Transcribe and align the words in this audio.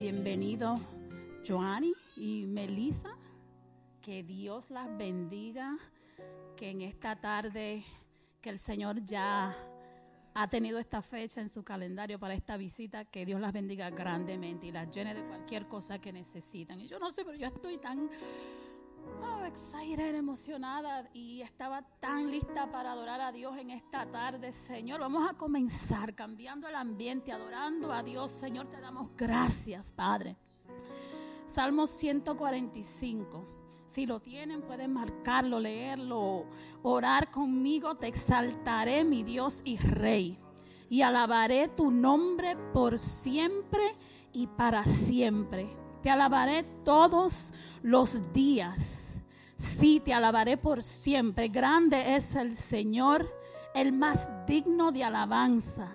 Bienvenido, 0.00 0.78
Joanny 1.44 1.92
y 2.16 2.44
Melissa. 2.46 3.16
Que 4.00 4.22
Dios 4.22 4.70
las 4.70 4.96
bendiga. 4.96 5.76
Que 6.56 6.70
en 6.70 6.82
esta 6.82 7.16
tarde, 7.16 7.82
que 8.40 8.50
el 8.50 8.60
Señor 8.60 9.04
ya 9.04 9.56
ha 10.34 10.48
tenido 10.48 10.78
esta 10.78 11.02
fecha 11.02 11.40
en 11.40 11.48
su 11.48 11.64
calendario 11.64 12.16
para 12.20 12.34
esta 12.34 12.56
visita, 12.56 13.06
que 13.06 13.26
Dios 13.26 13.40
las 13.40 13.52
bendiga 13.52 13.90
grandemente 13.90 14.68
y 14.68 14.70
las 14.70 14.88
llene 14.94 15.14
de 15.14 15.24
cualquier 15.24 15.66
cosa 15.66 15.98
que 15.98 16.12
necesitan. 16.12 16.78
Y 16.80 16.86
yo 16.86 17.00
no 17.00 17.10
sé, 17.10 17.24
pero 17.24 17.36
yo 17.36 17.48
estoy 17.48 17.78
tan 17.78 18.08
oh, 19.22 19.44
excited, 19.44 20.14
emocionada 20.14 21.08
y 21.12 21.42
estaba 21.42 21.82
tan 22.00 22.30
lista 22.30 22.70
para 22.70 22.92
adorar 22.92 23.20
a 23.20 23.32
Dios 23.32 23.56
en 23.58 23.70
esta 23.70 24.06
tarde, 24.06 24.52
Señor. 24.52 25.00
Vamos 25.00 25.28
a 25.28 25.34
comenzar 25.34 26.14
cambiando 26.14 26.68
el 26.68 26.74
ambiente, 26.74 27.32
adorando 27.32 27.92
a 27.92 28.02
Dios, 28.02 28.30
Señor. 28.30 28.68
Te 28.68 28.80
damos 28.80 29.10
gracias, 29.16 29.92
Padre. 29.92 30.36
Salmo 31.46 31.86
145. 31.86 33.44
Si 33.88 34.04
lo 34.04 34.20
tienen, 34.20 34.62
pueden 34.62 34.92
marcarlo, 34.92 35.58
leerlo, 35.58 36.44
orar 36.82 37.30
conmigo. 37.30 37.96
Te 37.96 38.06
exaltaré, 38.06 39.02
mi 39.02 39.22
Dios 39.22 39.62
y 39.64 39.78
Rey, 39.78 40.38
y 40.90 41.02
alabaré 41.02 41.68
tu 41.68 41.90
nombre 41.90 42.56
por 42.72 42.98
siempre 42.98 43.96
y 44.32 44.46
para 44.46 44.84
siempre. 44.84 45.74
Te 46.02 46.10
alabaré 46.10 46.62
todos 46.84 47.52
los 47.82 48.32
días. 48.32 49.20
Sí, 49.56 50.00
te 50.04 50.14
alabaré 50.14 50.56
por 50.56 50.82
siempre. 50.82 51.48
Grande 51.48 52.16
es 52.16 52.34
el 52.36 52.56
Señor, 52.56 53.28
el 53.74 53.92
más 53.92 54.28
digno 54.46 54.92
de 54.92 55.04
alabanza. 55.04 55.88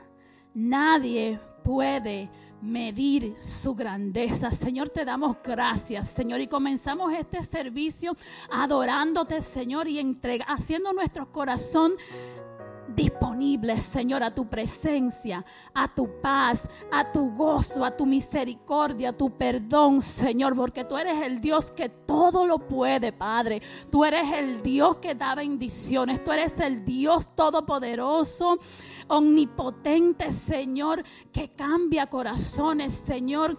Nadie 0.53 1.39
puede 1.63 2.29
medir 2.62 3.35
su 3.41 3.76
grandeza. 3.76 4.52
Señor, 4.52 4.89
te 4.89 5.03
damos 5.03 5.38
gracias, 5.43 6.09
Señor, 6.09 6.41
y 6.41 6.48
comenzamos 6.48 7.13
este 7.13 7.43
servicio 7.43 8.15
adorándote, 8.51 9.41
Señor, 9.41 9.87
y 9.87 9.99
entrega, 9.99 10.46
haciendo 10.46 10.93
nuestro 10.93 11.31
corazón 11.31 11.93
disponibles, 12.96 13.84
Señor, 13.84 14.24
a 14.24 14.34
tu 14.34 14.48
presencia, 14.48 15.46
a 15.74 15.88
tu 15.88 16.22
paz, 16.22 16.68
a 16.91 17.12
tu 17.12 17.32
gozo, 17.36 17.84
a 17.84 17.91
tu 17.91 18.05
misericordia, 18.05 19.10
a 19.10 19.13
tu 19.13 19.32
perdón, 19.32 20.02
Señor, 20.02 20.55
porque 20.55 20.84
tú 20.84 20.98
eres 20.98 21.21
el 21.21 21.41
Dios 21.41 21.71
que 21.71 21.90
todo 21.90 22.46
lo 22.46 22.60
puede, 22.60 23.12
Padre. 23.12 23.62
Tú 23.90 24.05
eres 24.05 24.32
el 24.34 24.62
Dios 24.62 24.98
que 24.98 25.16
da 25.16 25.36
bendiciones, 25.36 26.24
tú 26.24 26.32
eres 26.32 26.60
el 26.60 26.84
Dios 26.84 27.34
todopoderoso, 27.36 28.60
omnipotente, 29.08 30.32
Señor, 30.32 31.04
que 31.32 31.49
cambia 31.49 32.08
corazones, 32.08 32.94
Señor 32.94 33.58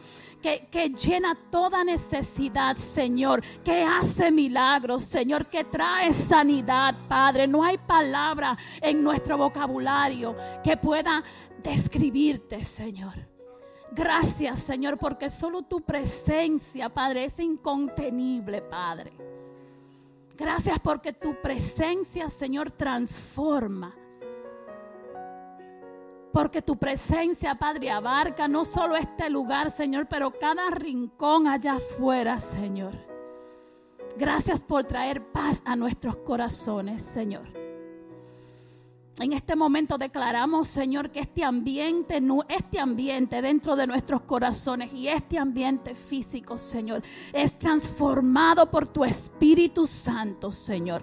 que, 0.70 0.90
llena 0.90 1.34
toda 1.50 1.82
necesidad, 1.84 2.76
Señor, 2.76 3.42
que 3.64 3.82
hace 3.82 4.30
milagros, 4.30 5.02
Señor, 5.02 5.46
que 5.46 5.64
trae 5.64 6.12
sanidad, 6.12 6.94
Padre. 7.08 7.46
No 7.46 7.64
hay 7.64 7.78
palabra 7.78 8.56
en 8.82 9.02
nuestro 9.02 9.38
vocabulario 9.38 10.36
que 10.62 10.76
pueda 10.76 11.24
describirte, 11.62 12.62
Señor. 12.62 13.14
Gracias, 13.92 14.60
Señor, 14.60 14.98
porque 14.98 15.30
solo 15.30 15.62
tu 15.62 15.80
presencia, 15.80 16.90
Padre, 16.90 17.24
es 17.24 17.40
incontenible, 17.40 18.60
Padre. 18.60 19.12
Gracias 20.36 20.78
porque 20.80 21.14
tu 21.14 21.40
presencia, 21.40 22.28
Señor, 22.28 22.70
transforma 22.70 23.94
porque 26.34 26.62
tu 26.62 26.76
presencia, 26.76 27.54
Padre, 27.54 27.92
abarca 27.92 28.48
no 28.48 28.64
solo 28.64 28.96
este 28.96 29.30
lugar, 29.30 29.70
Señor, 29.70 30.08
pero 30.08 30.32
cada 30.32 30.68
rincón 30.68 31.46
allá 31.46 31.74
afuera, 31.74 32.40
Señor. 32.40 32.92
Gracias 34.18 34.64
por 34.64 34.82
traer 34.82 35.30
paz 35.30 35.62
a 35.64 35.76
nuestros 35.76 36.16
corazones, 36.16 37.04
Señor. 37.04 37.44
En 39.20 39.32
este 39.32 39.54
momento 39.54 39.96
declaramos, 39.96 40.66
Señor, 40.66 41.10
que 41.10 41.20
este 41.20 41.44
ambiente, 41.44 42.20
este 42.48 42.80
ambiente 42.80 43.40
dentro 43.40 43.76
de 43.76 43.86
nuestros 43.86 44.22
corazones 44.22 44.92
y 44.92 45.06
este 45.06 45.38
ambiente 45.38 45.94
físico, 45.94 46.58
Señor, 46.58 47.04
es 47.32 47.56
transformado 47.60 48.68
por 48.72 48.88
tu 48.88 49.04
Espíritu 49.04 49.86
Santo, 49.86 50.50
Señor. 50.50 51.00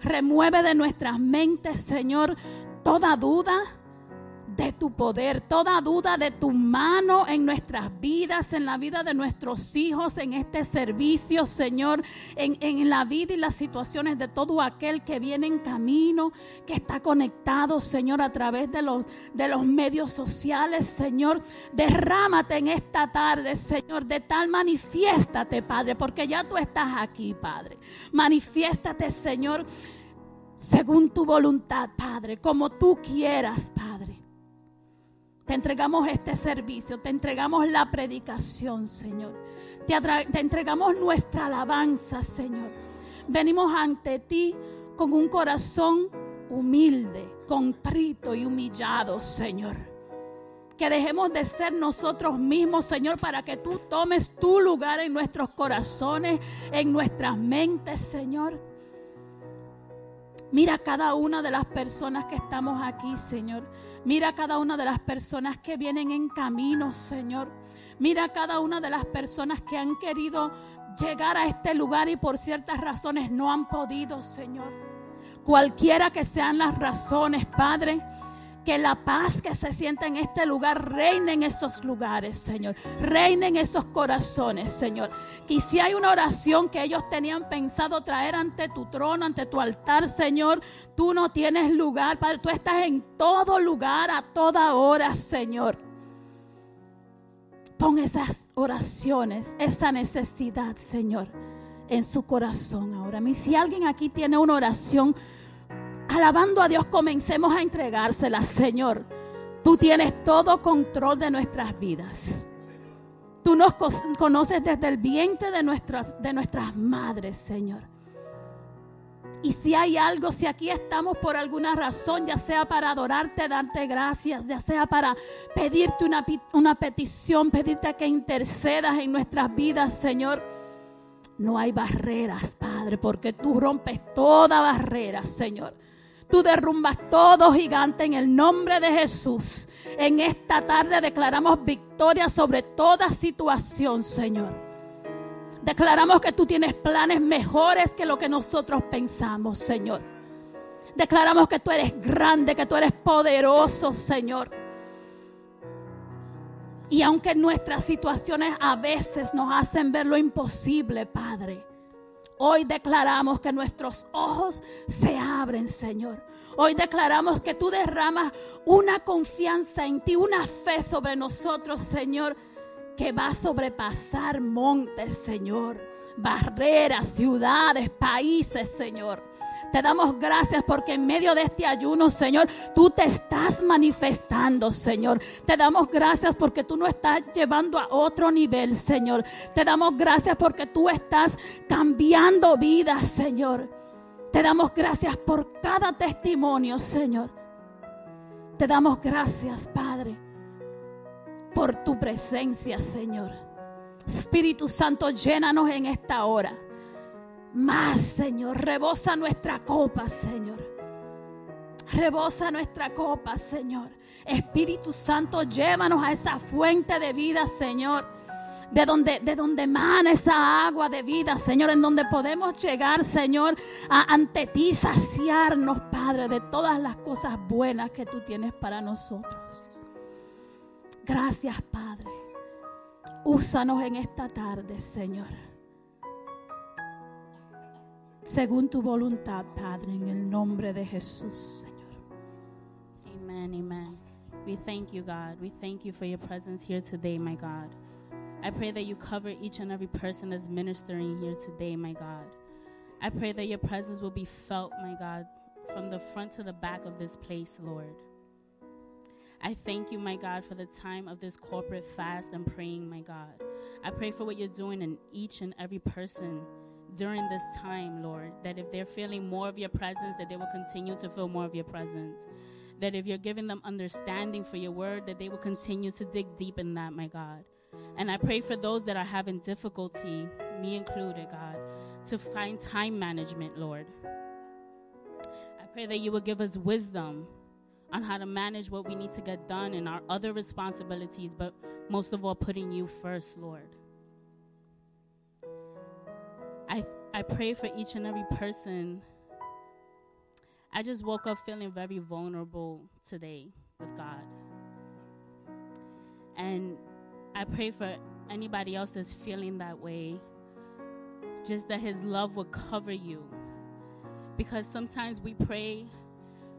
Remueve 0.00 0.62
de 0.62 0.76
nuestras 0.76 1.18
mentes, 1.18 1.80
Señor, 1.80 2.36
toda 2.84 3.16
duda, 3.16 3.80
de 4.56 4.72
tu 4.72 4.90
poder, 4.92 5.40
toda 5.40 5.80
duda 5.80 6.16
de 6.16 6.30
tu 6.30 6.50
mano 6.50 7.26
en 7.26 7.44
nuestras 7.44 7.90
vidas, 8.00 8.52
en 8.52 8.64
la 8.64 8.78
vida 8.78 9.02
de 9.02 9.14
nuestros 9.14 9.74
hijos, 9.76 10.16
en 10.18 10.32
este 10.32 10.64
servicio, 10.64 11.46
Señor, 11.46 12.02
en, 12.36 12.88
la 12.88 13.04
vida 13.04 13.34
y 13.34 13.36
las 13.36 13.54
situaciones 13.54 14.18
de 14.18 14.28
todo 14.28 14.60
aquel 14.60 15.02
que 15.02 15.18
viene 15.18 15.46
en 15.46 15.58
camino, 15.58 16.32
que 16.66 16.74
está 16.74 17.00
conectado, 17.00 17.80
Señor, 17.80 18.20
a 18.20 18.32
través 18.32 18.70
de 18.70 18.82
los, 18.82 19.06
de 19.32 19.48
los 19.48 19.64
medios 19.64 20.12
sociales, 20.12 20.86
Señor. 20.86 21.42
Derrámate 21.72 22.56
en 22.56 22.68
esta 22.68 23.10
tarde, 23.10 23.56
Señor, 23.56 24.04
de 24.06 24.20
tal 24.20 24.48
manifiéstate, 24.48 25.62
Padre, 25.62 25.94
porque 25.94 26.28
ya 26.28 26.44
tú 26.44 26.56
estás 26.56 26.94
aquí, 26.98 27.34
Padre. 27.34 27.78
Manifiéstate, 28.12 29.10
Señor 29.10 29.64
según 30.56 31.10
tu 31.10 31.24
voluntad, 31.24 31.90
Padre, 31.96 32.38
como 32.38 32.70
tú 32.70 32.98
quieras, 33.02 33.70
Padre. 33.74 34.13
Te 35.44 35.52
entregamos 35.52 36.08
este 36.08 36.36
servicio, 36.36 37.00
te 37.00 37.10
entregamos 37.10 37.68
la 37.68 37.90
predicación, 37.90 38.88
Señor. 38.88 39.34
Te, 39.86 40.38
entregamos 40.38 40.96
nuestra 40.96 41.46
alabanza, 41.46 42.22
Señor. 42.22 42.70
Venimos 43.28 43.70
ante 43.74 44.18
ti 44.20 44.54
con 44.96 45.12
un 45.12 45.28
corazón 45.28 46.08
humilde, 46.48 47.30
contrito 47.46 48.34
y 48.34 48.46
humillado, 48.46 49.20
Señor. 49.20 49.76
Que 50.78 50.88
dejemos 50.88 51.30
de 51.32 51.44
ser 51.44 51.74
nosotros 51.74 52.38
mismos, 52.38 52.86
Señor, 52.86 53.20
para 53.20 53.44
que 53.44 53.58
tú 53.58 53.80
tomes 53.90 54.34
tu 54.36 54.60
lugar 54.60 55.00
en 55.00 55.12
nuestros 55.12 55.50
corazones, 55.50 56.40
en 56.72 56.90
nuestras 56.90 57.36
mentes, 57.36 58.00
Señor. 58.00 58.73
Mira 60.54 60.78
cada 60.78 61.14
una 61.14 61.42
de 61.42 61.50
las 61.50 61.64
personas 61.64 62.26
que 62.26 62.36
estamos 62.36 62.80
aquí, 62.80 63.16
Señor. 63.16 63.68
Mira 64.04 64.36
cada 64.36 64.58
una 64.58 64.76
de 64.76 64.84
las 64.84 65.00
personas 65.00 65.58
que 65.58 65.76
vienen 65.76 66.12
en 66.12 66.28
camino, 66.28 66.92
Señor. 66.92 67.50
Mira 67.98 68.28
cada 68.28 68.60
una 68.60 68.80
de 68.80 68.88
las 68.88 69.04
personas 69.04 69.62
que 69.62 69.76
han 69.76 69.98
querido 69.98 70.52
llegar 70.96 71.36
a 71.36 71.48
este 71.48 71.74
lugar 71.74 72.08
y 72.08 72.16
por 72.16 72.38
ciertas 72.38 72.80
razones 72.80 73.32
no 73.32 73.50
han 73.50 73.66
podido, 73.66 74.22
Señor. 74.22 74.72
Cualquiera 75.44 76.12
que 76.12 76.24
sean 76.24 76.58
las 76.58 76.78
razones, 76.78 77.46
Padre, 77.46 78.00
que 78.64 78.78
la 78.78 78.94
paz 79.04 79.42
que 79.42 79.54
se 79.54 79.72
siente 79.72 80.06
en 80.06 80.16
este 80.16 80.46
lugar 80.46 80.90
reine 80.90 81.34
en 81.34 81.42
esos 81.42 81.84
lugares, 81.84 82.38
Señor. 82.38 82.74
Reine 83.00 83.48
en 83.48 83.56
esos 83.56 83.84
corazones, 83.84 84.72
Señor. 84.72 85.10
Que 85.46 85.60
si 85.60 85.80
hay 85.80 85.94
una 85.94 86.10
oración 86.10 86.68
que 86.68 86.82
ellos 86.82 87.08
tenían 87.10 87.48
pensado 87.48 88.00
traer 88.00 88.34
ante 88.34 88.68
tu 88.68 88.86
trono, 88.86 89.26
ante 89.26 89.46
tu 89.46 89.60
altar, 89.60 90.08
Señor, 90.08 90.60
tú 90.96 91.12
no 91.12 91.30
tienes 91.30 91.72
lugar, 91.72 92.18
Padre. 92.18 92.38
Tú 92.38 92.48
estás 92.48 92.86
en 92.86 93.02
todo 93.16 93.60
lugar, 93.60 94.10
a 94.10 94.22
toda 94.22 94.74
hora, 94.74 95.14
Señor. 95.14 95.78
Pon 97.78 97.98
esas 97.98 98.38
oraciones, 98.54 99.54
esa 99.58 99.92
necesidad, 99.92 100.76
Señor, 100.76 101.28
en 101.88 102.02
su 102.02 102.24
corazón 102.24 102.94
ahora. 102.94 103.20
Si 103.34 103.54
alguien 103.54 103.86
aquí 103.86 104.08
tiene 104.08 104.38
una 104.38 104.54
oración, 104.54 105.14
alabando 106.08 106.62
a 106.62 106.68
Dios, 106.68 106.86
comencemos 106.86 107.54
a 107.54 107.62
entregársela, 107.62 108.42
Señor. 108.42 109.04
Tú 109.62 109.76
tienes 109.76 110.22
todo 110.24 110.60
control 110.60 111.18
de 111.18 111.30
nuestras 111.30 111.78
vidas. 111.78 112.46
Tú 113.42 113.56
nos 113.56 113.74
conoces 114.18 114.62
desde 114.64 114.88
el 114.88 114.96
vientre 114.96 115.50
de 115.50 115.62
nuestras, 115.62 116.20
de 116.20 116.32
nuestras 116.32 116.74
madres, 116.76 117.36
Señor. 117.36 117.82
Y 119.42 119.52
si 119.52 119.74
hay 119.74 119.98
algo, 119.98 120.32
si 120.32 120.46
aquí 120.46 120.70
estamos 120.70 121.18
por 121.18 121.36
alguna 121.36 121.74
razón, 121.74 122.24
ya 122.24 122.38
sea 122.38 122.64
para 122.66 122.92
adorarte, 122.92 123.46
darte 123.46 123.86
gracias, 123.86 124.46
ya 124.46 124.58
sea 124.58 124.86
para 124.86 125.14
pedirte 125.54 126.06
una, 126.06 126.24
una 126.54 126.74
petición, 126.74 127.50
pedirte 127.50 127.92
que 127.94 128.06
intercedas 128.06 128.98
en 128.98 129.12
nuestras 129.12 129.54
vidas, 129.54 129.98
Señor. 129.98 130.42
No 131.36 131.58
hay 131.58 131.72
barreras, 131.72 132.54
Padre, 132.54 132.96
porque 132.96 133.34
tú 133.34 133.60
rompes 133.60 134.00
toda 134.14 134.62
barrera, 134.62 135.22
Señor. 135.24 135.74
Tú 136.28 136.42
derrumbas 136.42 136.98
todo 137.10 137.52
gigante 137.52 138.04
en 138.04 138.14
el 138.14 138.34
nombre 138.34 138.80
de 138.80 138.90
Jesús. 138.90 139.68
En 139.98 140.20
esta 140.20 140.66
tarde 140.66 141.00
declaramos 141.00 141.64
victoria 141.64 142.28
sobre 142.28 142.62
toda 142.62 143.10
situación, 143.10 144.02
Señor. 144.02 144.52
Declaramos 145.62 146.20
que 146.20 146.32
tú 146.32 146.44
tienes 146.44 146.74
planes 146.74 147.20
mejores 147.20 147.92
que 147.94 148.04
lo 148.04 148.18
que 148.18 148.28
nosotros 148.28 148.82
pensamos, 148.90 149.58
Señor. 149.58 150.02
Declaramos 150.94 151.48
que 151.48 151.58
tú 151.58 151.70
eres 151.70 152.00
grande, 152.00 152.54
que 152.54 152.66
tú 152.66 152.76
eres 152.76 152.92
poderoso, 152.92 153.92
Señor. 153.92 154.50
Y 156.90 157.02
aunque 157.02 157.34
nuestras 157.34 157.84
situaciones 157.84 158.56
a 158.60 158.76
veces 158.76 159.32
nos 159.34 159.52
hacen 159.52 159.90
ver 159.90 160.06
lo 160.06 160.16
imposible, 160.16 161.06
Padre, 161.06 161.64
hoy 162.38 162.64
declaramos 162.64 163.40
que 163.40 163.52
nuestros 163.52 164.06
ojos 164.12 164.62
se 164.88 165.16
abren, 165.18 165.68
Señor. 165.68 166.22
Hoy 166.56 166.74
declaramos 166.74 167.40
que 167.40 167.54
tú 167.54 167.70
derramas 167.70 168.32
una 168.64 169.00
confianza 169.00 169.86
en 169.86 170.00
ti, 170.00 170.14
una 170.16 170.46
fe 170.46 170.82
sobre 170.82 171.16
nosotros, 171.16 171.80
Señor, 171.80 172.36
que 172.96 173.12
va 173.12 173.28
a 173.28 173.34
sobrepasar 173.34 174.40
montes, 174.40 175.18
Señor, 175.18 175.80
barreras, 176.16 177.08
ciudades, 177.08 177.90
países, 177.90 178.70
Señor. 178.70 179.22
Te 179.74 179.82
damos 179.82 180.20
gracias 180.20 180.62
porque 180.62 180.94
en 180.94 181.04
medio 181.04 181.34
de 181.34 181.42
este 181.42 181.66
ayuno, 181.66 182.08
Señor, 182.08 182.46
tú 182.76 182.90
te 182.90 183.02
estás 183.06 183.60
manifestando, 183.60 184.70
Señor. 184.70 185.20
Te 185.44 185.56
damos 185.56 185.88
gracias 185.88 186.36
porque 186.36 186.62
tú 186.62 186.76
nos 186.76 186.90
estás 186.90 187.22
llevando 187.34 187.76
a 187.80 187.88
otro 187.90 188.30
nivel, 188.30 188.76
Señor. 188.76 189.24
Te 189.52 189.64
damos 189.64 189.96
gracias 189.96 190.36
porque 190.36 190.66
tú 190.66 190.88
estás 190.88 191.36
cambiando 191.68 192.56
vidas, 192.56 193.08
Señor. 193.08 193.68
Te 194.32 194.44
damos 194.44 194.72
gracias 194.72 195.16
por 195.16 195.60
cada 195.60 195.92
testimonio, 195.92 196.78
Señor. 196.78 197.30
Te 198.56 198.68
damos 198.68 199.00
gracias, 199.00 199.66
Padre, 199.74 200.16
por 201.52 201.74
tu 201.82 201.98
presencia, 201.98 202.78
Señor. 202.78 203.32
Espíritu 204.06 204.68
Santo, 204.68 205.10
llénanos 205.10 205.68
en 205.68 205.86
esta 205.86 206.26
hora 206.26 206.63
más, 207.54 208.00
Señor. 208.00 208.58
Rebosa 208.60 209.16
nuestra 209.16 209.64
copa, 209.64 210.08
Señor. 210.08 210.58
Rebosa 211.92 212.50
nuestra 212.50 212.92
copa, 212.92 213.38
Señor. 213.38 213.88
Espíritu 214.24 214.92
Santo, 214.92 215.42
llévanos 215.42 216.02
a 216.02 216.12
esa 216.12 216.38
fuente 216.38 216.98
de 216.98 217.12
vida, 217.12 217.46
Señor. 217.46 218.12
De 218.70 218.84
donde, 218.86 219.20
de 219.20 219.36
donde 219.36 219.64
emana 219.64 220.10
esa 220.10 220.66
agua 220.66 220.88
de 220.88 221.02
vida, 221.02 221.38
Señor, 221.38 221.70
en 221.70 221.80
donde 221.80 222.04
podemos 222.06 222.56
llegar, 222.58 223.04
Señor, 223.04 223.56
ante 223.88 224.48
ti, 224.48 224.74
saciarnos, 224.74 225.78
Padre, 225.92 226.28
de 226.28 226.40
todas 226.40 226.80
las 226.80 226.96
cosas 226.96 227.38
buenas 227.46 227.90
que 227.92 228.04
tú 228.04 228.22
tienes 228.22 228.52
para 228.52 228.80
nosotros. 228.80 229.62
Gracias, 231.04 231.62
Padre. 231.62 232.10
Úsanos 233.24 233.82
en 233.82 233.96
esta 233.96 234.28
tarde, 234.28 234.80
Señor 234.80 235.43
según 238.24 238.70
tu 238.70 238.80
voluntad, 238.80 239.44
Padre, 239.54 239.92
en 239.92 240.08
el 240.08 240.30
nombre 240.30 240.72
de 240.72 240.84
Jesús, 240.84 241.62
Señor. 241.62 241.74
Amen, 243.20 243.54
amen. 243.54 243.98
We 244.46 244.56
thank 244.56 244.92
you, 244.92 245.02
God. 245.02 245.38
We 245.40 245.50
thank 245.60 245.84
you 245.84 245.92
for 245.92 246.06
your 246.06 246.18
presence 246.18 246.64
here 246.64 246.80
today, 246.80 247.18
my 247.18 247.34
God. 247.34 247.68
I 248.42 248.50
pray 248.50 248.70
that 248.72 248.84
you 248.84 248.96
cover 248.96 249.28
each 249.28 249.58
and 249.58 249.70
every 249.70 249.86
person 249.86 250.30
that's 250.30 250.48
ministering 250.48 251.20
here 251.20 251.34
today, 251.34 251.76
my 251.76 251.92
God. 251.92 252.24
I 253.00 253.10
pray 253.10 253.32
that 253.32 253.46
your 253.46 253.58
presence 253.58 254.00
will 254.00 254.10
be 254.10 254.24
felt, 254.24 254.72
my 254.82 254.94
God, 254.98 255.26
from 255.72 255.90
the 255.90 255.98
front 255.98 256.32
to 256.32 256.42
the 256.42 256.52
back 256.52 256.84
of 256.86 256.98
this 256.98 257.16
place, 257.16 257.58
Lord. 257.62 257.94
I 259.42 259.54
thank 259.54 259.92
you, 259.92 259.98
my 259.98 260.16
God, 260.16 260.44
for 260.44 260.54
the 260.54 260.66
time 260.66 261.08
of 261.08 261.20
this 261.20 261.36
corporate 261.36 261.84
fast 261.84 262.30
and 262.32 262.46
praying, 262.46 262.88
my 262.88 263.00
God. 263.00 263.42
I 263.82 263.90
pray 263.90 264.10
for 264.10 264.24
what 264.24 264.38
you're 264.38 264.48
doing 264.48 264.80
in 264.80 264.96
each 265.12 265.42
and 265.42 265.54
every 265.58 265.78
person 265.78 266.40
during 266.96 267.28
this 267.28 267.42
time, 267.56 268.02
Lord, 268.02 268.32
that 268.42 268.58
if 268.58 268.70
they're 268.70 268.86
feeling 268.86 269.28
more 269.28 269.48
of 269.48 269.58
your 269.58 269.68
presence, 269.68 270.16
that 270.18 270.28
they 270.28 270.36
will 270.36 270.48
continue 270.52 270.96
to 270.96 271.08
feel 271.08 271.28
more 271.28 271.44
of 271.44 271.54
your 271.54 271.64
presence. 271.64 272.22
That 272.80 272.94
if 272.94 273.06
you're 273.06 273.18
giving 273.18 273.46
them 273.46 273.60
understanding 273.64 274.44
for 274.44 274.56
your 274.56 274.72
word, 274.72 275.06
that 275.06 275.18
they 275.18 275.28
will 275.28 275.38
continue 275.38 275.90
to 275.92 276.04
dig 276.04 276.36
deep 276.36 276.58
in 276.58 276.74
that, 276.74 276.92
my 276.92 277.06
God. 277.06 277.44
And 277.96 278.10
I 278.10 278.16
pray 278.16 278.40
for 278.40 278.56
those 278.56 278.84
that 278.84 278.96
are 278.96 279.04
having 279.04 279.38
difficulty, 279.40 280.28
me 280.60 280.76
included, 280.76 281.28
God, 281.30 281.56
to 282.06 282.18
find 282.18 282.60
time 282.60 282.98
management, 282.98 283.58
Lord. 283.58 283.86
I 285.22 285.66
pray 285.72 285.86
that 285.86 285.98
you 285.98 286.12
will 286.12 286.20
give 286.20 286.40
us 286.40 286.56
wisdom 286.56 287.26
on 287.92 288.02
how 288.02 288.18
to 288.18 288.26
manage 288.26 288.70
what 288.70 288.88
we 288.88 288.94
need 288.94 289.12
to 289.12 289.20
get 289.20 289.46
done 289.48 289.74
and 289.74 289.88
our 289.88 290.00
other 290.08 290.32
responsibilities, 290.32 291.34
but 291.34 291.54
most 291.88 292.12
of 292.12 292.24
all, 292.24 292.34
putting 292.34 292.72
you 292.72 292.88
first, 293.02 293.38
Lord. 293.38 293.68
I, 297.14 297.22
pray 297.22 297.54
for 297.54 297.70
each 297.76 297.94
and 297.94 298.06
every 298.06 298.24
person. 298.32 299.00
I 300.72 300.82
just 300.82 301.04
woke 301.04 301.28
up 301.28 301.38
feeling 301.46 301.70
very 301.70 302.00
vulnerable 302.00 302.82
today 303.08 303.52
with 303.78 303.96
God. 303.96 304.24
And 306.36 306.76
I 307.36 307.44
pray 307.44 307.70
for 307.70 307.94
anybody 308.28 308.74
else 308.74 308.90
that's 308.90 309.12
feeling 309.12 309.58
that 309.58 309.78
way, 309.78 310.16
just 311.46 311.68
that 311.68 311.78
His 311.78 312.02
love 312.02 312.34
will 312.34 312.46
cover 312.46 312.92
you. 312.92 313.22
Because 314.36 314.66
sometimes 314.66 315.20
we 315.20 315.34
pray 315.34 315.86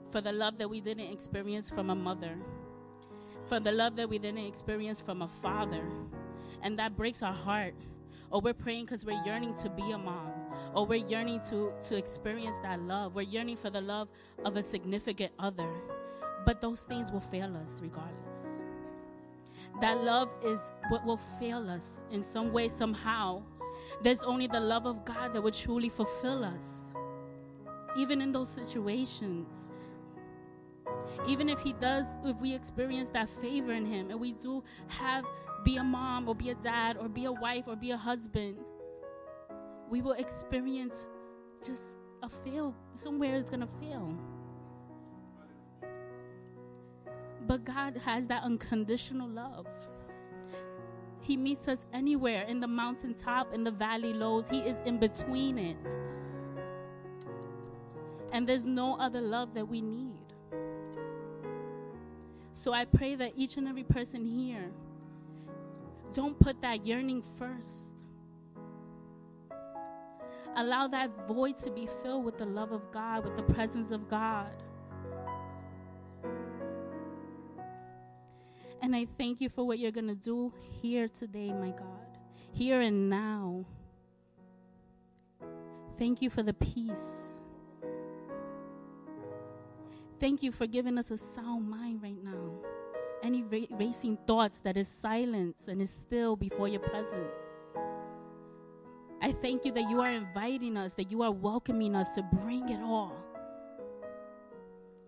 for 0.09 0.21
the 0.21 0.31
love 0.31 0.57
that 0.59 0.69
we 0.69 0.79
didn't 0.79 1.11
experience 1.11 1.69
from 1.69 1.89
a 1.89 1.95
mother, 1.95 2.37
for 3.49 3.59
the 3.59 3.73
love 3.73 3.97
that 3.97 4.07
we 4.09 4.19
didn't 4.19 4.45
experience 4.45 5.01
from 5.01 5.21
a 5.21 5.27
father. 5.27 5.83
And 6.61 6.79
that 6.79 6.95
breaks 6.95 7.21
our 7.21 7.33
heart 7.33 7.75
or 8.31 8.41
we're 8.41 8.53
praying 8.53 8.85
because 8.85 9.05
we're 9.05 9.21
yearning 9.23 9.53
to 9.55 9.69
be 9.69 9.91
a 9.91 9.97
mom, 9.97 10.31
or 10.75 10.85
we're 10.85 11.07
yearning 11.07 11.39
to, 11.49 11.73
to 11.83 11.95
experience 11.95 12.57
that 12.61 12.81
love. 12.81 13.15
We're 13.15 13.21
yearning 13.21 13.57
for 13.57 13.69
the 13.69 13.81
love 13.81 14.09
of 14.43 14.57
a 14.57 14.61
significant 14.61 15.31
other. 15.39 15.69
But 16.45 16.61
those 16.61 16.81
things 16.81 17.11
will 17.11 17.21
fail 17.21 17.55
us 17.55 17.79
regardless. 17.81 18.61
That 19.81 20.03
love 20.03 20.29
is 20.43 20.59
what 20.89 21.05
will 21.05 21.19
fail 21.39 21.69
us 21.69 22.01
in 22.11 22.23
some 22.23 22.51
way, 22.51 22.67
somehow. 22.67 23.43
There's 24.01 24.19
only 24.19 24.47
the 24.47 24.59
love 24.59 24.85
of 24.85 25.05
God 25.05 25.33
that 25.33 25.41
will 25.41 25.51
truly 25.51 25.89
fulfill 25.89 26.43
us, 26.43 26.63
even 27.97 28.21
in 28.21 28.31
those 28.31 28.49
situations. 28.49 29.47
Even 31.27 31.49
if 31.49 31.59
He 31.59 31.73
does, 31.73 32.05
if 32.25 32.37
we 32.39 32.53
experience 32.53 33.09
that 33.09 33.29
favor 33.29 33.73
in 33.73 33.85
Him 33.85 34.11
and 34.11 34.19
we 34.19 34.33
do 34.33 34.63
have 34.87 35.25
be 35.63 35.77
a 35.77 35.83
mom 35.83 36.27
or 36.29 36.35
be 36.35 36.51
a 36.51 36.55
dad 36.55 36.97
or 36.97 37.09
be 37.09 37.25
a 37.25 37.31
wife 37.31 37.63
or 37.67 37.75
be 37.75 37.91
a 37.91 37.97
husband, 37.97 38.57
we 39.89 40.01
will 40.01 40.13
experience 40.13 41.05
just 41.65 41.83
a 42.23 42.29
fail. 42.29 42.73
Somewhere 42.93 43.35
is 43.35 43.49
going 43.49 43.61
to 43.61 43.67
fail. 43.79 44.15
But 47.47 47.63
God 47.63 47.97
has 48.03 48.27
that 48.27 48.43
unconditional 48.43 49.29
love. 49.29 49.67
He 51.21 51.37
meets 51.37 51.67
us 51.67 51.85
anywhere 51.93 52.43
in 52.43 52.59
the 52.59 52.67
mountaintop, 52.67 53.53
in 53.53 53.63
the 53.63 53.71
valley 53.71 54.13
lows. 54.13 54.47
He 54.49 54.59
is 54.59 54.81
in 54.85 54.99
between 54.99 55.57
it. 55.57 55.99
And 58.31 58.47
there's 58.47 58.65
no 58.65 58.95
other 58.99 59.21
love 59.21 59.53
that 59.53 59.67
we 59.67 59.81
need. 59.81 60.19
So 62.53 62.73
I 62.73 62.85
pray 62.85 63.15
that 63.15 63.33
each 63.35 63.57
and 63.57 63.67
every 63.67 63.83
person 63.83 64.25
here 64.25 64.71
don't 66.13 66.39
put 66.39 66.61
that 66.61 66.85
yearning 66.85 67.23
first. 67.37 67.94
Allow 70.55 70.87
that 70.87 71.09
void 71.27 71.57
to 71.57 71.71
be 71.71 71.87
filled 72.01 72.25
with 72.25 72.37
the 72.37 72.45
love 72.45 72.71
of 72.71 72.91
God, 72.91 73.23
with 73.25 73.35
the 73.35 73.43
presence 73.53 73.91
of 73.91 74.09
God. 74.09 74.51
And 78.81 78.95
I 78.95 79.07
thank 79.17 79.41
you 79.41 79.49
for 79.49 79.65
what 79.65 79.79
you're 79.79 79.91
going 79.91 80.07
to 80.07 80.15
do 80.15 80.53
here 80.81 81.07
today, 81.07 81.51
my 81.51 81.71
God, 81.71 82.19
here 82.53 82.81
and 82.81 83.09
now. 83.09 83.65
Thank 85.97 86.21
you 86.21 86.29
for 86.29 86.43
the 86.43 86.53
peace. 86.53 87.09
Thank 90.19 90.43
you 90.43 90.51
for 90.51 90.67
giving 90.67 90.97
us 90.97 91.11
a 91.11 91.17
sound 91.17 91.69
mind 91.69 92.01
right 92.01 92.23
now 92.23 92.51
any 93.25 93.43
ra- 93.43 93.77
racing 93.77 94.17
thoughts 94.27 94.59
that 94.59 94.77
is 94.77 94.87
silence 94.87 95.67
and 95.67 95.81
is 95.81 95.89
still 95.89 96.35
before 96.35 96.67
your 96.67 96.79
presence. 96.79 97.44
I 99.25 99.31
thank 99.31 99.65
you 99.65 99.71
that 99.71 99.89
you 99.89 100.01
are 100.01 100.11
inviting 100.11 100.77
us, 100.77 100.93
that 100.93 101.09
you 101.09 101.23
are 101.23 101.31
welcoming 101.31 101.95
us 101.95 102.09
to 102.13 102.21
bring 102.21 102.69
it 102.69 102.79
all. 102.79 103.17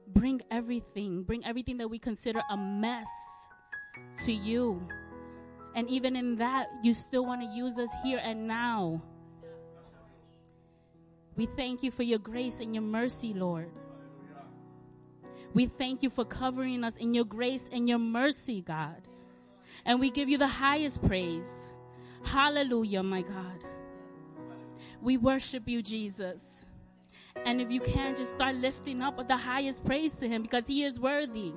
Bring 0.07 0.41
everything, 0.49 1.21
bring 1.21 1.45
everything 1.45 1.77
that 1.77 1.87
we 1.87 1.99
consider 1.99 2.41
a 2.49 2.57
mess 2.57 3.07
to 4.25 4.31
you. 4.33 4.81
And 5.75 5.87
even 5.87 6.15
in 6.15 6.37
that, 6.37 6.65
you 6.81 6.95
still 6.95 7.27
want 7.27 7.41
to 7.41 7.47
use 7.47 7.77
us 7.77 7.91
here 8.03 8.19
and 8.23 8.47
now. 8.47 9.03
We 11.35 11.45
thank 11.45 11.83
you 11.83 11.91
for 11.91 12.01
your 12.01 12.17
grace 12.17 12.59
and 12.59 12.73
your 12.73 12.81
mercy, 12.81 13.35
Lord. 13.35 13.69
We 15.53 15.67
thank 15.67 16.01
you 16.01 16.09
for 16.09 16.25
covering 16.25 16.83
us 16.83 16.97
in 16.97 17.13
your 17.13 17.25
grace 17.25 17.69
and 17.71 17.87
your 17.87 17.99
mercy, 17.99 18.63
God. 18.63 19.03
And 19.85 19.99
we 19.99 20.09
give 20.09 20.27
you 20.27 20.39
the 20.39 20.47
highest 20.47 21.03
praise. 21.05 21.45
Hallelujah, 22.23 23.03
my 23.03 23.21
God. 23.21 23.76
We 25.01 25.17
worship 25.17 25.67
you, 25.67 25.81
Jesus. 25.81 26.65
And 27.45 27.61
if 27.61 27.71
you 27.71 27.79
can, 27.79 28.15
just 28.15 28.31
start 28.31 28.55
lifting 28.55 29.01
up 29.01 29.25
the 29.27 29.37
highest 29.37 29.85
praise 29.85 30.13
to 30.15 30.27
him 30.27 30.41
because 30.41 30.63
he 30.67 30.83
is 30.83 30.99
worthy. 30.99 31.53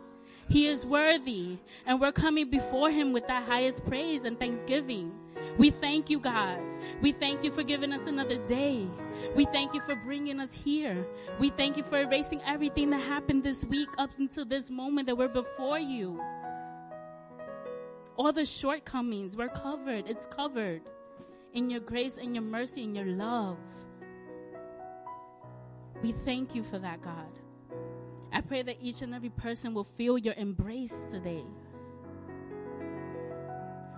He 0.50 0.66
is 0.66 0.85
worthy. 0.85 1.59
And 1.87 2.00
we're 2.00 2.12
coming 2.12 2.50
before 2.50 2.90
Him 2.90 3.12
with 3.12 3.26
that 3.28 3.44
highest 3.44 3.87
praise 3.87 4.25
and 4.25 4.38
thanksgiving. 4.38 5.12
We 5.56 5.70
thank 5.70 6.11
you, 6.11 6.18
God. 6.18 6.59
We 7.00 7.12
thank 7.12 7.44
you 7.44 7.52
for 7.52 7.62
giving 7.62 7.92
us 7.92 8.06
another 8.09 8.37
day. 8.47 8.88
We 9.37 9.44
thank 9.44 9.75
you 9.75 9.80
for 9.80 9.94
bringing 9.94 10.40
us 10.40 10.52
here. 10.52 11.06
We 11.38 11.50
thank 11.50 11.76
you 11.76 11.85
for 11.85 12.00
erasing 12.00 12.42
everything 12.44 12.90
that 12.90 13.00
happened 13.00 13.44
this 13.44 13.64
week 13.64 13.88
up 13.97 14.11
until 14.18 14.44
this 14.44 14.70
moment 14.70 15.06
that 15.06 15.16
we're 15.16 15.28
before 15.28 15.78
you. 15.78 16.20
All 18.16 18.32
the 18.32 18.44
shortcomings, 18.44 19.37
we're 19.37 19.49
covered. 19.49 20.09
It's 20.09 20.26
covered 20.26 20.82
in 21.54 21.71
your 21.71 21.80
grace 21.80 22.16
and 22.16 22.35
your 22.35 22.45
mercy 22.45 22.85
and 22.85 22.97
your 22.97 23.07
love. 23.07 23.59
We 26.02 26.12
thank 26.12 26.54
you 26.54 26.62
for 26.62 26.78
that, 26.78 27.02
God. 27.02 27.28
I 28.33 28.40
pray 28.40 28.62
that 28.62 28.76
each 28.80 29.02
and 29.02 29.14
every 29.14 29.30
person 29.30 29.75
will 29.75 29.85
feel 29.85 30.16
your 30.16 30.35
embrace 30.35 30.97
today. 31.11 31.45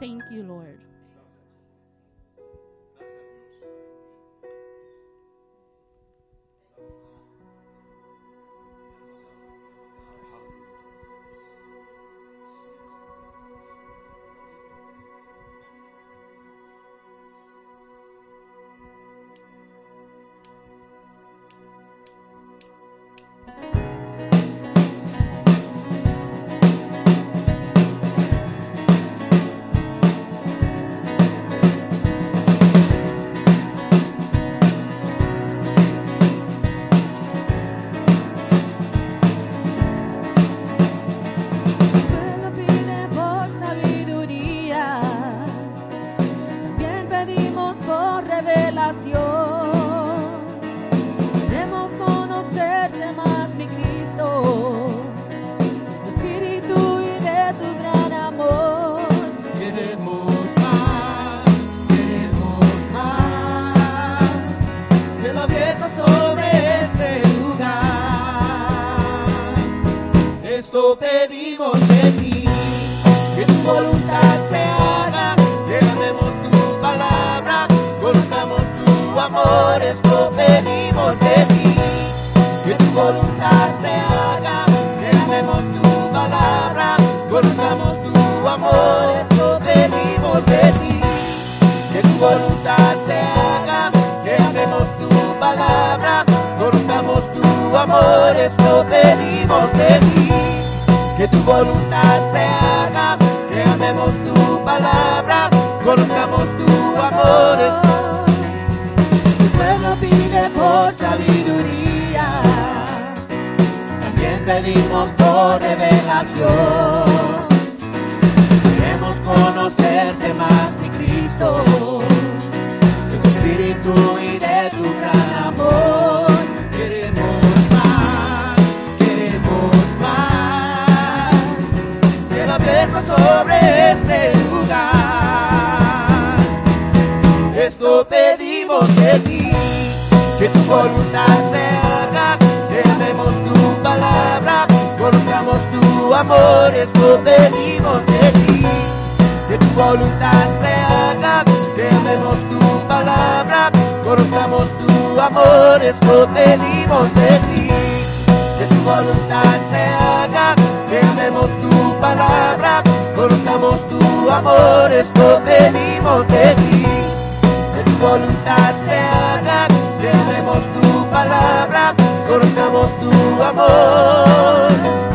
Thank 0.00 0.22
you, 0.32 0.42
Lord. 0.42 0.80
Sobre 132.92 133.90
este 133.90 134.32
lugar. 134.50 136.36
Esto 137.56 138.06
pedimos 138.08 138.86
de 138.96 139.18
ti, 139.20 139.50
que 140.38 140.48
tu 140.48 140.60
voluntad 140.64 141.38
se 141.50 141.62
haga, 141.86 142.38
que 142.68 142.82
amemos 142.88 143.34
tu 143.44 143.82
palabra, 143.82 144.66
conozcamos 144.98 145.60
tu 145.72 146.14
amor. 146.14 146.74
Esto 146.74 147.20
pedimos 147.24 148.06
de 148.06 148.30
ti, 148.32 148.66
que 149.48 149.58
tu 149.58 149.66
voluntad 149.74 150.48
se 150.60 150.72
haga, 150.72 151.44
que 151.74 151.88
amemos 151.88 152.38
tu 152.50 152.60
palabra, 152.88 153.70
conozcamos 154.04 154.68
tu 154.78 155.20
amor. 155.20 155.82
Esto 155.82 156.28
pedimos 156.34 157.14
de 157.14 157.38
ti, 157.48 157.68
que 158.58 158.66
tu 158.66 158.76
voluntad 158.84 159.56
se 159.70 159.82
haga, 159.82 160.21
amor. 164.32 164.92
Esto 164.92 165.40
pedimos 165.44 166.26
de 166.28 166.54
ti 166.54 166.86
que 167.74 167.82
tu 167.84 167.96
voluntad 167.98 168.74
se 168.84 168.94
haga, 168.94 169.68
que 170.00 170.10
amemos 170.10 170.62
tu 170.80 171.06
palabra, 171.10 171.94
conozcamos 172.28 172.90
tu 173.00 173.42
amor. 173.42 175.11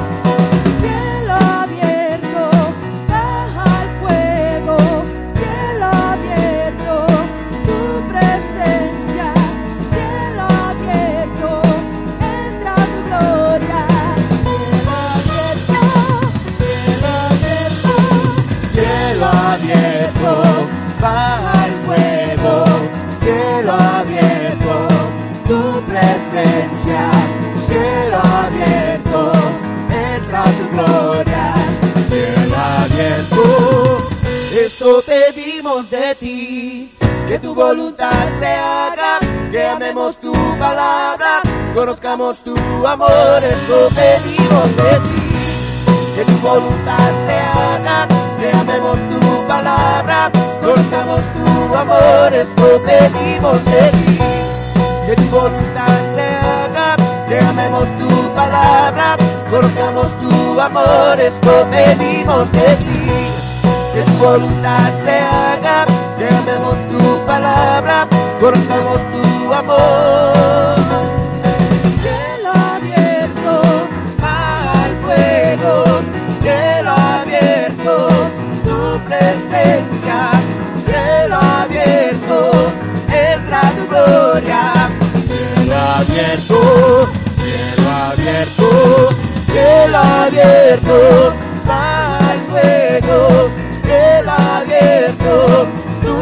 De 35.68 36.16
ti, 36.16 36.98
que 37.28 37.38
tu 37.40 37.54
voluntad 37.54 38.30
se 38.40 38.48
haga, 38.48 39.20
que 39.52 39.66
amemos 39.66 40.16
tu 40.22 40.32
palabra, 40.58 41.42
conozcamos 41.74 42.38
tu 42.46 42.56
amor. 42.88 43.44
Esto 43.44 43.90
pedimos 43.94 44.78
de 44.78 45.00
ti 45.02 45.28
que 46.16 46.24
tu 46.24 46.38
voluntad 46.38 47.12
se 47.28 47.36
haga, 47.36 48.08
que 48.40 48.50
amemos 48.50 48.98
tu 49.10 49.46
palabra, 49.46 50.32
conozcamos 50.62 51.22
tu 51.36 51.76
amor, 51.76 52.34
esto 52.34 52.82
pedimos 52.86 53.66
de 53.66 53.92
ti. 53.92 54.20
Que 55.06 55.16
tu 55.18 55.24
voluntad 55.30 56.00
se 56.16 56.24
haga, 56.24 56.96
que 57.28 57.40
amemos 57.40 57.88
tu 58.00 58.08
palabra, 58.34 59.18
conozcamos 59.52 60.08
tu 60.22 60.62
amor, 60.62 61.20
esto 61.20 61.68
pedimos 61.70 62.52
de 62.54 62.76
ti. 62.78 63.07
Voluntad 64.20 64.92
se 65.06 65.20
haga, 65.20 65.86
que 66.18 66.28
amemos 66.28 66.76
tu 66.90 67.26
palabra, 67.26 68.08
conozcamos 68.40 69.00
tu 69.12 69.54
amor. 69.54 70.76
Cielo 72.02 72.52
abierto, 72.76 73.62
al 74.22 74.92
fuego, 75.06 75.84
cielo 76.42 76.92
abierto, 76.92 78.08
tu 78.66 79.00
presencia, 79.06 80.32
cielo 80.86 81.38
abierto, 81.38 82.72
entra 83.08 83.62
tu 83.78 83.88
gloria, 83.88 84.90
cielo 85.28 85.76
abierto, 85.76 87.10
cielo 87.38 87.90
abierto, 88.12 89.10
cielo 89.46 89.98
abierto, 89.98 91.34
va 91.70 92.18
el 92.34 92.40
fuego, 92.50 93.47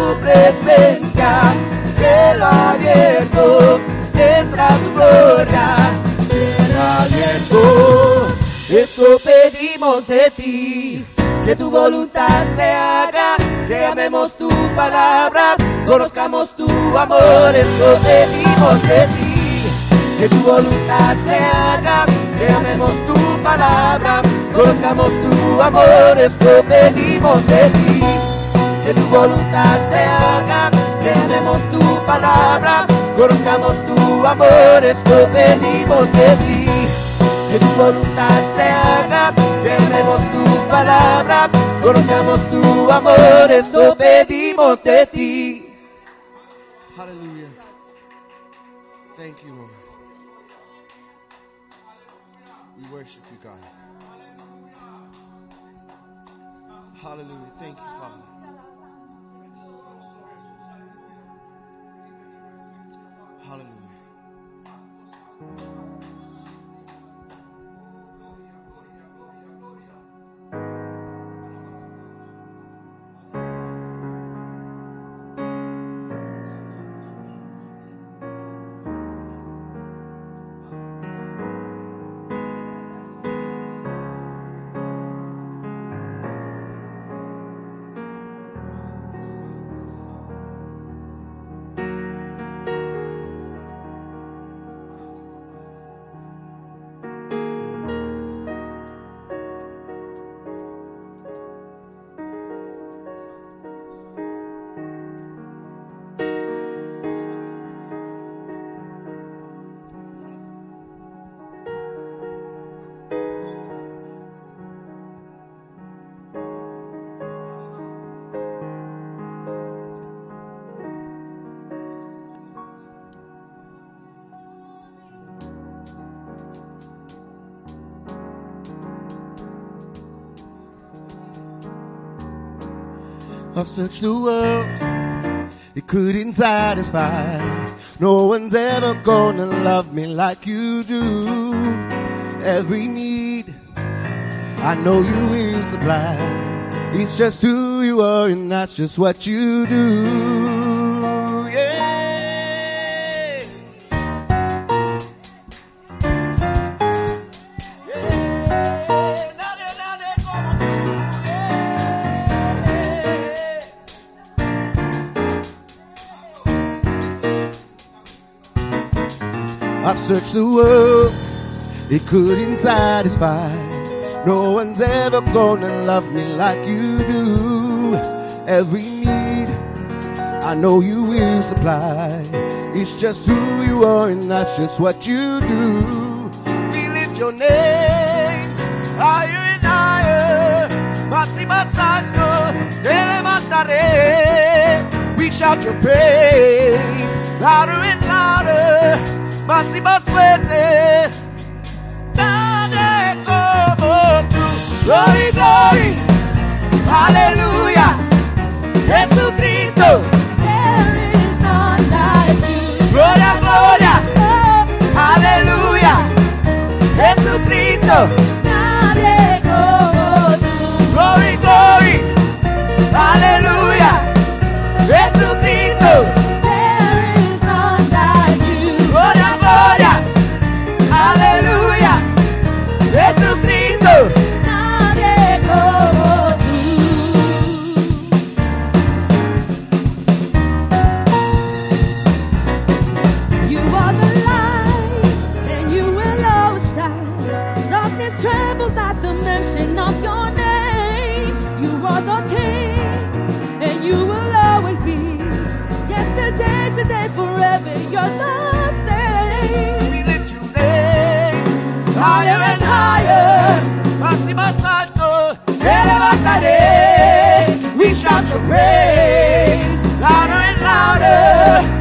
tu 0.06 0.20
presencia, 0.20 1.54
cielo 1.96 2.46
abierto, 2.46 3.80
entra 4.14 4.68
tu 4.84 4.94
gloria, 4.94 5.76
cielo 6.30 6.82
abierto, 7.00 8.28
esto 8.70 9.20
pedimos 9.24 10.06
de 10.08 10.32
ti, 10.32 11.06
que 11.44 11.56
tu 11.56 11.72
voluntad 11.72 12.46
se 12.56 12.64
haga, 12.72 13.38
que 13.68 13.86
amemos 13.86 14.38
tu 14.38 14.50
palabra, 14.76 15.56
conozcamos 15.88 16.56
tu 16.56 16.68
amor, 16.96 17.56
esto 17.56 17.88
pedimos 18.04 18.82
de 18.84 19.08
ti, 19.08 19.64
que 20.20 20.30
tu 20.30 20.40
voluntad 20.44 21.16
se 21.26 21.36
haga, 21.36 22.06
que 22.38 22.48
amemos 22.54 22.92
tu 23.08 23.16
palabra, 23.42 24.22
conozcamos 24.54 25.12
tu 25.24 25.62
amor, 25.62 26.18
esto 26.20 26.64
pedimos 26.68 27.48
de 27.48 27.70
ti, 27.70 28.35
que 28.86 28.94
tu 28.94 29.02
voluntad 29.08 29.90
se 29.90 29.98
haga, 29.98 30.70
que 31.02 31.12
tu 31.72 32.06
palabra, 32.06 32.86
conozcamos 33.18 33.74
tu 33.88 34.26
amor, 34.26 34.86
esto 34.86 35.28
pedimos 35.34 36.12
de 36.14 36.36
ti, 36.38 36.68
que 37.50 37.60
tu 37.60 37.66
voluntad 37.82 38.42
se 38.56 38.62
haga, 38.62 39.34
que 39.64 39.76
tu 40.34 40.68
palabra, 40.68 41.50
conozcamos 41.82 42.40
tu 42.52 42.92
amor, 42.92 43.50
esto 43.50 43.98
pedimos 43.98 44.84
de 44.84 45.06
ti. 45.08 45.76
Hallelujah. 46.96 47.50
Thank 49.18 49.44
you, 49.44 49.54
Lord. 49.56 49.72
We 52.78 52.88
worship 52.96 53.24
you, 53.32 53.38
God. 53.42 53.60
Hallelujah. 57.02 57.52
Thank 57.60 57.78
you, 57.78 58.00
Father. 58.00 58.35
I've 133.66 133.72
searched 133.72 134.02
the 134.04 134.14
world, 134.14 135.52
it 135.74 135.88
couldn't 135.88 136.34
satisfy. 136.34 137.40
No 138.00 138.28
one's 138.28 138.54
ever 138.54 138.94
gonna 138.94 139.48
love 139.48 139.92
me 139.92 140.06
like 140.06 140.46
you 140.46 140.84
do. 140.84 141.52
Every 142.44 142.86
need, 142.86 143.56
I 143.76 144.76
know 144.76 145.02
you 145.02 145.30
will 145.30 145.64
supply. 145.64 146.16
It's 146.94 147.18
just 147.18 147.42
who 147.42 147.82
you 147.82 148.02
are, 148.02 148.28
and 148.28 148.52
that's 148.52 148.76
just 148.76 149.00
what 149.00 149.26
you 149.26 149.66
do. 149.66 150.65
The 170.32 170.46
world, 170.46 171.14
it 171.90 172.06
couldn't 172.08 172.60
satisfy. 172.60 173.54
No 174.26 174.52
one's 174.52 174.82
ever 174.82 175.22
gonna 175.22 175.84
love 175.84 176.12
me 176.12 176.24
like 176.34 176.66
you 176.68 176.98
do. 177.00 177.96
Every 178.48 178.82
need, 178.84 179.50
I 180.44 180.54
know 180.56 180.82
you 180.82 181.04
will 181.04 181.42
supply. 181.42 182.22
It's 182.74 183.00
just 183.00 183.28
who 183.28 183.64
you 183.64 183.84
are, 183.86 184.10
and 184.10 184.30
that's 184.30 184.58
just 184.58 184.80
what 184.80 185.08
you 185.08 185.40
do. 185.42 186.32
We 186.72 186.88
lift 186.90 187.18
your 187.18 187.32
name 187.32 188.50
higher 188.98 189.44
and 189.54 189.64
higher. 189.64 190.70
Levantaré. 192.84 193.88
We 195.18 195.30
shout 195.32 195.64
your 195.64 195.76
praise 195.82 196.80
louder 197.40 197.80
and 197.92 198.02
louder. 198.08 198.46
Fuerte. 200.16 201.10
Nadie 202.16 203.16
como 203.26 203.94
tú. 204.34 204.44
Glory, 204.86 205.26
glory. 205.38 205.90
Aleluya. 207.04 207.88
Jesucristo. 208.90 209.88
There 210.46 210.96
is 211.12 211.32
none 211.46 211.84
like 211.96 212.42
you. 212.50 212.92
Gloria, 212.94 213.32
gloria. 213.44 213.96
Oh, 214.18 214.62
Aleluya. 215.12 215.96
Jesucristo. 217.00 218.25
Shout 268.16 268.30
your 268.30 268.40
praise 268.48 269.76
louder 270.00 270.40
and 270.40 270.62
louder. 270.62 271.75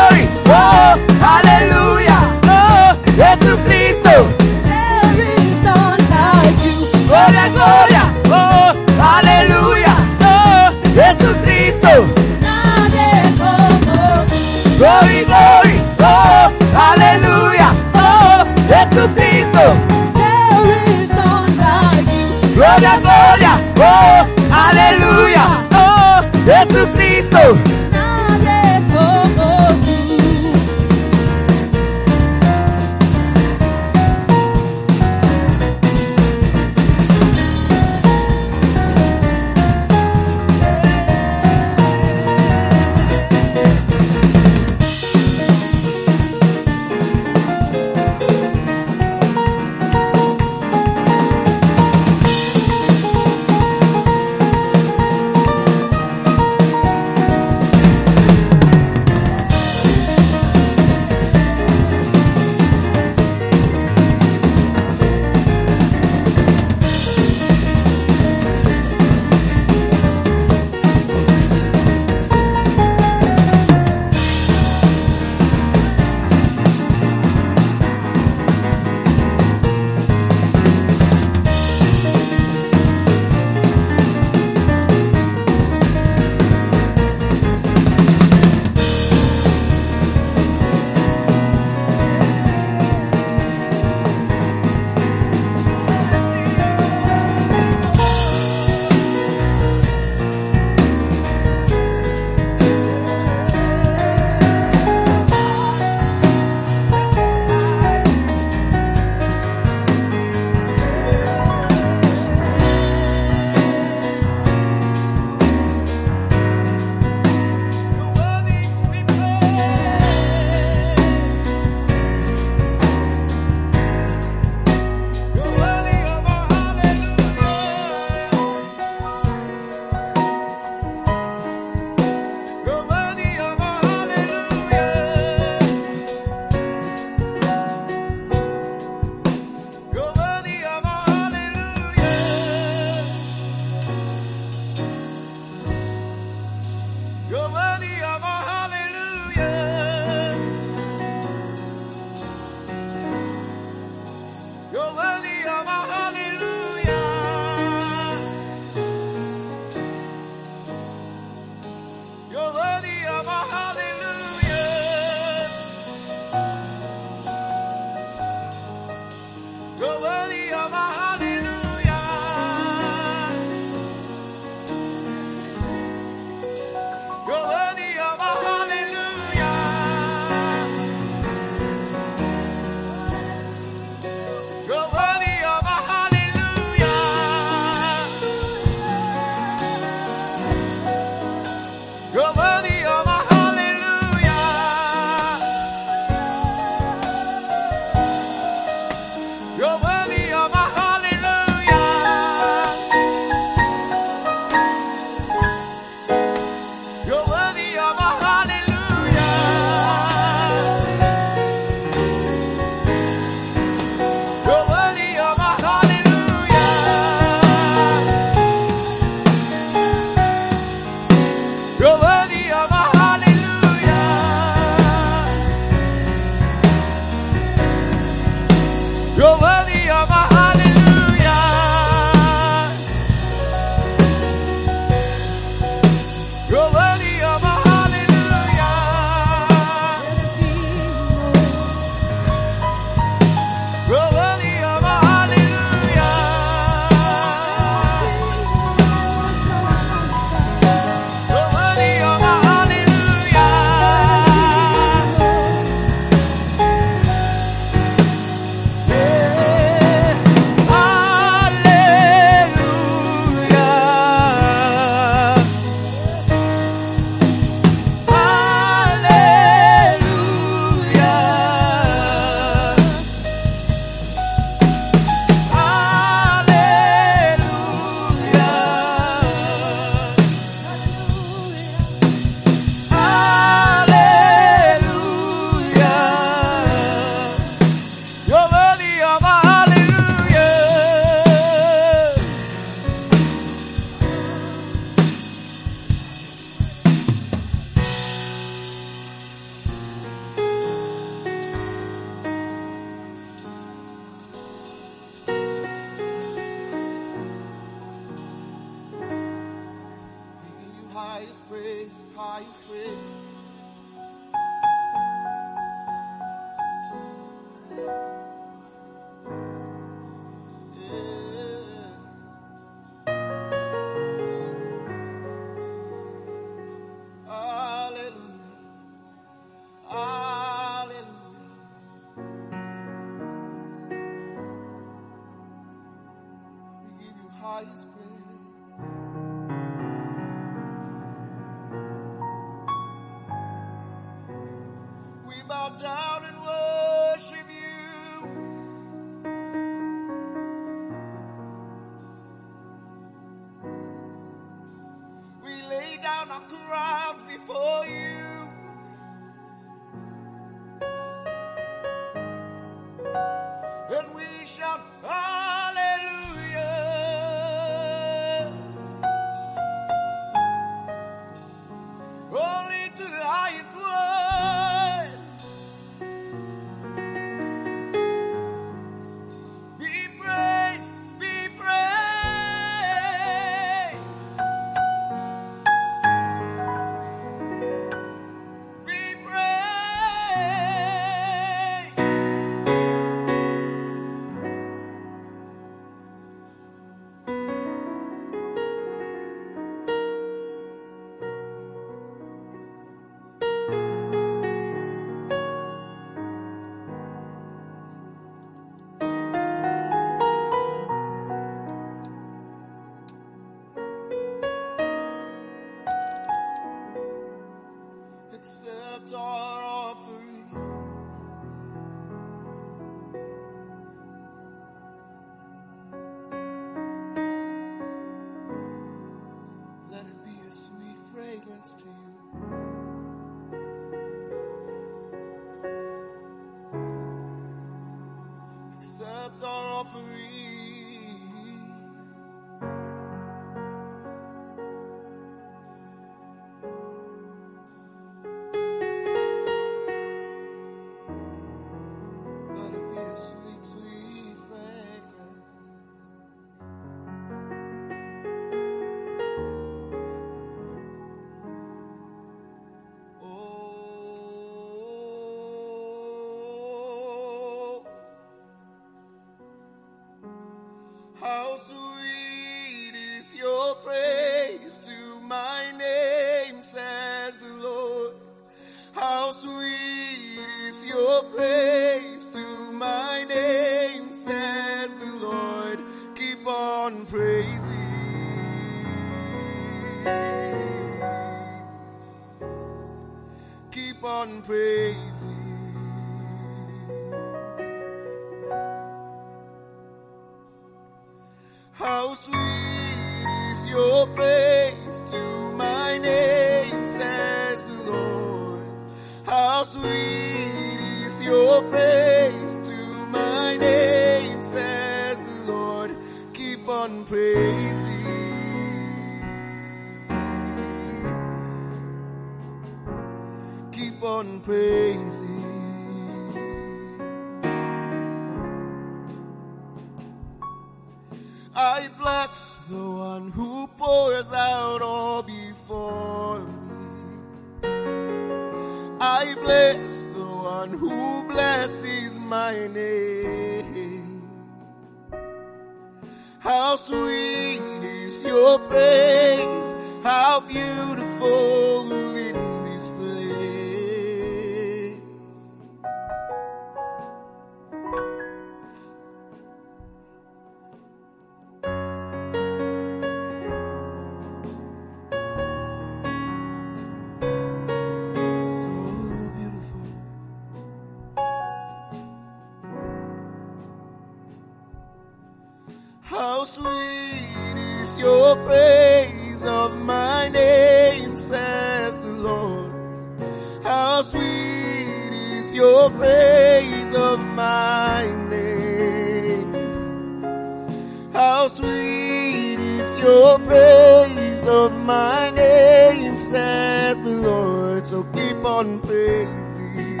On 598.44 598.80
praising. 598.80 600.00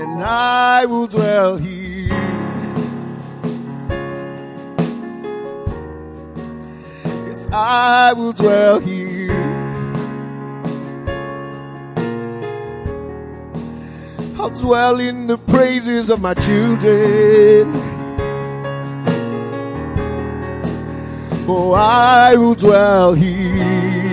And 0.00 0.22
I 0.22 0.86
will 0.86 1.06
dwell 1.06 1.56
here. 1.56 2.08
Yes, 7.26 7.48
I 7.52 8.12
will 8.12 8.32
dwell 8.32 8.78
here. 8.78 9.14
I'll 14.38 14.50
dwell 14.50 15.00
in 15.00 15.26
the 15.26 15.38
praises 15.38 16.10
of 16.10 16.20
my 16.20 16.34
children. 16.34 17.72
Oh, 21.46 21.72
I 21.72 22.36
will 22.36 22.54
dwell 22.54 23.14
here. 23.14 24.03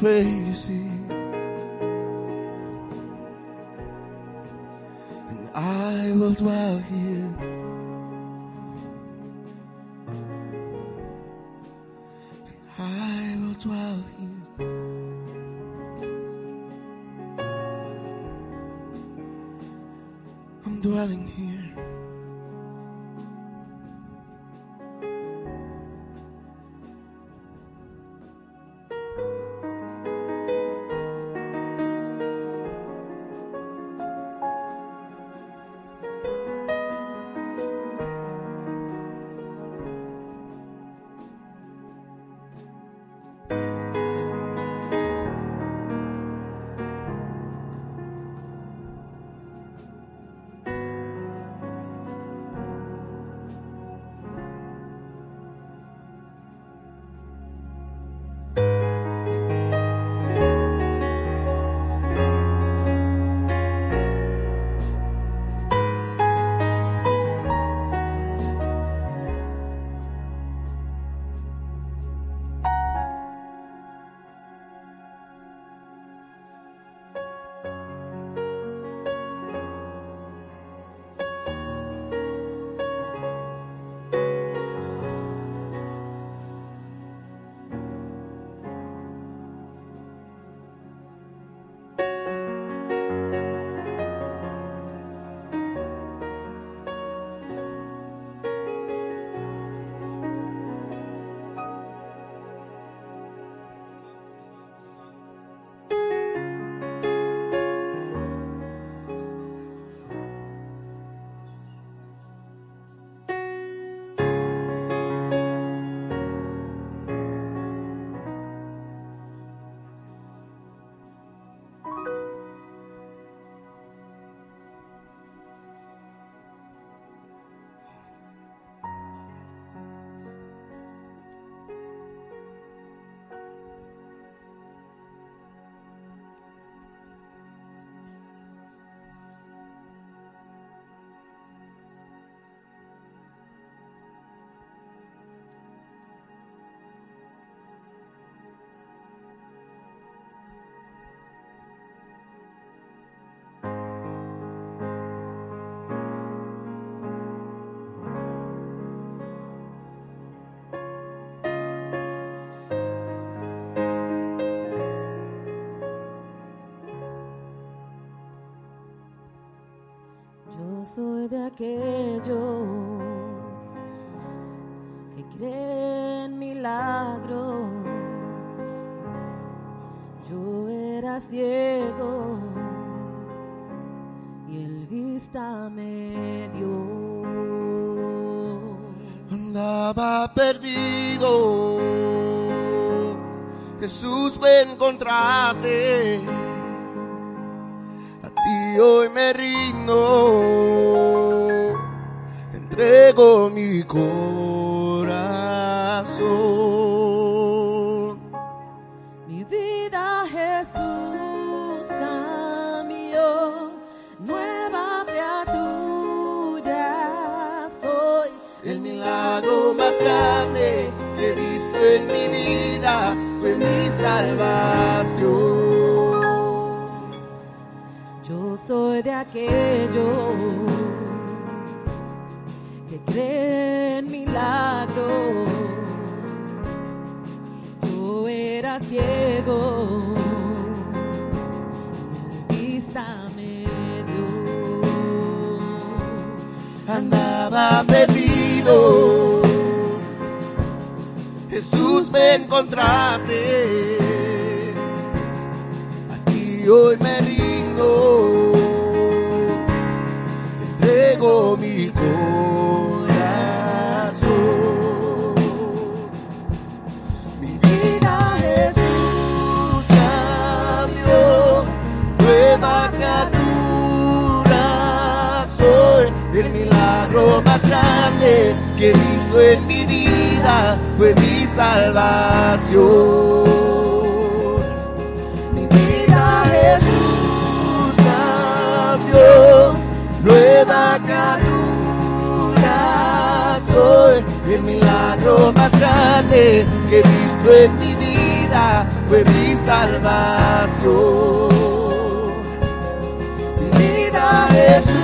Keep 0.00 0.47
soy 170.98 171.28
de 171.28 171.44
aquellos 171.44 172.66
que 175.14 175.22
creen 175.36 176.36
milagros. 176.36 177.70
Yo 180.28 180.68
era 180.68 181.20
ciego 181.20 182.40
y 184.48 184.64
él 184.64 184.86
vista 184.90 185.70
me 185.70 186.50
dio. 186.54 187.22
andaba 189.30 190.34
perdido. 190.34 191.78
Jesús 193.80 194.40
me 194.40 194.62
encontraste. 194.62 196.20
Hoy 198.80 199.08
me 199.08 199.32
rindo. 199.32 199.94
Entrego 202.54 203.50
mi 203.50 203.82
corazón. 203.82 205.08
Mi 209.26 209.42
vida 209.42 210.24
Jesús 210.30 211.86
cambió, 211.88 213.72
nueva 214.20 215.04
criatura 215.06 216.86
soy. 217.82 218.30
El 218.62 218.80
milagro 218.80 219.74
más 219.74 219.98
grande 219.98 220.92
que 221.16 221.32
he 221.32 221.34
visto 221.34 221.78
en 221.78 222.06
mi 222.06 222.28
vida 222.28 223.16
fue 223.40 223.56
mi 223.56 223.90
salvación. 223.90 225.37
Aquellos 229.28 230.04
que 232.88 232.98
creen 233.12 234.10
milagros. 234.10 235.48
Yo 237.82 238.28
era 238.28 238.80
ciego, 238.80 240.14
y 242.50 242.66
vista 242.66 243.04
me 243.36 243.66
dio. 244.08 244.28
andaba 246.88 247.84
perdido. 247.86 249.42
Jesús 251.50 252.10
me 252.10 252.34
encontraste. 252.34 253.98
A 256.14 256.30
ti 256.30 256.66
hoy 256.68 256.96
me 256.98 257.20
rindo. 257.20 258.37
Grande 278.28 278.54
que 278.76 278.92
visto 278.92 279.40
en 279.40 279.66
mi 279.66 279.86
vida 279.86 280.78
fue 280.96 281.14
mi 281.14 281.46
salvación. 281.48 282.78
Mi 285.54 285.66
vida 285.66 286.44
Jesús 286.46 287.96
cambió, 287.96 289.74
nueva 290.22 290.98
criatura 291.04 292.76
soy. 293.66 294.24
El 294.52 294.62
milagro 294.62 295.52
más 295.54 295.70
grande 295.78 296.64
que 296.88 297.00
he 297.00 297.02
visto 297.02 297.52
en 297.54 297.78
mi 297.78 297.94
vida 297.94 298.86
fue 299.08 299.24
mi 299.24 299.56
salvación. 299.56 300.88
Mi 303.60 303.70
vida 303.78 304.48
Jesús 304.50 304.97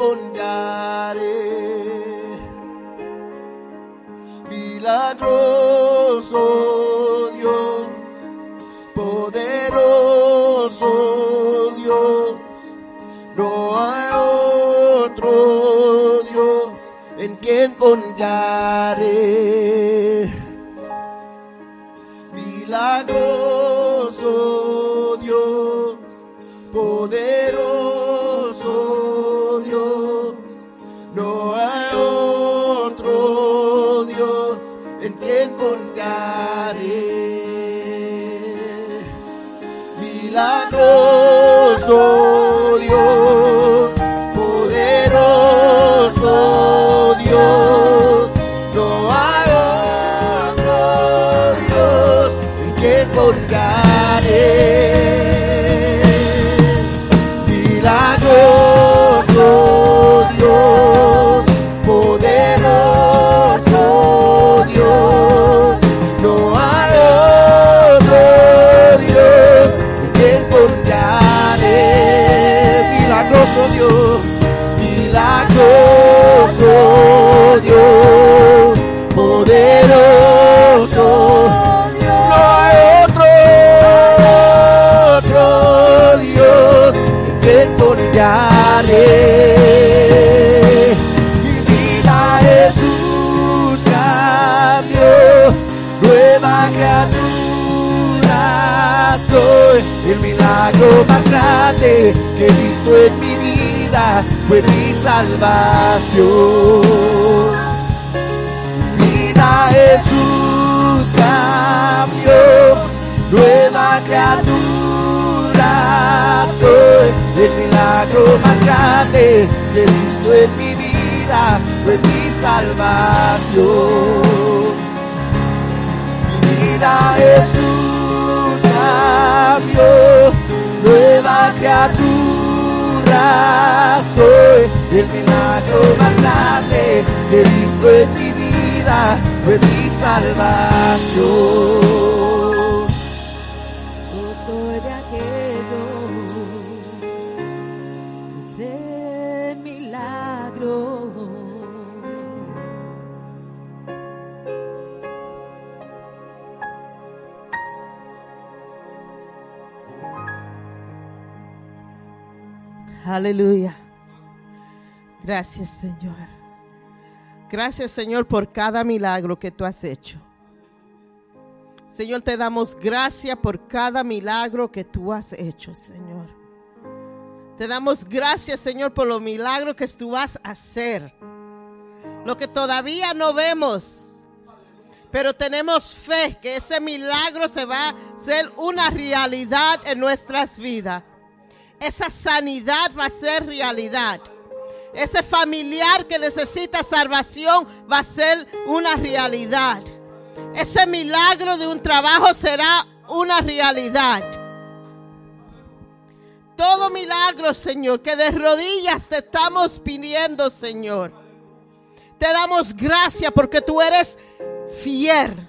confiaré. 0.00 1.20
Milagroso 4.48 6.40
Dios, 7.36 7.86
poderoso 8.94 10.88
Dios, 11.76 12.30
no 13.36 13.78
hay 13.78 14.08
otro 15.04 16.22
Dios 16.32 16.72
en 17.18 17.36
quien 17.36 17.74
confiaré 17.74 19.20
milagroso 22.70 24.28
Dios, 25.20 25.96
poderoso 26.72 27.79
Milagroso 40.80 42.78
Dios, 42.78 43.09
salvación. 105.02 106.82
Vida 108.98 109.68
Jesús 109.70 111.12
cambió, 111.16 112.40
nueva 113.30 114.00
criatura 114.04 115.72
soy. 116.58 117.08
El 117.36 117.52
milagro 117.52 118.22
más 118.44 118.58
grande 118.64 119.48
que 119.72 119.80
he 119.82 119.86
visto 119.86 120.28
en 120.34 120.50
mi 120.58 120.74
vida 120.74 121.42
fue 121.84 121.94
mi 121.98 122.22
salvación. 122.42 123.70
Vida 126.42 126.94
Jesús 127.16 128.60
cambió, 128.62 129.90
nueva 130.84 131.38
criatura 131.58 132.10
soy 134.14 134.79
el 134.92 135.06
milagro 135.06 135.96
más 135.98 136.16
grande 136.20 137.04
que 137.30 137.40
he 137.40 137.44
visto 137.44 137.90
en 137.90 138.12
mi 138.14 138.32
vida 138.32 139.16
fue 139.44 139.56
mi 139.60 139.88
salvación. 140.00 141.20
Soy 144.46 144.80
de 144.80 144.92
aquellos 144.92 146.10
de 148.58 149.56
milagros. 149.62 151.10
Aleluya. 163.06 163.76
Gracias, 165.30 165.70
Señor. 165.70 166.16
Gracias, 167.48 167.92
Señor, 167.92 168.26
por 168.26 168.50
cada 168.50 168.82
milagro 168.82 169.38
que 169.38 169.52
tú 169.52 169.64
has 169.64 169.84
hecho. 169.84 170.18
Señor, 171.88 172.20
te 172.22 172.36
damos 172.36 172.74
gracias 172.74 173.36
por 173.36 173.68
cada 173.68 174.02
milagro 174.02 174.72
que 174.72 174.82
tú 174.82 175.12
has 175.12 175.32
hecho, 175.32 175.72
Señor. 175.72 176.26
Te 177.56 177.68
damos 177.68 178.04
gracias, 178.04 178.58
Señor, 178.58 178.92
por 178.92 179.06
los 179.06 179.22
milagros 179.22 179.76
que 179.76 179.86
tú 179.86 180.10
vas 180.10 180.36
a 180.42 180.50
hacer. 180.50 181.14
Lo 182.24 182.36
que 182.36 182.48
todavía 182.48 183.14
no 183.14 183.32
vemos, 183.32 184.18
pero 185.12 185.32
tenemos 185.32 185.94
fe 185.94 186.38
que 186.42 186.56
ese 186.56 186.80
milagro 186.80 187.46
se 187.46 187.64
va 187.64 187.90
a 187.90 187.94
ser 188.18 188.50
una 188.56 188.90
realidad 188.90 189.80
en 189.84 190.00
nuestras 190.00 190.58
vidas. 190.58 191.04
Esa 191.78 192.10
sanidad 192.10 192.90
va 192.98 193.04
a 193.04 193.10
ser 193.10 193.46
realidad. 193.46 194.20
Ese 194.94 195.22
familiar 195.22 196.06
que 196.06 196.18
necesita 196.18 196.82
salvación 196.82 197.66
va 197.90 198.00
a 198.00 198.04
ser 198.04 198.46
una 198.66 198.96
realidad. 198.96 199.82
Ese 200.54 200.86
milagro 200.86 201.56
de 201.56 201.66
un 201.66 201.80
trabajo 201.80 202.34
será 202.34 202.86
una 203.08 203.40
realidad. 203.40 204.22
Todo 206.56 206.90
milagro, 206.90 207.54
Señor, 207.54 208.02
que 208.02 208.16
de 208.16 208.30
rodillas 208.32 209.08
te 209.08 209.18
estamos 209.18 209.80
pidiendo, 209.80 210.50
Señor. 210.50 211.12
Te 212.18 212.26
damos 212.26 212.76
gracias 212.76 213.32
porque 213.32 213.62
tú 213.62 213.80
eres 213.80 214.18
fiel. 214.82 215.48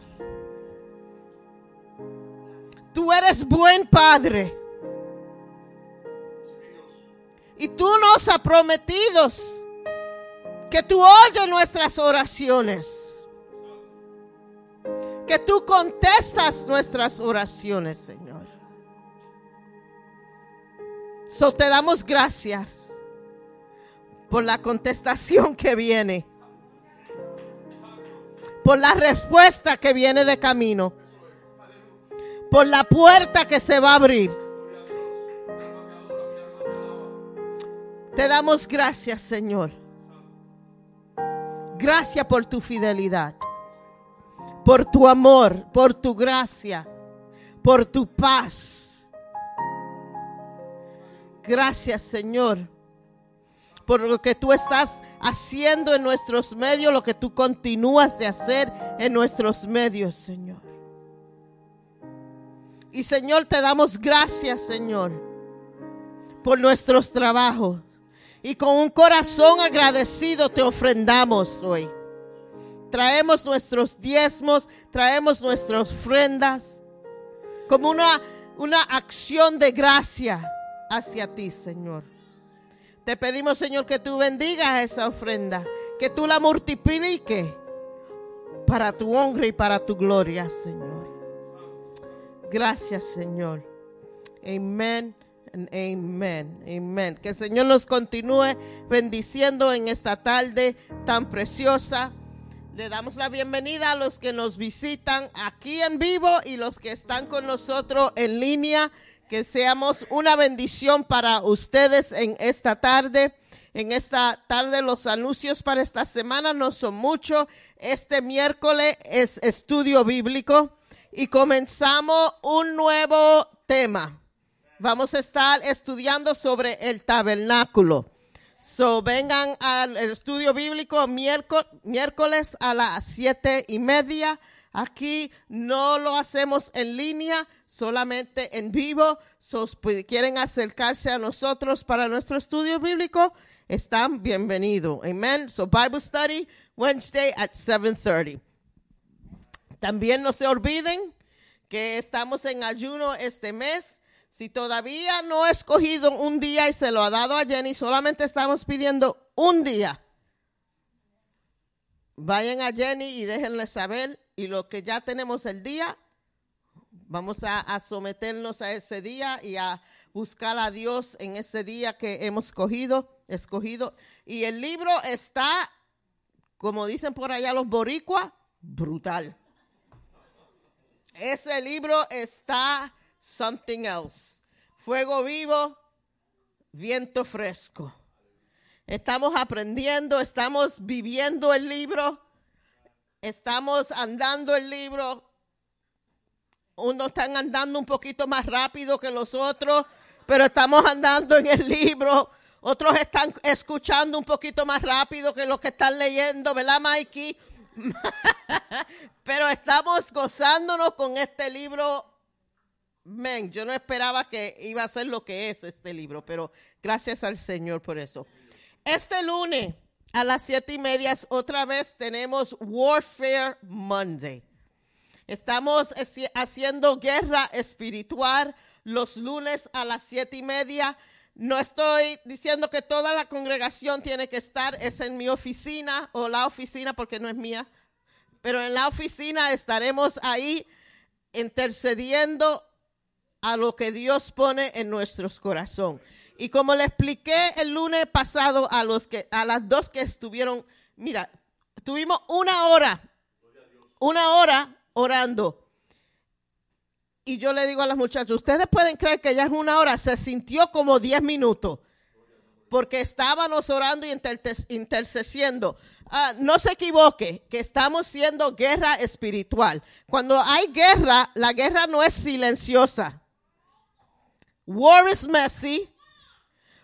Tú 2.94 3.12
eres 3.12 3.46
buen 3.46 3.88
Padre. 3.88 4.61
Y 7.62 7.68
tú 7.68 7.88
nos 8.00 8.28
has 8.28 8.40
prometido 8.40 9.28
que 10.72 10.82
tú 10.82 11.00
oyes 11.00 11.48
nuestras 11.48 12.00
oraciones. 12.00 13.24
Que 15.28 15.38
tú 15.38 15.64
contestas 15.64 16.66
nuestras 16.66 17.20
oraciones, 17.20 18.00
Señor. 18.00 18.48
So 21.30 21.52
te 21.52 21.70
damos 21.70 22.04
gracias 22.04 22.92
por 24.28 24.44
la 24.44 24.60
contestación 24.60 25.56
que 25.56 25.76
viene. 25.76 26.26
Por 28.64 28.80
la 28.80 28.96
respuesta 28.96 29.78
que 29.78 29.94
viene 29.94 30.26
de 30.26 30.40
camino. 30.40 30.94
Por 32.50 32.66
la 32.66 32.86
puerta 32.86 33.48
que 33.48 33.60
se 33.60 33.80
va 33.80 33.92
a 33.92 33.96
abrir. 33.98 34.51
Te 38.16 38.28
damos 38.28 38.68
gracias, 38.68 39.22
Señor. 39.22 39.72
Gracias 41.78 42.26
por 42.26 42.46
tu 42.46 42.62
fidelidad, 42.62 43.34
por 44.64 44.86
tu 44.86 45.08
amor, 45.08 45.66
por 45.72 45.94
tu 45.94 46.14
gracia, 46.14 46.88
por 47.64 47.86
tu 47.86 48.06
paz. 48.06 49.10
Gracias, 51.42 52.04
Señor, 52.04 52.60
por 53.86 54.02
lo 54.02 54.22
que 54.22 54.36
tú 54.36 54.54
estás 54.54 55.02
haciendo 55.20 55.96
en 55.96 56.04
nuestros 56.04 56.56
medios, 56.56 56.94
lo 56.94 57.02
que 57.02 57.16
tú 57.16 57.34
continúas 57.34 58.20
de 58.20 58.28
hacer 58.28 58.72
en 59.00 59.12
nuestros 59.14 59.66
medios, 59.66 60.14
Señor. 60.14 60.62
Y 62.92 63.04
Señor, 63.04 63.46
te 63.46 63.60
damos 63.60 63.98
gracias, 63.98 64.62
Señor, 64.62 65.12
por 66.44 66.60
nuestros 66.60 67.12
trabajos. 67.12 67.80
Y 68.44 68.56
con 68.56 68.76
un 68.76 68.90
corazón 68.90 69.60
agradecido 69.60 70.50
te 70.50 70.62
ofrendamos 70.62 71.62
hoy. 71.62 71.90
Traemos 72.90 73.46
nuestros 73.46 74.00
diezmos, 74.00 74.68
traemos 74.92 75.42
nuestras 75.42 75.92
ofrendas 75.92 76.82
como 77.70 77.90
una, 77.90 78.22
una 78.58 78.82
acción 78.82 79.58
de 79.60 79.72
gracia 79.72 80.52
hacia 80.90 81.34
ti, 81.34 81.50
Señor. 81.50 82.04
Te 83.06 83.16
pedimos, 83.16 83.58
Señor, 83.58 83.86
que 83.86 83.98
tú 83.98 84.18
bendigas 84.18 84.84
esa 84.84 85.08
ofrenda, 85.08 85.66
que 86.00 86.10
tú 86.10 86.28
la 86.28 86.40
multipliques 86.40 87.48
para 88.68 88.92
tu 88.92 89.16
honra 89.16 89.48
y 89.48 89.52
para 89.52 89.84
tu 89.86 89.96
gloria, 89.96 90.50
Señor. 90.50 91.10
Gracias, 92.52 93.06
Señor. 93.06 93.64
Amén. 94.44 95.16
Amen, 95.54 96.64
amén. 96.66 97.20
Que 97.22 97.30
el 97.30 97.36
Señor 97.36 97.66
nos 97.66 97.86
continúe 97.86 98.56
bendiciendo 98.90 99.74
en 99.74 99.90
esta 99.90 100.16
tarde 100.16 100.78
tan 101.06 101.30
preciosa. 101.30 102.14
Le 102.78 102.88
damos 102.88 103.18
la 103.18 103.28
bienvenida 103.28 103.92
a 103.92 103.96
los 103.96 104.18
que 104.18 104.32
nos 104.32 104.56
visitan 104.56 105.30
aquí 105.34 105.82
en 105.82 106.00
vivo 106.00 106.38
y 106.46 106.56
los 106.56 106.80
que 106.80 106.94
están 106.94 107.28
con 107.28 107.48
nosotros 107.48 108.14
en 108.16 108.40
línea. 108.40 108.94
Que 109.30 109.44
seamos 109.44 110.06
una 110.10 110.38
bendición 110.38 111.04
para 111.04 111.42
ustedes 111.42 112.14
en 112.14 112.38
esta 112.40 112.80
tarde. 112.80 113.36
En 113.74 113.92
esta 113.92 114.42
tarde 114.48 114.82
los 114.82 115.06
anuncios 115.06 115.64
para 115.64 115.82
esta 115.82 116.06
semana 116.06 116.54
no 116.54 116.72
son 116.72 116.96
muchos. 116.96 117.48
Este 117.76 118.22
miércoles 118.22 118.98
es 119.04 119.38
estudio 119.40 120.06
bíblico 120.06 120.78
y 121.12 121.28
comenzamos 121.28 122.36
un 122.42 122.78
nuevo 122.78 123.50
tema 123.66 124.21
vamos 124.82 125.14
a 125.14 125.20
estar 125.20 125.62
estudiando 125.64 126.34
sobre 126.34 126.74
el 126.90 127.04
tabernáculo. 127.04 128.10
So, 128.60 129.02
vengan 129.02 129.56
al 129.60 129.96
estudio 129.98 130.54
bíblico 130.54 131.08
miércoles, 131.08 132.58
a 132.60 132.74
las 132.74 133.06
siete 133.06 133.64
y 133.68 133.80
media. 133.80 134.40
Aquí 134.74 135.32
no 135.50 136.00
lo 136.00 136.16
hacemos 136.16 136.72
en 136.74 136.96
línea, 136.96 137.48
solamente 137.66 138.58
en 138.58 138.72
vivo. 138.72 139.20
So, 139.40 139.68
si 139.68 140.04
quieren 140.04 140.38
acercarse 140.38 141.10
a 141.12 141.18
nosotros 141.18 141.84
para 141.84 142.08
nuestro 142.08 142.38
estudio 142.38 142.80
bíblico, 142.80 143.34
están 143.68 144.22
bienvenidos. 144.24 145.00
Amen. 145.04 145.50
So, 145.50 145.68
Bible 145.68 146.02
study 146.02 146.48
Wednesday 146.76 147.34
at 147.38 147.54
7:30. 147.54 148.40
También 149.80 150.22
no 150.22 150.34
se 150.34 150.48
olviden 150.48 151.14
que 151.68 151.98
estamos 151.98 152.46
en 152.46 152.64
ayuno 152.64 153.14
este 153.16 153.54
mes. 153.54 154.01
Si 154.32 154.48
todavía 154.48 155.22
no 155.24 155.46
he 155.46 155.52
escogido 155.52 156.10
un 156.10 156.40
día 156.40 156.70
y 156.70 156.74
se 156.74 156.90
lo 156.92 157.04
ha 157.04 157.10
dado 157.10 157.36
a 157.36 157.46
Jenny, 157.46 157.74
solamente 157.74 158.24
estamos 158.24 158.64
pidiendo 158.64 159.30
un 159.36 159.62
día. 159.62 160.02
Vayan 162.16 162.62
a 162.62 162.72
Jenny 162.72 163.10
y 163.22 163.26
déjenle 163.26 163.68
saber. 163.68 164.18
Y 164.38 164.48
lo 164.48 164.70
que 164.70 164.84
ya 164.84 165.02
tenemos 165.02 165.46
el 165.46 165.62
día, 165.62 165.98
vamos 166.92 167.44
a, 167.44 167.78
someternos 167.82 168.62
a 168.62 168.72
ese 168.72 169.02
día 169.02 169.42
y 169.44 169.58
a 169.58 169.82
buscar 170.14 170.58
a 170.58 170.72
Dios 170.72 171.18
en 171.20 171.36
ese 171.36 171.66
día 171.66 171.98
que 171.98 172.26
hemos 172.26 172.48
escogido, 172.48 173.22
escogido. 173.28 173.96
Y 174.26 174.46
el 174.46 174.62
libro 174.62 174.92
está, 175.04 175.70
como 176.58 176.86
dicen 176.86 177.14
por 177.14 177.34
allá 177.34 177.52
los 177.52 177.68
boricuas, 177.68 178.32
brutal. 178.62 179.36
Ese 181.16 181.60
libro 181.62 182.10
está 182.10 182.94
something 183.22 183.86
else. 183.86 184.42
Fuego 184.78 185.24
vivo, 185.24 185.78
viento 186.72 187.24
fresco. 187.24 187.94
Estamos 188.88 189.34
aprendiendo, 189.36 190.20
estamos 190.20 190.86
viviendo 190.86 191.54
el 191.54 191.70
libro, 191.70 192.20
estamos 193.22 193.92
andando 193.92 194.56
el 194.56 194.70
libro. 194.70 195.24
Unos 196.76 197.08
están 197.08 197.38
andando 197.38 197.80
un 197.80 197.86
poquito 197.86 198.28
más 198.28 198.46
rápido 198.46 198.98
que 199.00 199.12
los 199.12 199.34
otros, 199.36 199.86
pero 200.26 200.46
estamos 200.46 200.84
andando 200.86 201.38
en 201.38 201.48
el 201.48 201.68
libro. 201.70 202.32
Otros 202.62 203.00
están 203.00 203.34
escuchando 203.44 204.18
un 204.18 204.26
poquito 204.26 204.66
más 204.66 204.82
rápido 204.82 205.34
que 205.34 205.46
los 205.46 205.60
que 205.60 205.70
están 205.70 205.98
leyendo, 205.98 206.54
¿verdad, 206.54 206.82
Mikey? 206.82 207.38
pero 209.24 209.48
estamos 209.48 210.12
gozándonos 210.12 210.96
con 210.96 211.18
este 211.18 211.50
libro. 211.50 212.11
Men, 213.04 213.52
yo 213.52 213.66
no 213.66 213.74
esperaba 213.74 214.30
que 214.30 214.56
iba 214.62 214.84
a 214.84 214.88
ser 214.88 215.08
lo 215.08 215.26
que 215.26 215.50
es 215.50 215.64
este 215.64 215.94
libro, 215.94 216.24
pero 216.26 216.52
gracias 216.84 217.24
al 217.24 217.38
Señor 217.38 217.82
por 217.82 217.98
eso. 217.98 218.28
Este 218.86 219.24
lunes 219.24 219.74
a 220.14 220.24
las 220.24 220.44
siete 220.44 220.74
y 220.74 220.78
media 220.80 221.14
otra 221.30 221.66
vez 221.66 221.96
tenemos 221.98 222.56
Warfare 222.60 223.58
Monday. 223.64 224.44
Estamos 225.26 225.96
haci- 225.96 226.30
haciendo 226.36 226.98
guerra 227.00 227.50
espiritual 227.54 228.54
los 228.84 229.18
lunes 229.18 229.70
a 229.74 229.86
las 229.86 230.04
siete 230.04 230.38
y 230.38 230.44
media. 230.44 230.98
No 231.34 231.58
estoy 231.58 232.20
diciendo 232.26 232.70
que 232.70 232.82
toda 232.82 233.14
la 233.16 233.30
congregación 233.30 234.02
tiene 234.04 234.28
que 234.28 234.38
estar, 234.38 234.78
es 234.82 235.00
en 235.00 235.16
mi 235.16 235.30
oficina 235.30 236.10
o 236.12 236.28
la 236.28 236.46
oficina 236.46 236.94
porque 236.94 237.20
no 237.20 237.30
es 237.30 237.36
mía, 237.36 237.66
pero 238.42 238.62
en 238.62 238.74
la 238.74 238.88
oficina 238.88 239.54
estaremos 239.54 240.20
ahí 240.22 240.68
intercediendo 241.32 242.68
a 243.42 243.58
lo 243.58 243.76
que 243.76 243.92
Dios 243.92 244.32
pone 244.32 244.72
en 244.76 244.90
nuestros 244.90 245.40
corazones. 245.40 246.02
Y 246.38 246.50
como 246.50 246.74
le 246.74 246.86
expliqué 246.86 247.50
el 247.58 247.74
lunes 247.74 248.06
pasado 248.08 248.72
a 248.72 248.84
los 248.84 249.08
que 249.08 249.28
a 249.32 249.46
las 249.46 249.68
dos 249.68 249.90
que 249.90 250.02
estuvieron, 250.02 250.66
mira, 250.96 251.30
tuvimos 251.84 252.20
una 252.30 252.68
hora, 252.68 253.02
una 254.00 254.30
hora 254.36 254.76
orando. 254.94 255.68
Y 257.24 257.38
yo 257.38 257.54
le 257.54 257.68
digo 257.68 257.82
a 257.82 257.88
las 257.88 257.98
muchachas, 257.98 258.32
ustedes 258.32 258.66
pueden 258.68 258.98
creer 258.98 259.22
que 259.22 259.36
ya 259.36 259.44
es 259.46 259.52
una 259.52 259.80
hora, 259.80 259.98
se 259.98 260.18
sintió 260.18 260.72
como 260.72 261.00
10 261.00 261.22
minutos. 261.22 261.80
Porque 262.70 263.02
estábamos 263.02 263.70
orando 263.70 264.08
y 264.08 264.20
intercediendo. 264.70 265.76
Ah, 266.06 266.34
no 266.40 266.58
se 266.58 266.72
equivoque, 266.72 267.46
que 267.50 267.60
estamos 267.60 268.08
haciendo 268.08 268.56
guerra 268.56 268.96
espiritual. 268.96 269.84
Cuando 270.08 270.40
hay 270.40 270.68
guerra, 270.68 271.30
la 271.36 271.52
guerra 271.52 271.86
no 271.86 272.02
es 272.02 272.14
silenciosa. 272.14 273.21
War 274.76 275.08
is 275.08 275.28
messy. 275.28 275.90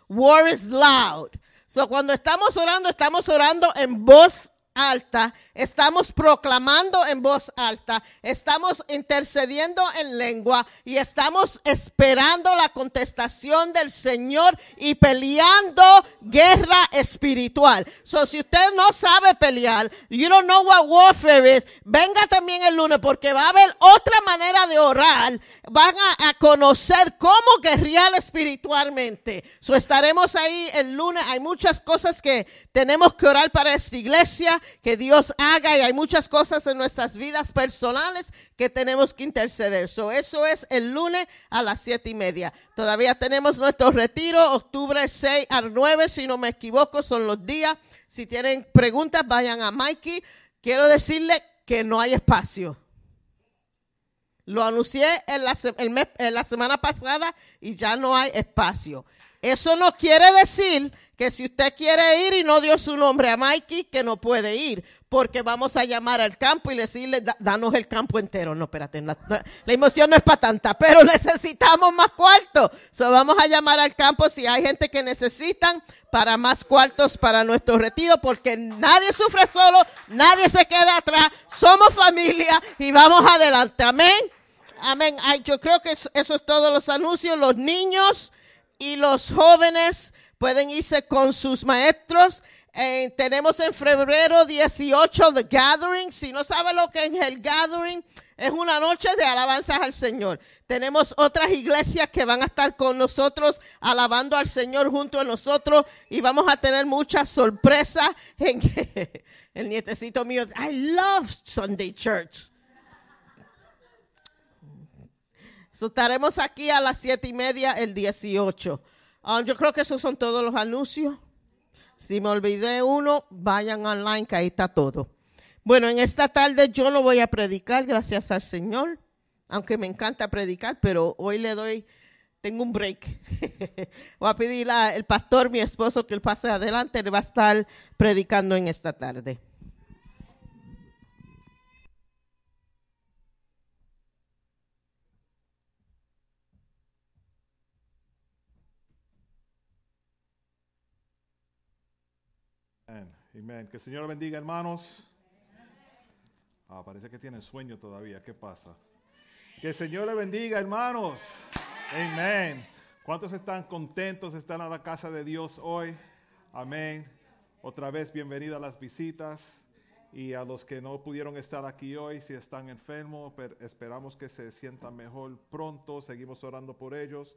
War 0.09 0.47
is 0.47 0.71
loud. 0.71 1.39
So 1.67 1.87
cuando 1.87 2.13
estamos 2.13 2.55
orando, 2.57 2.89
estamos 2.89 3.27
orando 3.29 3.67
en 3.75 4.05
voz 4.05 4.51
alta, 4.77 5.33
estamos 5.53 6.11
proclamando 6.11 7.03
en 7.07 7.21
voz 7.21 7.51
alta, 7.55 8.03
estamos 8.21 8.83
intercediendo 8.87 9.83
en 9.99 10.17
lengua 10.17 10.65
y 10.85 10.97
estamos 10.97 11.59
esperando 11.63 12.55
la 12.55 12.69
contestación 12.69 13.73
del 13.73 13.89
Señor 13.91 14.57
y 14.77 14.95
peleando 14.95 15.83
guerra 16.21 16.87
espiritual. 16.91 17.85
So 18.03 18.25
si 18.25 18.39
usted 18.39 18.73
no 18.75 18.93
sabe 18.93 19.33
pelear, 19.35 19.89
you 20.09 20.29
don't 20.29 20.45
know 20.45 20.63
what 20.63 20.87
warfare 20.87 21.57
is, 21.57 21.65
venga 21.83 22.27
también 22.27 22.61
el 22.63 22.75
lunes 22.75 22.99
porque 22.99 23.33
va 23.33 23.45
a 23.45 23.49
haber 23.49 23.75
otra 23.79 24.21
manera 24.21 24.67
de 24.67 24.77
orar, 24.77 25.39
van 25.71 25.95
a, 25.97 26.29
a 26.29 26.33
conocer 26.35 27.17
cómo 27.17 27.57
guerrear 27.61 28.13
espiritualmente. 28.15 29.43
So 29.59 29.75
estaremos 29.75 30.35
ahí 30.35 30.69
el 30.75 30.93
lunes, 30.93 31.23
hay 31.27 31.39
muchas 31.39 31.81
cosas 31.81 32.21
que 32.21 32.45
tenemos 32.71 33.15
que 33.15 33.27
orar 33.27 33.51
para 33.51 33.73
esta 33.73 33.97
iglesia, 33.97 34.61
que 34.81 34.97
Dios 34.97 35.33
haga 35.37 35.77
y 35.77 35.81
hay 35.81 35.93
muchas 35.93 36.29
cosas 36.29 36.65
en 36.67 36.77
nuestras 36.77 37.17
vidas 37.17 37.51
personales 37.51 38.27
que 38.55 38.69
tenemos 38.69 39.13
que 39.13 39.23
interceder. 39.23 39.87
So, 39.87 40.11
eso 40.11 40.45
es 40.45 40.67
el 40.69 40.93
lunes 40.93 41.27
a 41.49 41.63
las 41.63 41.81
siete 41.81 42.09
y 42.09 42.13
media. 42.13 42.53
Todavía 42.75 43.15
tenemos 43.15 43.57
nuestro 43.57 43.91
retiro, 43.91 44.53
octubre 44.53 45.07
6 45.07 45.47
al 45.49 45.73
9, 45.73 46.09
si 46.09 46.27
no 46.27 46.37
me 46.37 46.49
equivoco, 46.49 47.01
son 47.01 47.27
los 47.27 47.45
días. 47.45 47.77
Si 48.07 48.25
tienen 48.25 48.67
preguntas, 48.73 49.23
vayan 49.25 49.61
a 49.61 49.71
Mikey. 49.71 50.23
Quiero 50.61 50.87
decirle 50.87 51.43
que 51.65 51.83
no 51.83 51.99
hay 51.99 52.13
espacio. 52.13 52.77
Lo 54.45 54.63
anuncié 54.63 55.05
en 55.27 55.43
la, 55.43 55.57
en 56.17 56.33
la 56.33 56.43
semana 56.45 56.79
pasada 56.79 57.35
y 57.59 57.75
ya 57.75 57.97
no 57.97 58.15
hay 58.15 58.31
espacio. 58.33 59.05
Eso 59.51 59.75
no 59.75 59.91
quiere 59.95 60.31
decir 60.33 60.91
que 61.17 61.31
si 61.31 61.45
usted 61.45 61.73
quiere 61.75 62.27
ir 62.27 62.33
y 62.33 62.43
no 62.43 62.61
dio 62.61 62.77
su 62.77 62.95
nombre 62.95 63.29
a 63.29 63.37
Mikey, 63.37 63.85
que 63.85 64.03
no 64.03 64.17
puede 64.17 64.55
ir, 64.55 64.83
porque 65.09 65.41
vamos 65.41 65.75
a 65.75 65.83
llamar 65.83 66.21
al 66.21 66.37
campo 66.37 66.69
y 66.71 66.75
decirle, 66.77 67.21
"Da- 67.21 67.35
danos 67.39 67.73
el 67.73 67.87
campo 67.87 68.19
entero. 68.19 68.53
No, 68.53 68.65
espérate, 68.65 69.01
la- 69.01 69.17
la 69.65 69.73
emoción 69.73 70.09
no 70.11 70.15
es 70.15 70.21
para 70.21 70.39
tanta, 70.39 70.73
pero 70.77 70.99
necesitamos 71.03 71.91
más 71.93 72.09
cuartos. 72.11 72.69
So, 72.91 73.09
vamos 73.09 73.35
a 73.39 73.47
llamar 73.47 73.79
al 73.79 73.95
campo 73.95 74.29
si 74.29 74.45
hay 74.45 74.61
gente 74.63 74.89
que 74.89 75.01
necesitan 75.01 75.81
para 76.11 76.37
más 76.37 76.63
cuartos 76.63 77.17
para 77.17 77.43
nuestro 77.43 77.77
retiro, 77.79 78.17
porque 78.21 78.55
nadie 78.57 79.11
sufre 79.13 79.47
solo, 79.47 79.79
nadie 80.09 80.49
se 80.49 80.65
queda 80.67 80.97
atrás, 80.97 81.29
somos 81.49 81.93
familia 81.95 82.61
y 82.77 82.91
vamos 82.91 83.21
adelante. 83.29 83.83
Amén. 83.83 84.11
Amén. 84.81 85.15
Ay, 85.23 85.41
yo 85.43 85.59
creo 85.59 85.81
que 85.81 85.93
eso, 85.93 86.09
eso 86.13 86.35
es 86.35 86.45
todos 86.45 86.71
los 86.71 86.87
anuncios. 86.89 87.35
Los 87.39 87.55
niños 87.55 88.31
y 88.77 88.95
los 88.95 89.31
jóvenes 89.31 90.13
pueden 90.37 90.69
irse 90.69 91.03
con 91.03 91.33
sus 91.33 91.65
maestros. 91.65 92.43
Eh, 92.73 93.13
tenemos 93.17 93.59
en 93.59 93.73
febrero 93.73 94.45
18 94.45 95.33
The 95.33 95.43
Gathering. 95.43 96.11
Si 96.11 96.31
no 96.31 96.43
sabe 96.43 96.73
lo 96.73 96.89
que 96.89 97.05
es 97.05 97.13
el 97.13 97.41
Gathering, 97.41 98.03
es 98.37 98.51
una 98.51 98.79
noche 98.79 99.09
de 99.17 99.25
alabanzas 99.25 99.79
al 99.79 99.93
Señor. 99.93 100.39
Tenemos 100.67 101.13
otras 101.17 101.51
iglesias 101.51 102.09
que 102.09 102.23
van 102.23 102.43
a 102.43 102.45
estar 102.45 102.75
con 102.75 102.97
nosotros 102.97 103.59
alabando 103.79 104.37
al 104.37 104.47
Señor 104.47 104.91
junto 104.91 105.19
a 105.19 105.23
nosotros 105.23 105.85
y 106.07 106.21
vamos 106.21 106.45
a 106.47 106.57
tener 106.57 106.85
muchas 106.85 107.29
sorpresas. 107.29 108.09
En 108.37 108.59
el 109.55 109.69
nietecito 109.69 110.23
mío, 110.23 110.43
I 110.55 110.91
love 110.91 111.31
Sunday 111.43 111.93
Church. 111.93 112.51
Estaremos 115.85 116.39
aquí 116.39 116.69
a 116.69 116.81
las 116.81 116.97
siete 116.97 117.27
y 117.27 117.33
media 117.33 117.73
el 117.73 117.93
18. 117.93 118.81
Ah, 119.23 119.41
yo 119.45 119.55
creo 119.55 119.73
que 119.73 119.81
esos 119.81 120.01
son 120.01 120.17
todos 120.17 120.43
los 120.43 120.55
anuncios. 120.55 121.15
Si 121.97 122.21
me 122.21 122.29
olvidé 122.29 122.81
uno, 122.81 123.25
vayan 123.29 123.85
online 123.85 124.25
que 124.25 124.35
ahí 124.35 124.47
está 124.47 124.67
todo. 124.67 125.09
Bueno, 125.63 125.89
en 125.89 125.99
esta 125.99 126.27
tarde 126.27 126.69
yo 126.69 126.89
no 126.91 127.03
voy 127.03 127.19
a 127.19 127.27
predicar, 127.27 127.85
gracias 127.85 128.31
al 128.31 128.41
Señor, 128.41 128.99
aunque 129.49 129.77
me 129.77 129.87
encanta 129.87 130.29
predicar, 130.29 130.79
pero 130.79 131.15
hoy 131.17 131.39
le 131.39 131.55
doy, 131.55 131.85
tengo 132.39 132.63
un 132.63 132.71
break. 132.71 133.05
voy 134.19 134.29
a 134.29 134.35
pedir 134.35 134.71
al 134.71 135.03
pastor, 135.03 135.49
mi 135.49 135.59
esposo, 135.59 136.07
que 136.07 136.13
él 136.13 136.21
pase 136.21 136.49
adelante, 136.49 136.99
él 136.99 137.13
va 137.13 137.17
a 137.17 137.21
estar 137.21 137.67
predicando 137.97 138.55
en 138.55 138.67
esta 138.67 138.93
tarde. 138.93 139.39
Amén. 153.37 153.67
Que 153.67 153.77
el 153.77 153.81
Señor 153.81 154.07
bendiga, 154.07 154.37
hermanos. 154.37 155.07
Ah, 156.67 156.83
parece 156.83 157.09
que 157.09 157.19
tienen 157.19 157.41
sueño 157.41 157.77
todavía. 157.77 158.21
¿Qué 158.21 158.33
pasa? 158.33 158.75
Que 159.61 159.69
el 159.69 159.73
Señor 159.73 160.07
le 160.07 160.15
bendiga, 160.15 160.59
hermanos. 160.59 161.21
Amén. 161.93 162.65
¿Cuántos 163.03 163.31
están 163.33 163.63
contentos 163.63 164.33
estar 164.33 164.59
a 164.61 164.67
la 164.67 164.81
casa 164.83 165.09
de 165.11 165.23
Dios 165.23 165.59
hoy? 165.63 165.95
Amén. 166.51 167.05
Otra 167.61 167.91
vez, 167.91 168.11
bienvenida 168.11 168.57
a 168.57 168.59
las 168.59 168.79
visitas. 168.79 169.61
Y 170.11 170.33
a 170.33 170.43
los 170.43 170.63
que 170.65 170.81
no 170.81 171.01
pudieron 171.03 171.37
estar 171.37 171.65
aquí 171.65 171.95
hoy, 171.95 172.21
si 172.21 172.33
están 172.33 172.69
enfermos, 172.69 173.33
per- 173.33 173.57
esperamos 173.59 174.15
que 174.17 174.29
se 174.29 174.51
sientan 174.51 174.95
mejor 174.95 175.37
pronto. 175.49 176.01
Seguimos 176.01 176.43
orando 176.43 176.75
por 176.75 176.95
ellos 176.95 177.35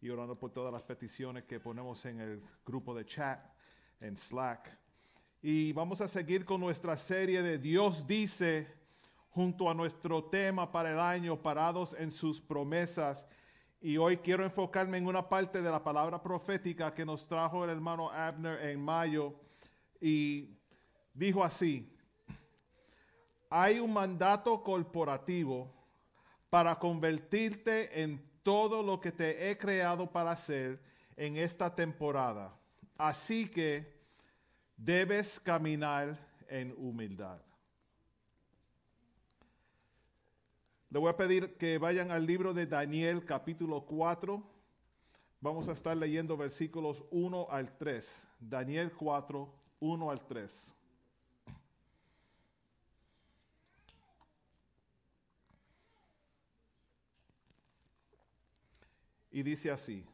y 0.00 0.10
orando 0.10 0.38
por 0.38 0.52
todas 0.52 0.72
las 0.72 0.82
peticiones 0.82 1.44
que 1.44 1.58
ponemos 1.58 2.04
en 2.04 2.20
el 2.20 2.42
grupo 2.64 2.94
de 2.94 3.04
chat, 3.04 3.44
en 4.00 4.16
Slack. 4.16 4.78
Y 5.42 5.72
vamos 5.72 6.02
a 6.02 6.08
seguir 6.08 6.44
con 6.44 6.60
nuestra 6.60 6.98
serie 6.98 7.40
de 7.40 7.56
Dios 7.56 8.06
dice, 8.06 8.66
junto 9.30 9.70
a 9.70 9.74
nuestro 9.74 10.24
tema 10.24 10.70
para 10.70 10.92
el 10.92 11.00
año, 11.00 11.40
parados 11.40 11.96
en 11.98 12.12
sus 12.12 12.42
promesas. 12.42 13.26
Y 13.80 13.96
hoy 13.96 14.18
quiero 14.18 14.44
enfocarme 14.44 14.98
en 14.98 15.06
una 15.06 15.26
parte 15.26 15.62
de 15.62 15.70
la 15.70 15.82
palabra 15.82 16.22
profética 16.22 16.92
que 16.92 17.06
nos 17.06 17.26
trajo 17.26 17.64
el 17.64 17.70
hermano 17.70 18.10
Abner 18.10 18.68
en 18.68 18.84
mayo. 18.84 19.34
Y 19.98 20.58
dijo 21.14 21.42
así, 21.42 21.90
hay 23.48 23.80
un 23.80 23.94
mandato 23.94 24.62
corporativo 24.62 25.72
para 26.50 26.78
convertirte 26.78 28.02
en 28.02 28.22
todo 28.42 28.82
lo 28.82 29.00
que 29.00 29.10
te 29.10 29.50
he 29.50 29.56
creado 29.56 30.12
para 30.12 30.32
hacer 30.32 30.82
en 31.16 31.38
esta 31.38 31.74
temporada. 31.74 32.54
Así 32.98 33.48
que 33.48 33.99
debes 34.84 35.38
caminar 35.40 36.18
en 36.48 36.74
humildad. 36.76 37.40
Le 40.90 40.98
voy 40.98 41.10
a 41.10 41.16
pedir 41.16 41.56
que 41.56 41.78
vayan 41.78 42.10
al 42.10 42.26
libro 42.26 42.52
de 42.52 42.66
Daniel 42.66 43.24
capítulo 43.24 43.86
4, 43.86 44.42
Vamos 45.42 45.70
a 45.70 45.72
estar 45.72 45.96
leyendo 45.96 46.36
versículos 46.36 47.02
1 47.10 47.46
al 47.50 47.74
3. 47.78 48.28
Daniel 48.38 48.92
4, 48.92 49.50
1 49.80 50.10
al 50.10 50.26
3. 50.26 50.74
Y 59.32 59.42
dice 59.42 59.70
así, 59.70 60.04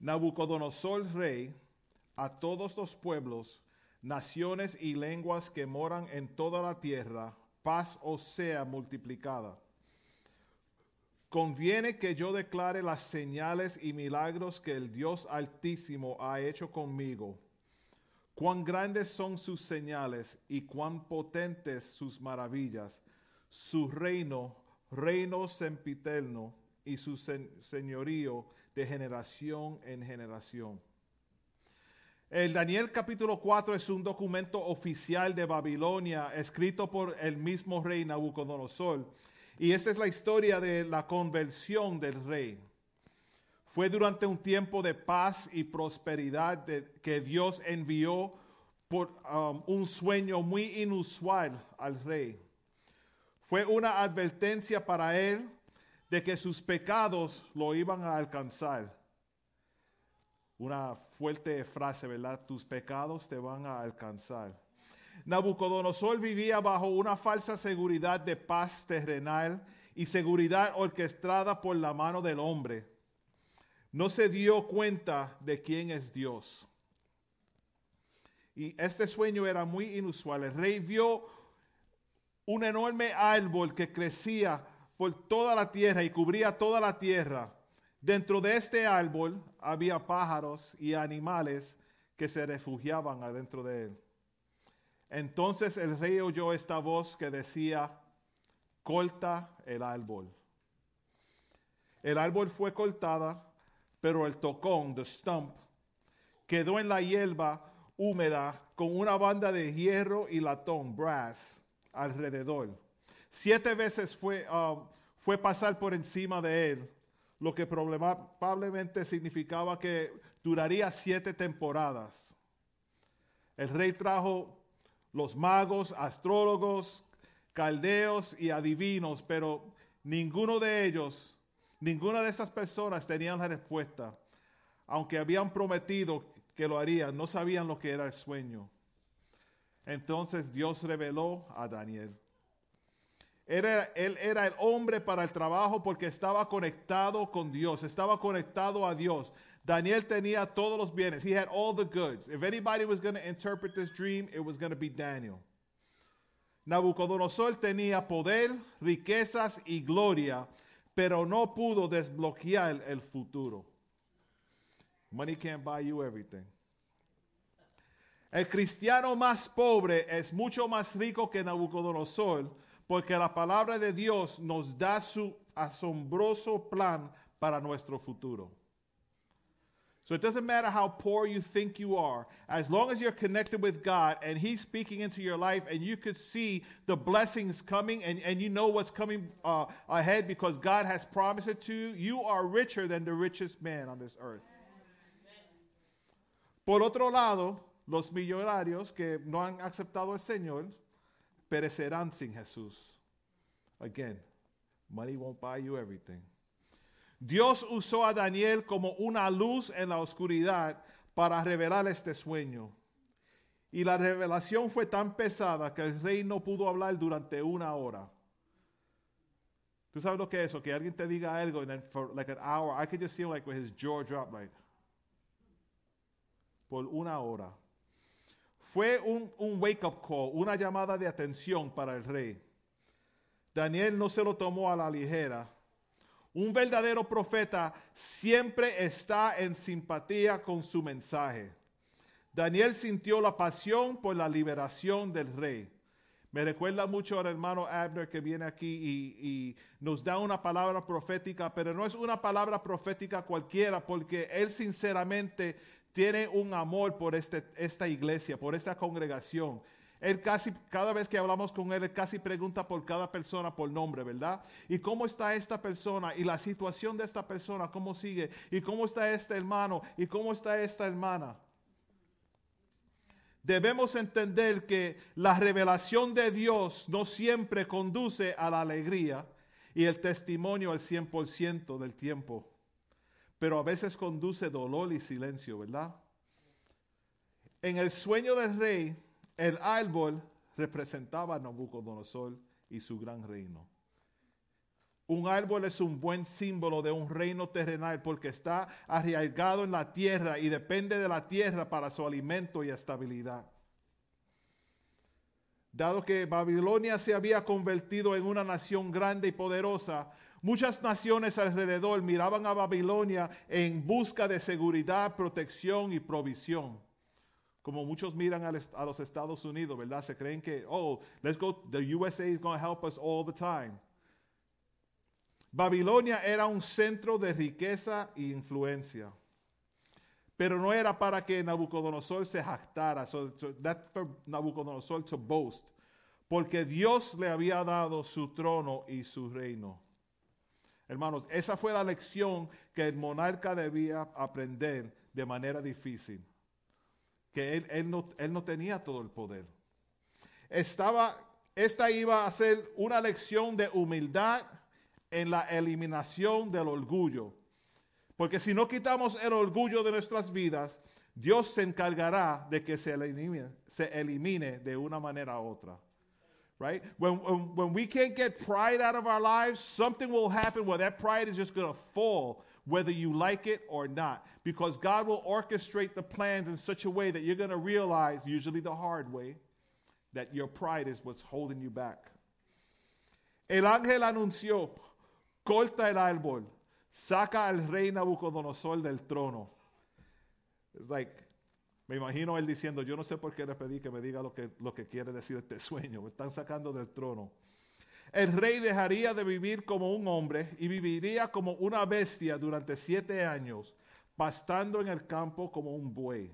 Nabucodonosor 0.00 1.12
rey, 1.14 1.54
a 2.18 2.40
todos 2.40 2.76
los 2.76 2.96
pueblos, 2.96 3.62
naciones 4.02 4.76
y 4.80 4.94
lenguas 4.94 5.50
que 5.50 5.66
moran 5.66 6.06
en 6.12 6.28
toda 6.28 6.60
la 6.60 6.80
tierra, 6.80 7.36
paz 7.62 7.98
os 8.02 8.22
sea 8.22 8.64
multiplicada. 8.64 9.58
Conviene 11.28 11.98
que 11.98 12.14
yo 12.14 12.32
declare 12.32 12.82
las 12.82 13.02
señales 13.02 13.78
y 13.82 13.92
milagros 13.92 14.60
que 14.60 14.72
el 14.72 14.92
Dios 14.92 15.26
Altísimo 15.30 16.16
ha 16.20 16.40
hecho 16.40 16.70
conmigo. 16.70 17.38
Cuán 18.34 18.64
grandes 18.64 19.10
son 19.10 19.38
sus 19.38 19.60
señales 19.60 20.38
y 20.48 20.62
cuán 20.62 21.06
potentes 21.06 21.84
sus 21.84 22.20
maravillas. 22.20 23.02
Su 23.48 23.88
reino, 23.88 24.56
reino 24.90 25.48
sempiterno, 25.48 26.54
y 26.88 26.96
su 26.96 27.18
señorío 27.18 28.46
de 28.74 28.86
generación 28.86 29.78
en 29.84 30.02
generación. 30.02 30.80
El 32.30 32.52
Daniel 32.52 32.92
capítulo 32.92 33.40
4 33.40 33.74
es 33.74 33.88
un 33.88 34.04
documento 34.04 34.62
oficial 34.62 35.34
de 35.34 35.46
Babilonia 35.46 36.30
escrito 36.34 36.90
por 36.90 37.16
el 37.18 37.38
mismo 37.38 37.82
rey 37.82 38.04
Nabucodonosor. 38.04 39.06
Y 39.58 39.72
esta 39.72 39.90
es 39.90 39.96
la 39.96 40.06
historia 40.06 40.60
de 40.60 40.84
la 40.84 41.06
conversión 41.06 41.98
del 41.98 42.22
rey. 42.26 42.62
Fue 43.72 43.88
durante 43.88 44.26
un 44.26 44.36
tiempo 44.36 44.82
de 44.82 44.92
paz 44.92 45.48
y 45.54 45.64
prosperidad 45.64 46.66
que 47.00 47.20
Dios 47.22 47.62
envió 47.64 48.34
por 48.88 49.08
um, 49.32 49.62
un 49.66 49.86
sueño 49.86 50.42
muy 50.42 50.82
inusual 50.82 51.64
al 51.78 51.98
rey. 52.04 52.38
Fue 53.46 53.64
una 53.64 54.02
advertencia 54.02 54.84
para 54.84 55.18
él 55.18 55.48
de 56.10 56.22
que 56.22 56.36
sus 56.36 56.60
pecados 56.60 57.42
lo 57.54 57.74
iban 57.74 58.04
a 58.04 58.18
alcanzar. 58.18 58.97
Una 60.58 60.96
fuerte 60.96 61.64
frase, 61.64 62.06
¿verdad? 62.06 62.44
Tus 62.44 62.64
pecados 62.64 63.28
te 63.28 63.38
van 63.38 63.64
a 63.64 63.80
alcanzar. 63.80 64.60
Nabucodonosor 65.24 66.18
vivía 66.18 66.60
bajo 66.60 66.88
una 66.88 67.16
falsa 67.16 67.56
seguridad 67.56 68.18
de 68.20 68.36
paz 68.36 68.86
terrenal 68.86 69.64
y 69.94 70.06
seguridad 70.06 70.72
orquestada 70.76 71.60
por 71.60 71.76
la 71.76 71.92
mano 71.92 72.22
del 72.22 72.40
hombre. 72.40 72.88
No 73.92 74.08
se 74.08 74.28
dio 74.28 74.66
cuenta 74.66 75.36
de 75.40 75.62
quién 75.62 75.90
es 75.90 76.12
Dios. 76.12 76.66
Y 78.54 78.74
este 78.82 79.06
sueño 79.06 79.46
era 79.46 79.64
muy 79.64 79.96
inusual. 79.96 80.44
El 80.44 80.54
rey 80.54 80.80
vio 80.80 81.24
un 82.44 82.64
enorme 82.64 83.12
árbol 83.12 83.74
que 83.74 83.92
crecía 83.92 84.66
por 84.96 85.28
toda 85.28 85.54
la 85.54 85.70
tierra 85.70 86.02
y 86.02 86.10
cubría 86.10 86.56
toda 86.56 86.80
la 86.80 86.98
tierra. 86.98 87.54
Dentro 88.00 88.40
de 88.40 88.56
este 88.56 88.86
árbol 88.86 89.42
había 89.60 89.98
pájaros 90.06 90.76
y 90.78 90.94
animales 90.94 91.76
que 92.16 92.28
se 92.28 92.46
refugiaban 92.46 93.22
adentro 93.22 93.62
de 93.62 93.84
él. 93.84 94.00
Entonces 95.10 95.76
el 95.76 95.98
rey 95.98 96.20
oyó 96.20 96.52
esta 96.52 96.78
voz 96.78 97.16
que 97.16 97.30
decía, 97.30 97.90
corta 98.82 99.50
el 99.66 99.82
árbol. 99.82 100.30
El 102.02 102.18
árbol 102.18 102.50
fue 102.50 102.72
cortada, 102.72 103.44
pero 104.00 104.26
el 104.26 104.36
tocón, 104.36 104.94
the 104.94 105.04
stump, 105.04 105.54
quedó 106.46 106.78
en 106.78 106.88
la 106.88 107.00
hierba 107.00 107.72
húmeda 107.96 108.62
con 108.74 108.96
una 108.96 109.16
banda 109.16 109.50
de 109.50 109.74
hierro 109.74 110.28
y 110.28 110.40
latón, 110.40 110.94
brass, 110.94 111.60
alrededor. 111.92 112.70
Siete 113.28 113.74
veces 113.74 114.16
fue, 114.16 114.46
uh, 114.48 114.80
fue 115.18 115.36
pasar 115.36 115.78
por 115.78 115.94
encima 115.94 116.40
de 116.40 116.70
él, 116.70 116.90
lo 117.40 117.54
que 117.54 117.66
probablemente 117.66 119.04
significaba 119.04 119.78
que 119.78 120.12
duraría 120.42 120.90
siete 120.90 121.32
temporadas. 121.32 122.34
El 123.56 123.68
rey 123.68 123.92
trajo 123.92 124.56
los 125.12 125.36
magos, 125.36 125.94
astrólogos, 125.96 127.04
caldeos 127.52 128.36
y 128.38 128.50
adivinos, 128.50 129.22
pero 129.22 129.72
ninguno 130.04 130.58
de 130.58 130.84
ellos, 130.84 131.36
ninguna 131.80 132.22
de 132.22 132.30
esas 132.30 132.50
personas 132.50 133.06
tenían 133.06 133.38
la 133.38 133.48
respuesta. 133.48 134.16
Aunque 134.86 135.18
habían 135.18 135.52
prometido 135.52 136.24
que 136.54 136.68
lo 136.68 136.78
harían, 136.78 137.16
no 137.16 137.26
sabían 137.26 137.68
lo 137.68 137.78
que 137.78 137.90
era 137.90 138.06
el 138.06 138.12
sueño. 138.12 138.68
Entonces 139.86 140.52
Dios 140.52 140.82
reveló 140.82 141.46
a 141.56 141.68
Daniel. 141.68 142.14
Era, 143.48 143.90
él 143.94 144.18
era 144.20 144.46
el 144.46 144.52
hombre 144.58 145.00
para 145.00 145.22
el 145.22 145.30
trabajo 145.30 145.82
porque 145.82 146.06
estaba 146.06 146.46
conectado 146.46 147.30
con 147.30 147.50
Dios, 147.50 147.82
estaba 147.82 148.20
conectado 148.20 148.86
a 148.86 148.94
Dios. 148.94 149.32
Daniel 149.64 150.04
tenía 150.06 150.44
todos 150.46 150.78
los 150.78 150.94
bienes. 150.94 151.24
He 151.24 151.32
had 151.32 151.48
all 151.50 151.74
the 151.74 151.86
goods. 151.86 152.28
If 152.28 152.42
anybody 152.42 152.84
was 152.84 153.00
going 153.00 153.14
to 153.14 153.26
interpret 153.26 153.74
this 153.74 153.90
dream, 153.90 154.28
it 154.34 154.40
was 154.40 154.58
going 154.58 154.70
to 154.70 154.76
be 154.76 154.90
Daniel. 154.90 155.40
Nabucodonosor 156.66 157.58
tenía 157.58 158.06
poder, 158.06 158.50
riquezas 158.82 159.62
y 159.64 159.80
gloria, 159.80 160.46
pero 160.94 161.24
no 161.24 161.54
pudo 161.54 161.88
desbloquear 161.88 162.82
el 162.86 163.00
futuro. 163.00 163.64
Money 165.10 165.36
can't 165.36 165.64
buy 165.64 165.80
you 165.80 166.02
everything. 166.02 166.44
El 168.30 168.46
cristiano 168.46 169.16
más 169.16 169.48
pobre 169.48 170.06
es 170.10 170.34
mucho 170.34 170.68
más 170.68 170.94
rico 170.94 171.30
que 171.30 171.42
Nabucodonosor 171.42 172.50
porque 172.88 173.10
la 173.10 173.28
palabra 173.28 173.78
de 173.78 173.92
Dios 173.92 174.40
nos 174.40 174.72
da 174.72 175.00
su 175.00 175.34
asombroso 175.54 176.58
plan 176.70 177.10
para 177.38 177.60
nuestro 177.60 177.98
futuro. 177.98 178.50
So 180.04 180.14
it 180.14 180.22
doesn't 180.22 180.46
matter 180.46 180.70
how 180.70 180.88
poor 180.88 181.26
you 181.26 181.42
think 181.42 181.78
you 181.78 181.98
are, 181.98 182.26
as 182.48 182.70
long 182.70 182.90
as 182.90 182.98
you're 182.98 183.12
connected 183.12 183.60
with 183.60 183.84
God 183.84 184.16
and 184.22 184.38
He's 184.38 184.62
speaking 184.62 185.00
into 185.00 185.20
your 185.20 185.36
life 185.36 185.64
and 185.70 185.82
you 185.82 185.98
could 185.98 186.16
see 186.16 186.64
the 186.86 186.96
blessings 186.96 187.60
coming 187.60 188.02
and, 188.02 188.18
and 188.24 188.40
you 188.40 188.48
know 188.48 188.68
what's 188.68 188.90
coming 188.90 189.28
uh, 189.44 189.66
ahead 189.86 190.26
because 190.26 190.56
God 190.56 190.86
has 190.86 191.04
promised 191.04 191.46
it 191.46 191.60
to 191.62 191.74
you, 191.74 191.88
you 191.88 192.22
are 192.22 192.46
richer 192.46 192.88
than 192.88 193.04
the 193.04 193.12
richest 193.12 193.60
man 193.60 193.90
on 193.90 193.98
this 193.98 194.16
earth. 194.18 194.40
Por 196.64 196.82
otro 196.82 197.10
lado, 197.10 197.60
los 197.86 198.08
millonarios 198.10 198.94
que 198.94 199.18
no 199.26 199.40
han 199.40 199.58
aceptado 199.58 200.12
al 200.12 200.20
Señor 200.20 200.68
perecerán 201.48 202.12
sin 202.12 202.32
Jesús. 202.32 202.94
Again, 203.80 204.20
money 204.88 205.16
won't 205.16 205.40
buy 205.40 205.58
you 205.58 205.76
everything. 205.76 206.20
Dios 207.20 207.64
usó 207.68 208.04
a 208.04 208.14
Daniel 208.14 208.64
como 208.64 208.92
una 208.98 209.28
luz 209.30 209.70
en 209.74 209.88
la 209.88 209.98
oscuridad 209.98 210.82
para 211.14 211.42
revelar 211.42 211.86
este 211.88 212.14
sueño. 212.14 212.70
Y 213.70 213.84
la 213.84 213.98
revelación 213.98 214.70
fue 214.70 214.86
tan 214.86 215.14
pesada 215.14 215.74
que 215.74 215.82
el 215.82 216.00
rey 216.00 216.24
no 216.24 216.40
pudo 216.40 216.68
hablar 216.68 216.96
durante 216.98 217.42
una 217.42 217.74
hora. 217.74 218.08
¿Tú 219.92 220.00
sabes 220.00 220.18
lo 220.18 220.28
que 220.28 220.44
es 220.44 220.50
eso? 220.50 220.62
Que 220.62 220.72
alguien 220.72 220.94
te 220.94 221.06
diga 221.06 221.36
algo 221.36 221.60
and 221.60 221.70
then 221.70 221.82
like 222.14 222.30
an 222.30 222.38
hour, 222.40 222.80
I 222.80 222.86
could 222.86 223.00
just 223.00 223.16
see 223.16 223.24
him 223.24 223.30
like 223.30 223.46
with 223.46 223.56
his 223.56 223.72
jaw 223.72 224.02
dropped 224.02 224.32
like 224.32 224.52
por 226.68 226.86
una 226.86 227.18
hora. 227.18 227.52
Fue 228.72 228.98
un, 228.98 229.32
wake-up 229.38 230.02
call, 230.06 230.30
una 230.34 230.54
llamada 230.54 230.98
de 230.98 231.06
atención 231.06 231.70
para 231.74 231.96
el 231.96 232.04
rey. 232.04 232.40
Daniel 233.54 233.96
no 233.96 234.08
se 234.08 234.22
lo 234.22 234.36
tomó 234.36 234.70
a 234.70 234.76
la 234.76 234.90
ligera. 234.90 235.48
Un 236.34 236.52
verdadero 236.52 237.02
profeta 237.04 237.72
siempre 237.94 238.84
está 238.84 239.38
en 239.38 239.54
simpatía 239.54 240.42
con 240.42 240.62
su 240.62 240.82
mensaje. 240.82 241.50
Daniel 242.32 242.74
sintió 242.74 243.22
la 243.22 243.36
pasión 243.36 243.96
por 243.96 244.14
la 244.14 244.28
liberación 244.28 245.12
del 245.14 245.32
rey. 245.34 245.72
Me 246.30 246.44
recuerda 246.44 246.86
mucho 246.86 247.18
al 247.18 247.26
hermano 247.26 247.66
Abner 247.66 248.10
que 248.10 248.20
viene 248.20 248.44
aquí 248.44 249.16
y, 249.18 249.56
nos 249.80 250.04
da 250.04 250.18
una 250.18 250.42
palabra 250.42 250.84
profética, 250.84 251.54
pero 251.54 251.72
no 251.72 251.86
es 251.86 251.94
una 251.94 252.20
palabra 252.20 252.62
profética 252.62 253.22
cualquiera, 253.22 253.84
porque 253.84 254.28
él 254.30 254.50
sinceramente 254.50 255.56
tiene 255.98 256.28
un 256.28 256.54
amor 256.54 256.96
por 256.96 257.16
este, 257.16 257.42
esta 257.56 257.88
iglesia, 257.88 258.38
por 258.38 258.54
esta 258.54 258.76
congregación. 258.76 259.60
Él 260.00 260.20
casi, 260.20 260.52
cada 260.68 260.92
vez 260.92 261.08
que 261.08 261.18
hablamos 261.18 261.50
con 261.50 261.72
él, 261.72 261.82
él 261.82 261.92
casi 261.92 262.20
pregunta 262.20 262.68
por 262.68 262.84
cada 262.84 263.10
persona 263.10 263.52
por 263.52 263.68
nombre, 263.68 264.04
¿verdad? 264.04 264.44
¿Y 264.68 264.78
cómo 264.78 265.06
está 265.06 265.34
esta 265.34 265.60
persona? 265.60 266.14
¿Y 266.14 266.22
la 266.22 266.38
situación 266.38 266.96
de 266.96 267.02
esta 267.02 267.26
persona? 267.26 267.68
¿Cómo 267.72 267.96
sigue? 267.96 268.30
¿Y 268.48 268.60
cómo 268.60 268.84
está 268.84 269.10
este 269.10 269.34
hermano? 269.34 269.82
¿Y 269.96 270.06
cómo 270.06 270.32
está 270.32 270.62
esta 270.62 270.86
hermana? 270.86 271.36
Debemos 273.42 273.96
entender 273.96 274.66
que 274.66 274.98
la 275.16 275.36
revelación 275.36 276.14
de 276.14 276.30
Dios 276.30 276.88
no 276.88 277.06
siempre 277.06 277.66
conduce 277.66 278.34
a 278.38 278.50
la 278.50 278.60
alegría 278.60 279.26
y 279.74 279.82
el 279.82 280.00
testimonio 280.00 280.70
al 280.70 280.78
100% 280.78 281.76
del 281.76 281.94
tiempo. 281.94 282.47
Pero 283.38 283.58
a 283.58 283.62
veces 283.62 283.96
conduce 283.96 284.50
dolor 284.50 284.92
y 284.92 285.00
silencio, 285.00 285.58
¿verdad? 285.58 285.94
En 287.62 287.78
el 287.78 287.90
sueño 287.90 288.34
del 288.34 288.58
rey, 288.58 288.96
el 289.36 289.58
árbol 289.60 290.22
representaba 290.56 291.36
a 291.36 291.38
Nabucodonosor 291.38 292.36
y 292.68 292.80
su 292.80 292.98
gran 292.98 293.22
reino. 293.26 293.66
Un 295.06 295.26
árbol 295.26 295.64
es 295.64 295.80
un 295.80 295.98
buen 295.98 296.26
símbolo 296.26 296.82
de 296.82 296.92
un 296.92 297.08
reino 297.08 297.48
terrenal 297.48 298.02
porque 298.02 298.28
está 298.28 298.68
arraigado 298.86 299.64
en 299.64 299.70
la 299.70 299.92
tierra 299.92 300.38
y 300.38 300.50
depende 300.50 300.98
de 300.98 301.08
la 301.08 301.26
tierra 301.26 301.68
para 301.68 301.88
su 301.88 302.06
alimento 302.06 302.62
y 302.62 302.68
estabilidad. 302.68 303.46
Dado 305.72 306.02
que 306.02 306.26
Babilonia 306.26 306.98
se 306.98 307.14
había 307.14 307.44
convertido 307.44 308.16
en 308.16 308.24
una 308.24 308.44
nación 308.44 308.90
grande 308.90 309.28
y 309.28 309.32
poderosa, 309.32 310.10
muchas 310.42 310.82
naciones 310.82 311.38
alrededor 311.38 312.02
miraban 312.02 312.46
a 312.46 312.54
Babilonia 312.54 313.30
en 313.48 313.86
busca 313.86 314.26
de 314.28 314.40
seguridad, 314.40 315.14
protección 315.16 315.92
y 315.92 316.00
provisión. 316.00 316.78
Como 317.62 317.84
muchos 317.84 318.14
miran 318.14 318.44
a 318.44 318.52
los- 318.52 319.00
Estados 319.00 319.44
Unidos, 319.44 319.76
¿verdad? 319.76 320.02
Se 320.02 320.16
creen 320.16 320.40
que, 320.40 320.64
oh, 320.68 321.00
let's 321.22 321.38
go, 321.38 321.54
the 321.70 321.94
USA 321.94 322.24
is 322.26 322.40
going 322.40 322.58
to 322.58 322.64
help 322.64 322.82
us 322.84 322.96
all 322.98 323.24
the 323.24 323.32
time. 323.32 323.78
Babilonia 325.50 326.18
era 326.24 326.46
un 326.46 326.60
centro 326.60 327.18
de 327.18 327.32
riqueza 327.32 328.10
e 328.16 328.22
influencia. 328.32 329.10
Pero 330.36 330.56
no 330.58 330.72
era 330.72 330.96
para 330.96 331.24
que 331.24 331.42
Nabucodonosor 331.42 332.24
se 332.26 332.40
jactara. 332.42 333.06
So, 333.06 333.32
so 333.38 333.52
that's 333.60 333.90
for 333.92 334.06
Nabucodonosor 334.26 335.04
to 335.06 335.16
boast. 335.16 335.66
Porque 336.28 336.64
Dios 336.64 337.14
le 337.18 337.28
había 337.28 337.64
dado 337.64 338.04
su 338.04 338.28
trono 338.34 338.84
y 338.88 339.02
su 339.02 339.28
reino. 339.30 339.80
Hermanos, 340.88 341.26
esa 341.30 341.56
fue 341.56 341.72
la 341.72 341.84
lección 341.84 342.48
que 342.72 342.88
el 342.88 342.96
monarca 342.96 343.54
debía 343.54 344.08
aprender 344.14 344.94
de 345.12 345.26
manera 345.26 345.60
difícil. 345.60 346.24
Que 347.32 347.58
él, 347.58 347.66
él 347.70 347.90
no, 347.90 348.10
él 348.16 348.32
no 348.32 348.42
tenía 348.42 348.82
todo 348.82 349.02
el 349.02 349.10
poder. 349.10 349.44
Estaba, 350.48 351.14
esta 351.54 351.90
iba 351.90 352.24
a 352.24 352.30
ser 352.30 352.72
una 352.76 353.02
lección 353.02 353.54
de 353.56 353.68
humildad 353.68 354.42
en 355.10 355.30
la 355.30 355.42
eliminación 355.42 356.50
del 356.50 356.68
orgullo. 356.68 357.34
Porque 358.16 358.40
si 358.40 358.54
no 358.54 358.66
quitamos 358.66 359.22
el 359.22 359.34
orgullo 359.34 359.82
de 359.82 359.92
nuestras 359.92 360.32
vidas, 360.32 360.78
Dios 361.14 361.52
se 361.52 361.62
encargará 361.62 362.46
de 362.50 362.64
que 362.64 362.78
se 362.78 362.94
elimine, 362.94 363.48
se 363.66 363.86
elimine 364.00 364.58
de 364.58 364.76
una 364.76 364.98
manera 364.98 365.38
u 365.38 365.48
otra. 365.48 365.78
Right? 366.58 366.82
When, 366.98 367.14
when, 367.20 367.54
when 367.54 367.72
we 367.72 367.86
can't 367.86 368.16
get 368.16 368.40
pride 368.44 368.80
out 368.80 368.96
of 368.96 369.06
our 369.06 369.20
lives, 369.20 369.60
something 369.60 370.10
will 370.10 370.28
happen 370.28 370.66
where 370.66 370.78
that 370.78 370.98
pride 370.98 371.28
is 371.28 371.36
just 371.36 371.54
going 371.54 371.72
to 371.72 371.78
fall, 371.94 372.44
whether 372.66 372.90
you 372.90 373.12
like 373.12 373.46
it 373.46 373.60
or 373.68 373.86
not. 373.86 374.26
Because 374.42 374.76
God 374.76 375.06
will 375.06 375.22
orchestrate 375.22 375.94
the 375.94 376.02
plans 376.02 376.48
in 376.48 376.56
such 376.56 376.84
a 376.84 376.90
way 376.90 377.12
that 377.12 377.22
you're 377.22 377.36
going 377.36 377.50
to 377.50 377.56
realize, 377.56 378.20
usually 378.26 378.58
the 378.58 378.74
hard 378.74 379.12
way, 379.12 379.36
that 380.14 380.34
your 380.34 380.48
pride 380.48 380.88
is 380.88 380.98
what's 381.04 381.20
holding 381.20 381.60
you 381.60 381.70
back. 381.70 382.10
El 383.48 383.62
ángel 383.62 384.02
anunció, 384.02 384.70
corta 385.46 385.88
el 385.88 385.94
árbol, 385.94 386.44
saca 386.92 387.48
al 387.48 387.58
rey 387.68 387.90
Nabucodonosor 387.90 388.82
del 388.82 388.98
trono. 389.06 389.46
It's 390.78 390.90
like, 390.90 391.22
me 391.88 391.96
imagino 391.96 392.36
él 392.38 392.46
diciendo, 392.46 392.82
yo 392.82 392.96
no 392.96 393.02
sé 393.02 393.16
por 393.16 393.34
qué 393.34 393.46
le 393.46 393.54
pedí 393.54 393.80
que 393.80 393.90
me 393.90 394.00
diga 394.00 394.22
lo 394.22 394.32
que, 394.32 394.50
lo 394.60 394.74
que 394.74 394.86
quiere 394.86 395.10
decir 395.10 395.38
este 395.38 395.58
sueño, 395.58 396.02
me 396.02 396.08
están 396.08 396.30
sacando 396.30 396.72
del 396.72 396.88
trono. 396.90 397.32
El 398.12 398.32
rey 398.32 398.60
dejaría 398.60 399.14
de 399.14 399.24
vivir 399.24 399.64
como 399.64 399.94
un 399.94 400.06
hombre 400.06 400.50
y 400.58 400.68
viviría 400.68 401.32
como 401.32 401.52
una 401.52 401.84
bestia 401.86 402.38
durante 402.38 402.76
siete 402.76 403.24
años, 403.24 403.74
pastando 404.16 404.80
en 404.80 404.88
el 404.88 405.06
campo 405.06 405.50
como 405.50 405.74
un 405.74 405.94
buey. 405.94 406.30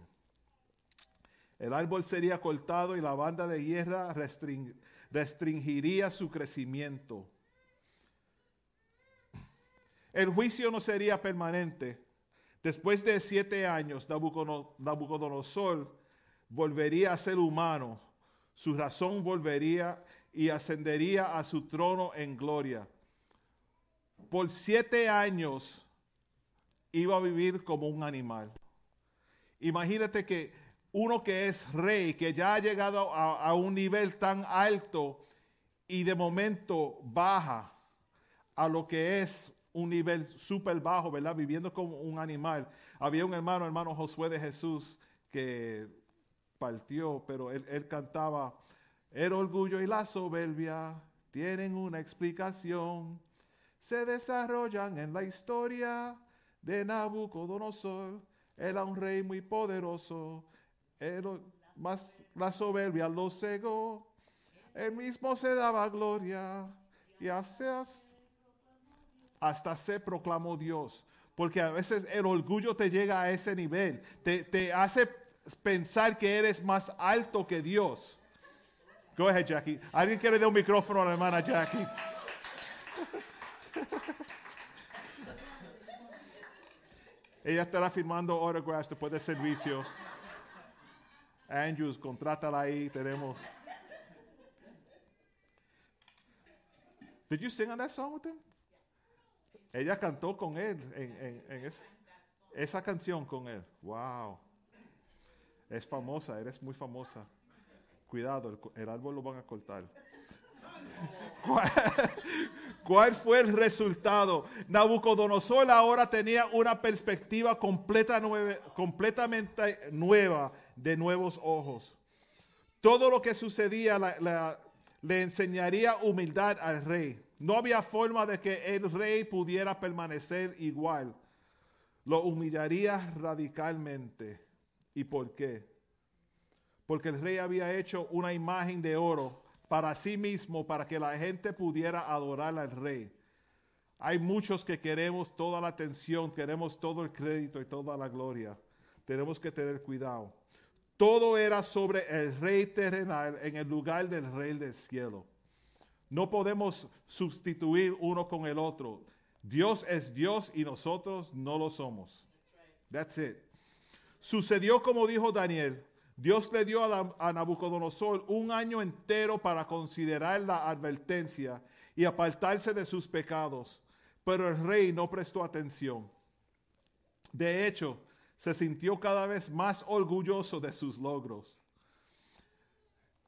El 1.59 1.73
árbol 1.73 2.05
sería 2.05 2.41
cortado 2.41 2.97
y 2.97 3.01
la 3.01 3.15
banda 3.15 3.47
de 3.47 3.65
hierra 3.65 4.13
restring- 4.13 4.75
restringiría 5.11 6.11
su 6.11 6.31
crecimiento. 6.31 7.31
El 10.13 10.31
juicio 10.31 10.71
no 10.71 10.81
sería 10.81 11.21
permanente. 11.23 12.04
Después 12.65 13.05
de 13.05 13.21
siete 13.21 13.67
años, 13.67 14.09
Nabucodonosor 14.09 15.95
volvería 16.49 17.13
a 17.13 17.19
ser 17.19 17.37
humano. 17.37 18.01
Su 18.55 18.73
razón 18.73 19.23
volvería 19.23 20.03
y 20.33 20.49
ascendería 20.49 21.37
a 21.37 21.45
su 21.45 21.69
trono 21.69 22.13
en 22.15 22.39
gloria. 22.39 22.89
Por 24.31 24.49
siete 24.49 25.11
años 25.11 25.87
iba 26.91 27.15
a 27.15 27.21
vivir 27.21 27.65
como 27.65 27.87
un 27.87 28.03
animal. 28.03 28.51
Imagínate 29.61 30.25
que 30.25 30.55
uno 30.93 31.23
que 31.23 31.49
es 31.49 31.71
rey, 31.75 32.15
que 32.15 32.33
ya 32.33 32.55
ha 32.55 32.61
llegado 32.61 33.13
a, 33.13 33.45
a 33.45 33.53
un 33.53 33.75
nivel 33.75 34.17
tan 34.17 34.43
alto 34.49 35.27
y 35.87 36.03
de 36.03 36.15
momento 36.15 36.99
baja 37.03 37.75
a 38.57 38.69
lo 38.69 38.89
que 38.89 39.21
es 39.21 39.54
un 39.75 39.91
nivel 39.91 40.25
súper 40.25 40.81
bajo, 40.81 41.11
¿verdad? 41.11 41.37
Viviendo 41.37 41.73
como 41.73 42.01
un 42.01 42.19
animal. 42.19 42.67
Había 42.99 43.27
un 43.27 43.35
hermano, 43.35 43.67
hermano 43.67 43.95
Josué 43.95 44.31
de 44.31 44.41
Jesús, 44.41 44.99
que 45.31 45.87
partió, 46.59 47.23
pero 47.27 47.51
él, 47.51 47.63
él 47.69 47.87
cantaba, 47.87 48.55
el 49.11 49.33
orgullo 49.33 49.81
y 49.81 49.87
la 49.87 50.07
soberbia 50.07 50.95
tienen 51.31 51.77
una 51.77 52.01
explicación, 52.01 53.21
se 53.79 54.07
desarrollan 54.07 54.97
en 54.99 55.13
la 55.13 55.25
historia 55.25 56.17
de 56.63 56.85
Nabucodonosor. 56.85 58.23
Era 58.57 58.85
un 58.85 58.97
rey 58.97 59.23
muy 59.23 59.41
poderoso, 59.41 60.45
era 60.99 61.39
más 61.75 62.23
la 62.35 62.53
soberbia 62.53 63.09
lo 63.09 63.29
cegó, 63.31 64.07
él 64.75 64.93
mismo 64.93 65.35
se 65.35 65.55
daba 65.55 65.89
gloria 65.89 66.67
y 67.19 67.29
hacía 67.29 67.85
hasta 69.45 69.77
se 69.77 70.01
proclamó 70.01 70.57
Dios. 70.57 71.05
Porque 71.35 71.61
a 71.61 71.71
veces 71.71 72.07
el 72.13 72.25
orgullo 72.25 72.75
te 72.75 72.89
llega 72.91 73.21
a 73.21 73.31
ese 73.31 73.55
nivel, 73.55 74.01
te, 74.23 74.45
te 74.45 74.73
hace 74.73 75.07
pensar 75.63 76.17
que 76.17 76.39
eres 76.39 76.65
más 76.65 76.91
alto 76.97 77.47
que 77.47 77.61
Dios. 77.61 78.19
Go 79.17 79.29
ahead, 79.29 79.45
Jackie. 79.45 79.79
¿Alguien 79.93 80.19
quiere 80.19 80.39
dar 80.39 80.49
un 80.49 80.55
micrófono 80.55 81.03
a 81.03 81.05
la 81.05 81.13
hermana 81.13 81.41
Jackie? 81.41 81.87
Ella 87.45 87.63
estará 87.63 87.91
firmando 87.91 88.33
autographs 88.35 88.89
después 88.89 89.13
del 89.13 89.21
servicio. 89.21 89.85
Andrews, 91.49 91.99
contrátala 91.99 92.61
ahí, 92.61 92.89
tenemos. 92.89 93.37
Did 97.29 97.41
you 97.41 97.51
sing 97.51 97.71
on 97.71 97.77
that 97.79 97.91
song 97.91 98.15
with 98.15 98.25
him? 98.25 98.44
Ella 99.75 99.99
cantó 99.99 100.37
con 100.37 100.57
él 100.57 100.79
en, 100.95 101.17
en- 101.21 101.45
en 101.49 101.65
es- 101.67 101.85
esa 102.55 102.81
canción 102.81 103.25
con 103.27 103.49
él. 103.49 103.63
Wow. 103.83 104.39
Es 105.69 105.85
famosa, 105.85 106.41
eres 106.41 106.63
muy 106.63 106.73
famosa. 106.75 107.27
Cuidado, 108.07 108.57
el, 108.77 108.89
árbol 108.89 109.17
lo 109.17 109.23
van 109.23 109.39
a 109.39 109.43
cortar. 109.43 109.83
¿Cuál, 112.85 113.15
fue 113.15 113.41
el 113.41 113.53
resultado? 113.53 114.47
Nabucodonosor 114.69 115.69
ahora 115.69 116.09
tenía 116.09 116.47
una 116.53 116.81
perspectiva 116.81 117.59
completa 117.59 118.23
completamente 118.75 119.81
nueva 119.91 120.53
de 120.77 120.97
nuevos 120.97 121.41
ojos. 121.43 121.97
Todo 122.81 123.11
lo 123.11 123.21
que 123.21 123.35
sucedía 123.35 123.99
le 125.03 125.23
enseñaría 125.23 125.97
humildad 125.97 126.59
al 126.61 126.85
rey. 126.85 127.21
No 127.39 127.57
había 127.57 127.83
forma 127.83 128.25
de 128.27 128.41
que 128.41 128.75
el 128.75 128.91
rey 128.91 129.25
pudiera 129.25 129.79
permanecer 129.79 130.55
igual. 130.59 131.15
Lo 132.05 132.23
humillaría 132.23 133.13
radicalmente. 133.17 134.41
¿Y 134.95 135.05
por 135.05 135.35
qué? 135.35 135.67
Porque 136.87 137.09
el 137.09 137.21
rey 137.21 137.39
había 137.39 137.73
hecho 137.75 138.07
una 138.11 138.33
imagen 138.33 138.83
de 138.83 138.97
oro 138.97 139.43
para 139.69 139.95
sí 139.95 140.17
mismo, 140.17 140.67
para 140.67 140.87
que 140.87 140.99
la 140.99 141.17
gente 141.17 141.53
pudiera 141.53 142.13
adorar 142.13 142.59
al 142.59 142.71
rey. 142.71 143.11
Hay 143.99 144.19
muchos 144.19 144.65
que 144.65 144.79
queremos 144.79 145.35
toda 145.35 145.61
la 145.61 145.69
atención, 145.69 146.31
queremos 146.31 146.79
todo 146.79 147.03
el 147.03 147.13
crédito 147.13 147.61
y 147.61 147.65
toda 147.65 147.97
la 147.97 148.09
gloria. 148.09 148.57
Tenemos 149.05 149.41
que 149.41 149.51
tener 149.51 149.83
cuidado. 149.83 150.33
Todo 150.97 151.37
era 151.37 151.63
sobre 151.63 152.07
el 152.09 152.39
rey 152.39 152.67
terrenal 152.67 153.39
en 153.43 153.57
el 153.57 153.69
lugar 153.69 154.09
del 154.09 154.31
rey 154.33 154.53
del 154.53 154.75
cielo. 154.75 155.25
No 156.15 156.31
podemos 156.31 156.87
sustituir 157.09 157.97
uno 157.99 158.29
con 158.29 158.47
el 158.47 158.57
otro. 158.57 159.03
Dios 159.43 159.85
es 159.89 160.15
Dios 160.15 160.53
y 160.55 160.65
nosotros 160.65 161.35
no 161.35 161.59
lo 161.59 161.71
somos. 161.71 162.25
That's 162.89 163.19
it. 163.19 163.37
Sucedió 164.21 164.81
como 164.81 165.09
dijo 165.09 165.33
Daniel. 165.33 165.85
Dios 166.17 166.53
le 166.53 166.65
dio 166.65 166.85
a, 166.85 167.17
a 167.19 167.33
Nabucodonosor 167.33 168.27
un 168.29 168.53
año 168.53 168.81
entero 168.81 169.39
para 169.39 169.67
considerar 169.67 170.43
la 170.43 170.71
advertencia 170.71 171.61
y 171.97 172.05
apartarse 172.05 172.73
de 172.73 172.87
sus 172.87 173.09
pecados. 173.09 173.83
Pero 174.23 174.47
el 174.47 174.65
rey 174.65 174.93
no 174.93 175.11
prestó 175.11 175.43
atención. 175.43 176.09
De 177.33 177.67
hecho, 177.67 177.99
se 178.37 178.55
sintió 178.55 179.01
cada 179.01 179.27
vez 179.27 179.51
más 179.51 179.85
orgulloso 179.89 180.61
de 180.61 180.73
sus 180.73 180.97
logros. 180.97 181.59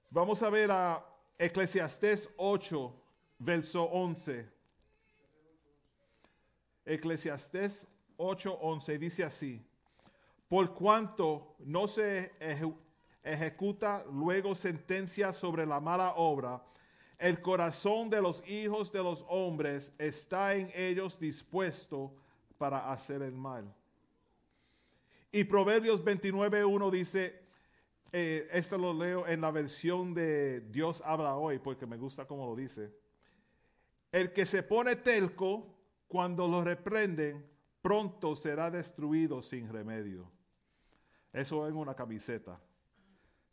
Vamos 0.08 0.40
a 0.44 0.50
ver 0.50 0.70
a 0.70 1.04
Eclesiastés 1.38 2.28
8, 2.36 2.92
verso 3.38 3.84
11. 3.84 4.46
Eclesiastés 6.84 7.86
8, 8.16 8.58
11 8.60 8.98
dice 8.98 9.24
así, 9.24 9.60
por 10.48 10.72
cuanto 10.74 11.56
no 11.58 11.88
se 11.88 12.32
eje- 12.38 12.74
ejecuta 13.24 14.04
luego 14.10 14.54
sentencia 14.54 15.32
sobre 15.32 15.66
la 15.66 15.80
mala 15.80 16.14
obra, 16.14 16.62
el 17.18 17.40
corazón 17.42 18.08
de 18.08 18.22
los 18.22 18.46
hijos 18.48 18.92
de 18.92 19.02
los 19.02 19.24
hombres 19.28 19.92
está 19.98 20.54
en 20.54 20.70
ellos 20.74 21.18
dispuesto 21.18 22.14
para 22.56 22.90
hacer 22.92 23.22
el 23.22 23.32
mal. 23.32 23.64
Y 25.32 25.44
Proverbios 25.44 26.02
29.1 26.04 26.90
dice, 26.90 27.42
eh, 28.12 28.48
esto 28.52 28.78
lo 28.78 28.94
leo 28.94 29.26
en 29.26 29.40
la 29.40 29.50
versión 29.50 30.14
de 30.14 30.60
Dios 30.60 31.02
habla 31.04 31.36
hoy, 31.36 31.58
porque 31.58 31.86
me 31.86 31.96
gusta 31.96 32.26
cómo 32.26 32.46
lo 32.46 32.56
dice. 32.56 32.92
El 34.12 34.32
que 34.32 34.46
se 34.46 34.62
pone 34.62 34.96
telco 34.96 35.74
cuando 36.08 36.46
lo 36.46 36.62
reprenden, 36.62 37.44
pronto 37.82 38.36
será 38.36 38.70
destruido 38.70 39.42
sin 39.42 39.72
remedio. 39.72 40.30
Eso 41.32 41.66
en 41.68 41.76
una 41.76 41.94
camiseta. 41.94 42.58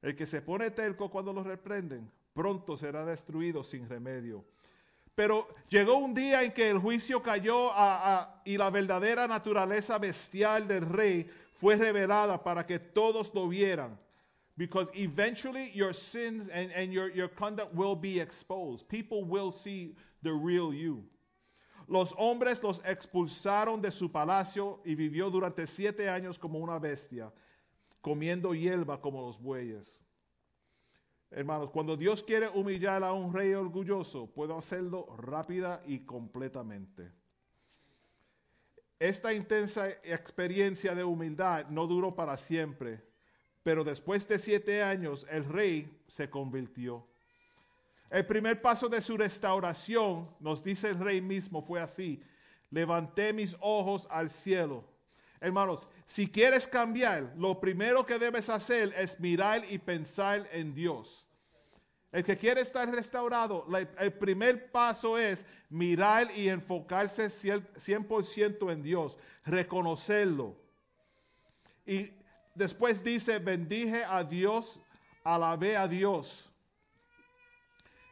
El 0.01 0.15
que 0.15 0.25
se 0.25 0.41
pone 0.41 0.71
telco 0.71 1.09
cuando 1.09 1.33
lo 1.33 1.43
reprenden, 1.43 2.09
pronto 2.33 2.77
será 2.77 3.05
destruido 3.05 3.63
sin 3.63 3.87
remedio. 3.87 4.45
Pero 5.15 5.47
llegó 5.69 5.97
un 5.97 6.13
día 6.13 6.43
en 6.43 6.51
que 6.51 6.69
el 6.69 6.79
juicio 6.79 7.21
cayó 7.21 7.71
y 8.45 8.57
la 8.57 8.69
verdadera 8.69 9.27
naturaleza 9.27 9.99
bestial 9.99 10.67
del 10.67 10.89
rey 10.89 11.29
fue 11.53 11.75
revelada 11.75 12.43
para 12.43 12.65
que 12.65 12.79
todos 12.79 13.33
lo 13.33 13.47
vieran. 13.47 13.99
Because 14.55 14.87
eventually 14.93 15.71
your 15.73 15.93
sins 15.93 16.47
and, 16.47 16.93
your, 16.93 17.09
your 17.09 17.27
conduct 17.27 17.73
will 17.73 17.95
be 17.95 18.19
exposed. 18.19 18.87
People 18.87 19.23
will 19.23 19.49
see 19.49 19.95
the 20.21 20.31
real 20.31 20.73
you. 20.73 21.05
Los 21.87 22.13
hombres 22.13 22.63
los 22.63 22.79
expulsaron 22.85 23.81
de 23.81 23.91
su 23.91 24.09
palacio 24.09 24.79
y 24.85 24.95
vivió 24.95 25.29
durante 25.29 25.67
siete 25.67 26.07
años 26.07 26.37
como 26.37 26.59
una 26.59 26.79
bestia, 26.79 27.31
comiendo 28.01 28.53
hierba 28.53 29.01
como 29.01 29.21
los 29.21 29.37
bueyes. 29.37 29.99
Hermanos, 31.29 31.71
cuando 31.71 31.97
Dios 31.97 32.23
quiere 32.23 32.47
humillar 32.47 33.03
a 33.03 33.11
un 33.11 33.33
rey 33.33 33.53
orgulloso, 33.53 34.27
puede 34.27 34.55
hacerlo 34.55 35.07
rápida 35.17 35.81
y 35.87 35.99
completamente. 35.99 37.11
Esta 38.99 39.33
intensa 39.33 39.89
experiencia 40.03 40.93
de 40.93 41.03
humildad 41.03 41.67
no 41.69 41.87
duró 41.87 42.15
para 42.15 42.37
siempre, 42.37 43.03
pero 43.63 43.83
después 43.83 44.27
de 44.27 44.37
siete 44.37 44.83
años 44.83 45.25
el 45.29 45.45
rey 45.45 45.97
se 46.07 46.29
convirtió. 46.29 47.07
El 48.09 48.25
primer 48.27 48.61
paso 48.61 48.89
de 48.89 49.01
su 49.01 49.17
restauración, 49.17 50.29
nos 50.39 50.63
dice 50.63 50.89
el 50.89 50.99
rey 50.99 51.19
mismo, 51.21 51.63
fue 51.63 51.81
así. 51.81 52.21
Levanté 52.69 53.33
mis 53.33 53.55
ojos 53.59 54.07
al 54.11 54.29
cielo. 54.29 54.83
Hermanos, 55.39 55.89
si 56.05 56.29
quieres 56.29 56.67
cambiar, 56.67 57.33
lo 57.37 57.59
primero 57.59 58.05
que 58.05 58.19
debes 58.19 58.49
hacer 58.49 58.93
es 58.97 59.19
mirar 59.19 59.63
y 59.69 59.77
pensar 59.77 60.47
en 60.51 60.75
Dios. 60.75 61.27
El 62.11 62.23
que 62.23 62.37
quiere 62.37 62.61
estar 62.61 62.87
restaurado, 62.89 63.65
el 63.99 64.13
primer 64.13 64.71
paso 64.71 65.17
es 65.17 65.45
mirar 65.69 66.27
y 66.35 66.47
enfocarse 66.47 67.25
cier- 67.29 67.67
100% 67.75 68.71
en 68.71 68.83
Dios, 68.83 69.17
reconocerlo. 69.43 70.55
Y 71.85 72.11
después 72.55 73.03
dice, 73.03 73.39
bendije 73.39 74.03
a 74.03 74.23
Dios, 74.23 74.81
alabé 75.23 75.77
a 75.77 75.87
Dios. 75.87 76.49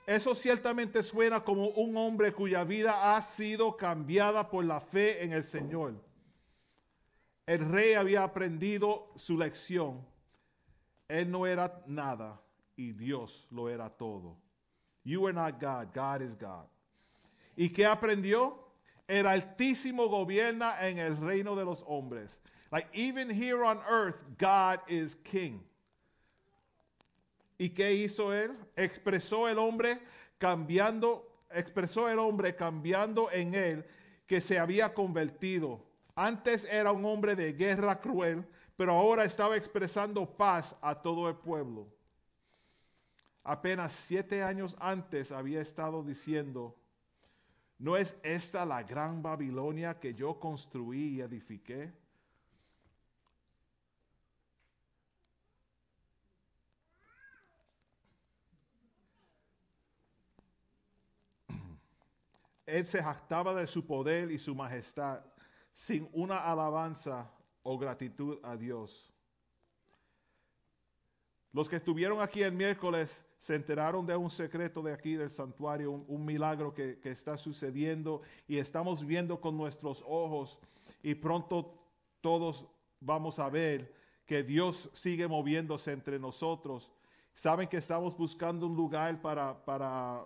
Eso 0.06 0.36
ciertamente 0.36 1.04
suena 1.04 1.44
como 1.44 1.68
un 1.70 1.96
hombre 1.96 2.34
cuya 2.34 2.64
vida 2.64 3.16
ha 3.16 3.22
sido 3.22 3.78
cambiada 3.78 4.50
por 4.50 4.66
la 4.66 4.80
fe 4.80 5.24
en 5.24 5.32
el 5.32 5.44
Señor. 5.44 5.94
El 7.46 7.70
rey 7.70 7.94
había 7.94 8.24
aprendido 8.24 9.12
su 9.16 9.38
lección. 9.38 10.06
Él 11.08 11.30
no 11.30 11.46
era 11.46 11.84
nada 11.86 12.42
y 12.76 12.94
Dios 12.94 13.48
lo 13.52 13.70
era 13.70 13.90
todo. 13.90 14.38
You 15.04 15.28
are 15.28 15.34
not 15.34 15.62
God, 15.62 15.94
God 15.94 16.22
is 16.22 16.38
God. 16.38 16.66
¿Y 17.56 17.70
qué 17.70 17.86
aprendió? 17.86 18.68
El 19.08 19.28
Altísimo 19.28 20.08
gobierna 20.08 20.88
en 20.88 20.98
el 20.98 21.18
reino 21.18 21.56
de 21.56 21.66
los 21.66 21.84
hombres. 21.88 22.42
Like 22.72 22.88
even 22.94 23.30
here 23.30 23.64
on 23.66 23.80
earth, 23.90 24.18
God 24.38 24.80
is 24.88 25.16
king. 25.16 25.60
¿Y 27.60 27.70
qué 27.70 27.94
hizo 27.94 28.34
él? 28.34 28.56
Expresó 28.76 29.48
el 29.48 29.60
hombre 29.60 30.00
cambiando, 30.40 31.28
expresó 31.52 32.10
el 32.10 32.18
hombre 32.18 32.56
cambiando 32.56 33.30
en 33.32 33.54
él 33.54 33.86
que 34.26 34.42
se 34.42 34.58
había 34.58 34.94
convertido. 34.94 35.86
Antes 36.16 36.64
era 36.66 36.92
un 36.92 37.06
hombre 37.06 37.36
de 37.36 37.54
guerra 37.54 38.00
cruel, 38.00 38.46
pero 38.78 38.94
ahora 38.94 39.26
estaba 39.26 39.58
expresando 39.58 40.26
paz 40.26 40.76
a 40.82 40.96
todo 40.96 41.30
el 41.30 41.36
pueblo. 41.36 41.88
Apenas 43.44 43.92
siete 43.92 44.42
años 44.42 44.76
antes 44.80 45.32
había 45.32 45.62
estado 45.62 46.04
diciendo, 46.04 46.76
¿no 47.78 47.98
es 47.98 48.16
esta 48.24 48.66
la 48.66 48.82
gran 48.84 49.22
Babilonia 49.22 50.00
que 50.00 50.14
yo 50.14 50.40
construí 50.40 51.18
y 51.18 51.22
edifiqué? 51.22 51.92
Él 62.72 62.86
se 62.86 63.04
jactaba 63.04 63.54
de 63.54 63.68
su 63.68 63.86
poder 63.86 64.32
y 64.32 64.40
su 64.40 64.56
majestad 64.56 65.22
sin 65.74 66.10
una 66.14 66.40
alabanza 66.40 67.32
o 67.64 67.78
gratitud 67.78 68.40
a 68.44 68.56
Dios. 68.56 69.14
Los 71.52 71.68
que 71.68 71.76
estuvieron 71.76 72.22
aquí 72.22 72.42
el 72.42 72.54
miércoles 72.54 73.26
se 73.38 73.56
enteraron 73.56 74.06
de 74.06 74.16
un 74.16 74.30
secreto 74.30 74.82
de 74.82 74.94
aquí 74.94 75.16
del 75.16 75.30
santuario, 75.30 75.92
un, 75.92 76.26
milagro 76.26 76.74
que, 76.74 77.00
que 77.00 77.12
está 77.12 77.38
sucediendo 77.38 78.22
y 78.48 78.58
estamos 78.58 79.06
viendo 79.06 79.42
con 79.42 79.58
nuestros 79.58 80.02
ojos 80.08 80.58
y 81.04 81.16
pronto 81.16 81.78
todos 82.22 82.66
vamos 83.02 83.40
a 83.40 83.50
ver 83.50 83.94
que 84.26 84.44
Dios 84.44 84.90
sigue 84.94 85.28
moviéndose 85.28 85.92
entre 85.92 86.20
nosotros. 86.20 86.94
Saben 87.34 87.68
que 87.68 87.78
estamos 87.78 88.16
buscando 88.16 88.66
un 88.66 88.76
lugar 88.76 89.22
para, 89.22 89.66
para, 89.66 90.26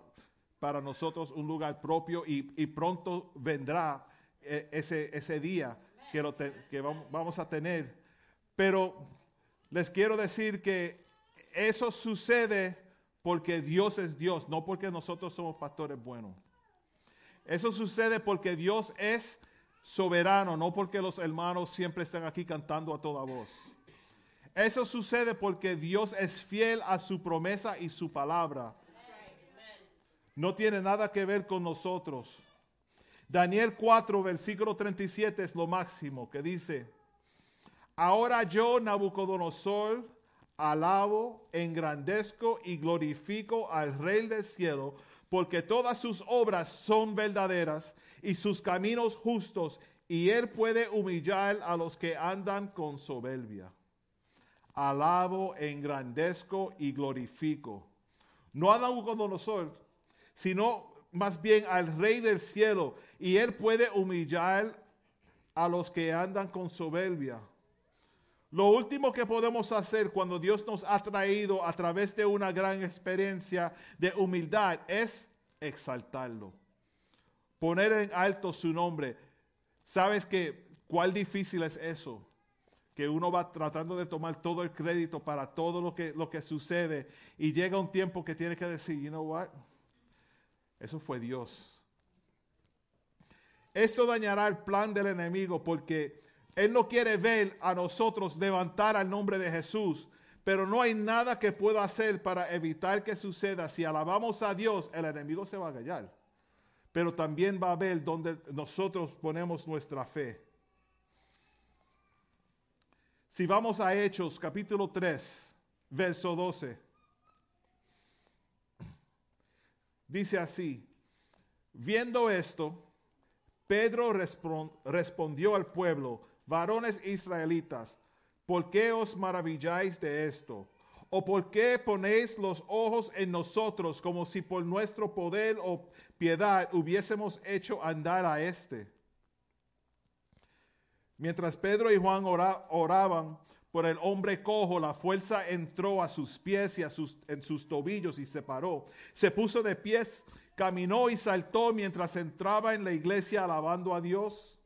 para 0.65 0.81
nosotros, 0.81 1.29
un 1.29 1.45
lugar 1.45 1.79
propio 1.79 2.23
y, 2.25 2.41
pronto 2.65 3.31
vendrá 3.35 4.03
eh, 4.41 4.67
ese, 4.71 5.15
ese 5.15 5.39
día 5.39 5.77
que, 6.11 6.23
lo 6.23 6.35
que 6.35 6.81
vam- 6.83 7.05
vamos 7.11 7.37
a 7.37 7.47
tener. 7.47 7.95
Pero 8.55 9.07
les 9.69 9.91
quiero 9.91 10.17
decir 10.17 10.63
que 10.63 11.05
eso 11.53 11.91
sucede 11.91 12.75
porque 13.21 13.61
Dios 13.61 13.99
es 13.99 14.17
Dios, 14.17 14.49
no 14.49 14.65
porque 14.65 14.89
nosotros 14.89 15.35
somos 15.35 15.55
pastores 15.57 16.03
buenos. 16.03 16.35
Eso 17.45 17.71
sucede 17.71 18.19
porque 18.19 18.55
Dios 18.55 18.91
es 18.97 19.39
soberano, 19.83 20.57
no 20.57 20.73
porque 20.73 20.99
los 20.99 21.19
hermanos 21.19 21.69
siempre 21.69 22.01
están 22.01 22.23
aquí 22.23 22.43
cantando 22.43 22.91
a 22.91 22.99
toda 22.99 23.23
voz. 23.23 23.51
Eso 24.55 24.83
sucede 24.83 25.35
porque 25.35 25.75
Dios 25.75 26.13
es 26.13 26.41
fiel 26.41 26.81
a 26.87 26.97
su 26.97 27.21
promesa 27.21 27.77
y 27.77 27.89
su 27.89 28.11
palabra. 28.11 28.73
No 30.35 30.53
tiene 30.53 30.81
nada 30.81 31.11
que 31.11 31.23
ver 31.23 31.47
con 31.47 31.63
nosotros. 31.63 32.37
Daniel 33.27 33.73
4, 33.75 34.21
versículo 34.21 34.75
37 34.75 35.43
es 35.43 35.55
lo 35.55 35.65
máximo 35.65 36.29
que 36.29 36.41
dice, 36.41 36.91
ahora 37.95 38.43
yo, 38.43 38.79
Nabucodonosor, 38.79 40.07
alabo, 40.57 41.47
engrandezco 41.51 42.59
y 42.63 42.77
glorifico 42.77 43.71
al 43.71 43.97
Rey 43.97 44.27
del 44.27 44.43
cielo, 44.43 44.95
porque 45.29 45.61
todas 45.61 45.97
sus 45.97 46.23
obras 46.27 46.69
son 46.69 47.15
verdaderas 47.15 47.93
y 48.21 48.35
sus 48.35 48.61
caminos 48.61 49.15
justos, 49.15 49.79
y 50.07 50.29
él 50.29 50.49
puede 50.49 50.87
humillar 50.89 51.59
a 51.63 51.75
los 51.75 51.97
que 51.97 52.15
andan 52.15 52.67
con 52.67 52.99
soberbia. 52.99 53.71
Alabo, 54.73 55.55
engrandezco 55.55 56.73
y 56.77 56.91
glorifico. 56.91 57.87
No 58.53 58.71
a 58.71 58.77
Nabucodonosor, 58.77 59.84
sino 60.35 60.93
más 61.11 61.41
bien 61.41 61.65
al 61.67 61.97
Rey 61.97 62.19
del 62.19 62.39
cielo, 62.39 62.95
y 63.17 63.37
él 63.37 63.55
puede 63.55 63.89
humillar 63.89 64.79
a 65.55 65.67
los 65.67 65.89
que 65.89 66.13
andan 66.13 66.47
con 66.47 66.69
soberbia. 66.69 67.39
Lo 68.51 68.69
último 68.69 69.11
que 69.11 69.25
podemos 69.25 69.71
hacer 69.71 70.11
cuando 70.11 70.37
Dios 70.37 70.65
nos 70.67 70.83
ha 70.83 71.01
traído 71.01 71.65
a 71.65 71.73
través 71.73 72.15
de 72.15 72.25
una 72.25 72.51
gran 72.51 72.83
experiencia 72.83 73.73
de 73.97 74.13
humildad 74.15 74.79
es 74.87 75.27
exaltarlo, 75.59 76.53
poner 77.57 77.91
en 77.93 78.11
alto 78.13 78.53
su 78.53 78.71
nombre. 78.71 79.17
Sabes 79.83 80.25
que 80.25 80.65
¿Cuál 80.87 81.13
difícil 81.13 81.63
es 81.63 81.77
eso? 81.77 82.25
Que 82.93 83.09
uno 83.09 83.31
va 83.31 83.51
tratando 83.51 83.97
de 83.97 84.05
tomar 84.05 84.41
todo 84.41 84.63
el 84.63 84.71
crédito 84.71 85.19
para 85.19 85.47
todo 85.47 85.81
lo 85.81 85.93
que, 85.95 86.13
lo 86.13 86.29
que 86.29 86.41
sucede 86.41 87.09
y 87.37 87.51
llega 87.51 87.79
un 87.79 87.91
tiempo 87.91 88.23
que 88.23 88.35
tiene 88.35 88.55
que 88.55 88.65
decir, 88.65 88.99
you 89.01 89.09
know 89.09 89.23
what? 89.23 89.49
Eso 90.79 90.99
fue 90.99 91.19
Dios. 91.19 91.81
Esto 93.73 94.05
dañará 94.05 94.47
el 94.47 94.57
plan 94.59 94.93
del 94.93 95.07
enemigo 95.07 95.61
porque 95.63 96.23
él 96.55 96.71
no 96.71 96.87
quiere 96.87 97.17
ver 97.17 97.57
a 97.61 97.75
nosotros 97.75 98.37
levantar 98.37 98.95
al 98.95 99.09
nombre 99.09 99.37
de 99.37 99.51
Jesús, 99.51 100.07
pero 100.45 100.65
no 100.65 100.81
hay 100.81 100.93
nada 100.93 101.37
que 101.37 101.51
pueda 101.51 101.83
hacer 101.83 102.21
para 102.21 102.53
evitar 102.53 103.03
que 103.03 103.15
suceda. 103.15 103.67
Si 103.67 103.83
alabamos 103.83 104.41
a 104.41 104.55
Dios, 104.55 104.89
el 104.93 105.05
enemigo 105.05 105.45
se 105.45 105.57
va 105.57 105.69
a 105.69 105.73
callar. 105.73 106.09
Pero 106.93 107.13
también 107.13 107.59
va 107.61 107.73
a 107.73 107.75
ver 107.75 108.01
donde 108.01 108.37
nosotros 108.53 109.13
ponemos 109.15 109.67
nuestra 109.67 110.05
fe. 110.05 110.41
Si 113.27 113.45
vamos 113.45 113.81
a 113.81 113.93
Hechos 113.93 114.39
capítulo 114.39 114.89
3, 114.89 115.53
verso 115.89 116.35
12. 116.37 116.84
Dice 120.15 120.37
así, 120.39 120.81
viendo 121.73 122.29
esto, 122.29 122.73
Pedro 123.67 124.13
respon- 124.13 124.71
respondió 124.85 125.55
al 125.55 125.65
pueblo, 125.65 126.21
varones 126.45 127.05
israelitas, 127.05 127.97
¿por 128.45 128.69
qué 128.69 128.93
os 128.93 129.17
maravilláis 129.17 129.99
de 129.99 130.25
esto? 130.29 130.69
¿O 131.09 131.25
por 131.25 131.51
qué 131.51 131.77
ponéis 131.77 132.37
los 132.39 132.63
ojos 132.69 133.11
en 133.13 133.29
nosotros 133.29 134.01
como 134.01 134.25
si 134.25 134.41
por 134.41 134.63
nuestro 134.65 135.13
poder 135.13 135.57
o 135.61 135.89
piedad 136.17 136.69
hubiésemos 136.71 137.41
hecho 137.43 137.83
andar 137.83 138.25
a 138.25 138.41
este? 138.41 138.89
Mientras 141.17 141.57
Pedro 141.57 141.91
y 141.91 141.97
Juan 141.97 142.23
ora- 142.23 142.65
oraban 142.69 143.37
por 143.75 143.85
el 143.85 143.97
hombre 144.01 144.41
cojo, 144.41 144.79
la 144.79 144.93
fuerza 144.93 145.49
entró 145.49 146.01
a 146.01 146.07
sus 146.07 146.39
pies 146.39 146.79
y 146.79 146.83
a 146.83 146.89
sus, 146.89 147.17
en 147.27 147.41
sus 147.41 147.67
tobillos 147.67 148.17
y 148.19 148.25
se 148.25 148.41
paró. 148.41 148.85
Se 149.13 149.29
puso 149.29 149.61
de 149.61 149.75
pies, 149.75 150.23
caminó 150.55 151.09
y 151.09 151.17
saltó 151.17 151.73
mientras 151.73 152.15
entraba 152.15 152.73
en 152.73 152.85
la 152.85 152.93
iglesia 152.93 153.43
alabando 153.43 153.93
a 153.93 153.99
Dios. 153.99 154.57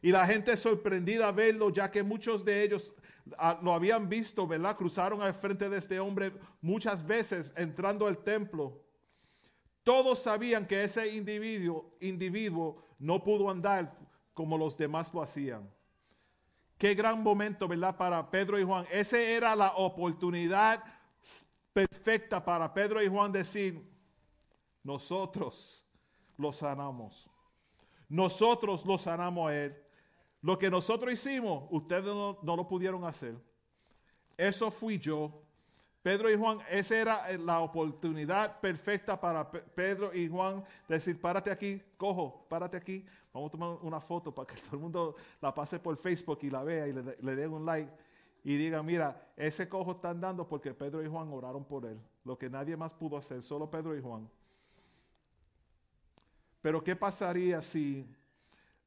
Y 0.00 0.10
la 0.10 0.26
gente 0.26 0.56
sorprendida 0.56 1.28
a 1.28 1.32
verlo, 1.32 1.68
ya 1.68 1.90
que 1.90 2.02
muchos 2.02 2.42
de 2.42 2.62
ellos 2.62 2.94
ah, 3.36 3.60
lo 3.62 3.74
habían 3.74 4.08
visto, 4.08 4.46
¿verdad? 4.46 4.74
Cruzaron 4.74 5.20
al 5.20 5.34
frente 5.34 5.68
de 5.68 5.76
este 5.76 6.00
hombre 6.00 6.32
muchas 6.62 7.06
veces 7.06 7.52
entrando 7.58 8.06
al 8.06 8.24
templo. 8.24 8.82
Todos 9.82 10.18
sabían 10.20 10.66
que 10.66 10.82
ese 10.82 11.14
individuo, 11.14 11.94
individuo 12.00 12.82
no 12.98 13.22
pudo 13.22 13.50
andar 13.50 13.98
como 14.32 14.56
los 14.56 14.78
demás 14.78 15.12
lo 15.12 15.20
hacían. 15.20 15.68
Qué 16.80 16.94
gran 16.94 17.22
momento, 17.22 17.68
¿verdad? 17.68 17.94
Para 17.94 18.30
Pedro 18.30 18.58
y 18.58 18.64
Juan. 18.64 18.86
Esa 18.90 19.20
era 19.20 19.54
la 19.54 19.72
oportunidad 19.76 20.82
perfecta 21.74 22.42
para 22.42 22.72
Pedro 22.72 23.02
y 23.02 23.06
Juan 23.06 23.30
decir, 23.30 23.86
nosotros 24.82 25.86
lo 26.38 26.54
sanamos. 26.54 27.28
Nosotros 28.08 28.86
lo 28.86 28.96
sanamos 28.96 29.50
a 29.50 29.56
él. 29.56 29.76
Lo 30.40 30.58
que 30.58 30.70
nosotros 30.70 31.12
hicimos, 31.12 31.68
ustedes 31.70 32.06
no, 32.06 32.38
no 32.42 32.56
lo 32.56 32.66
pudieron 32.66 33.04
hacer. 33.04 33.36
Eso 34.38 34.70
fui 34.70 34.98
yo. 34.98 35.42
Pedro 36.02 36.30
y 36.30 36.36
Juan, 36.36 36.58
esa 36.70 36.96
era 36.96 37.30
eh, 37.30 37.36
la 37.38 37.60
oportunidad 37.60 38.58
perfecta 38.60 39.20
para 39.20 39.50
Pe- 39.50 39.60
Pedro 39.60 40.14
y 40.14 40.28
Juan 40.28 40.64
decir, 40.88 41.20
párate 41.20 41.50
aquí, 41.50 41.82
cojo, 41.96 42.46
párate 42.48 42.76
aquí. 42.76 43.04
Vamos 43.32 43.48
a 43.48 43.52
tomar 43.52 43.78
una 43.82 44.00
foto 44.00 44.34
para 44.34 44.46
que 44.46 44.60
todo 44.60 44.76
el 44.76 44.82
mundo 44.82 45.16
la 45.40 45.54
pase 45.54 45.78
por 45.78 45.96
Facebook 45.96 46.38
y 46.42 46.50
la 46.50 46.64
vea 46.64 46.88
y 46.88 46.92
le, 46.92 47.16
le 47.20 47.36
dé 47.36 47.46
un 47.46 47.64
like 47.66 47.92
y 48.42 48.56
diga, 48.56 48.82
mira, 48.82 49.30
ese 49.36 49.68
cojo 49.68 49.92
está 49.92 50.10
andando 50.10 50.48
porque 50.48 50.72
Pedro 50.72 51.04
y 51.04 51.08
Juan 51.08 51.30
oraron 51.32 51.64
por 51.64 51.84
él. 51.84 52.00
Lo 52.24 52.38
que 52.38 52.48
nadie 52.48 52.76
más 52.76 52.92
pudo 52.92 53.18
hacer, 53.18 53.42
solo 53.42 53.70
Pedro 53.70 53.96
y 53.96 54.00
Juan. 54.00 54.28
Pero 56.62 56.82
¿qué 56.82 56.96
pasaría 56.96 57.60
si 57.60 58.06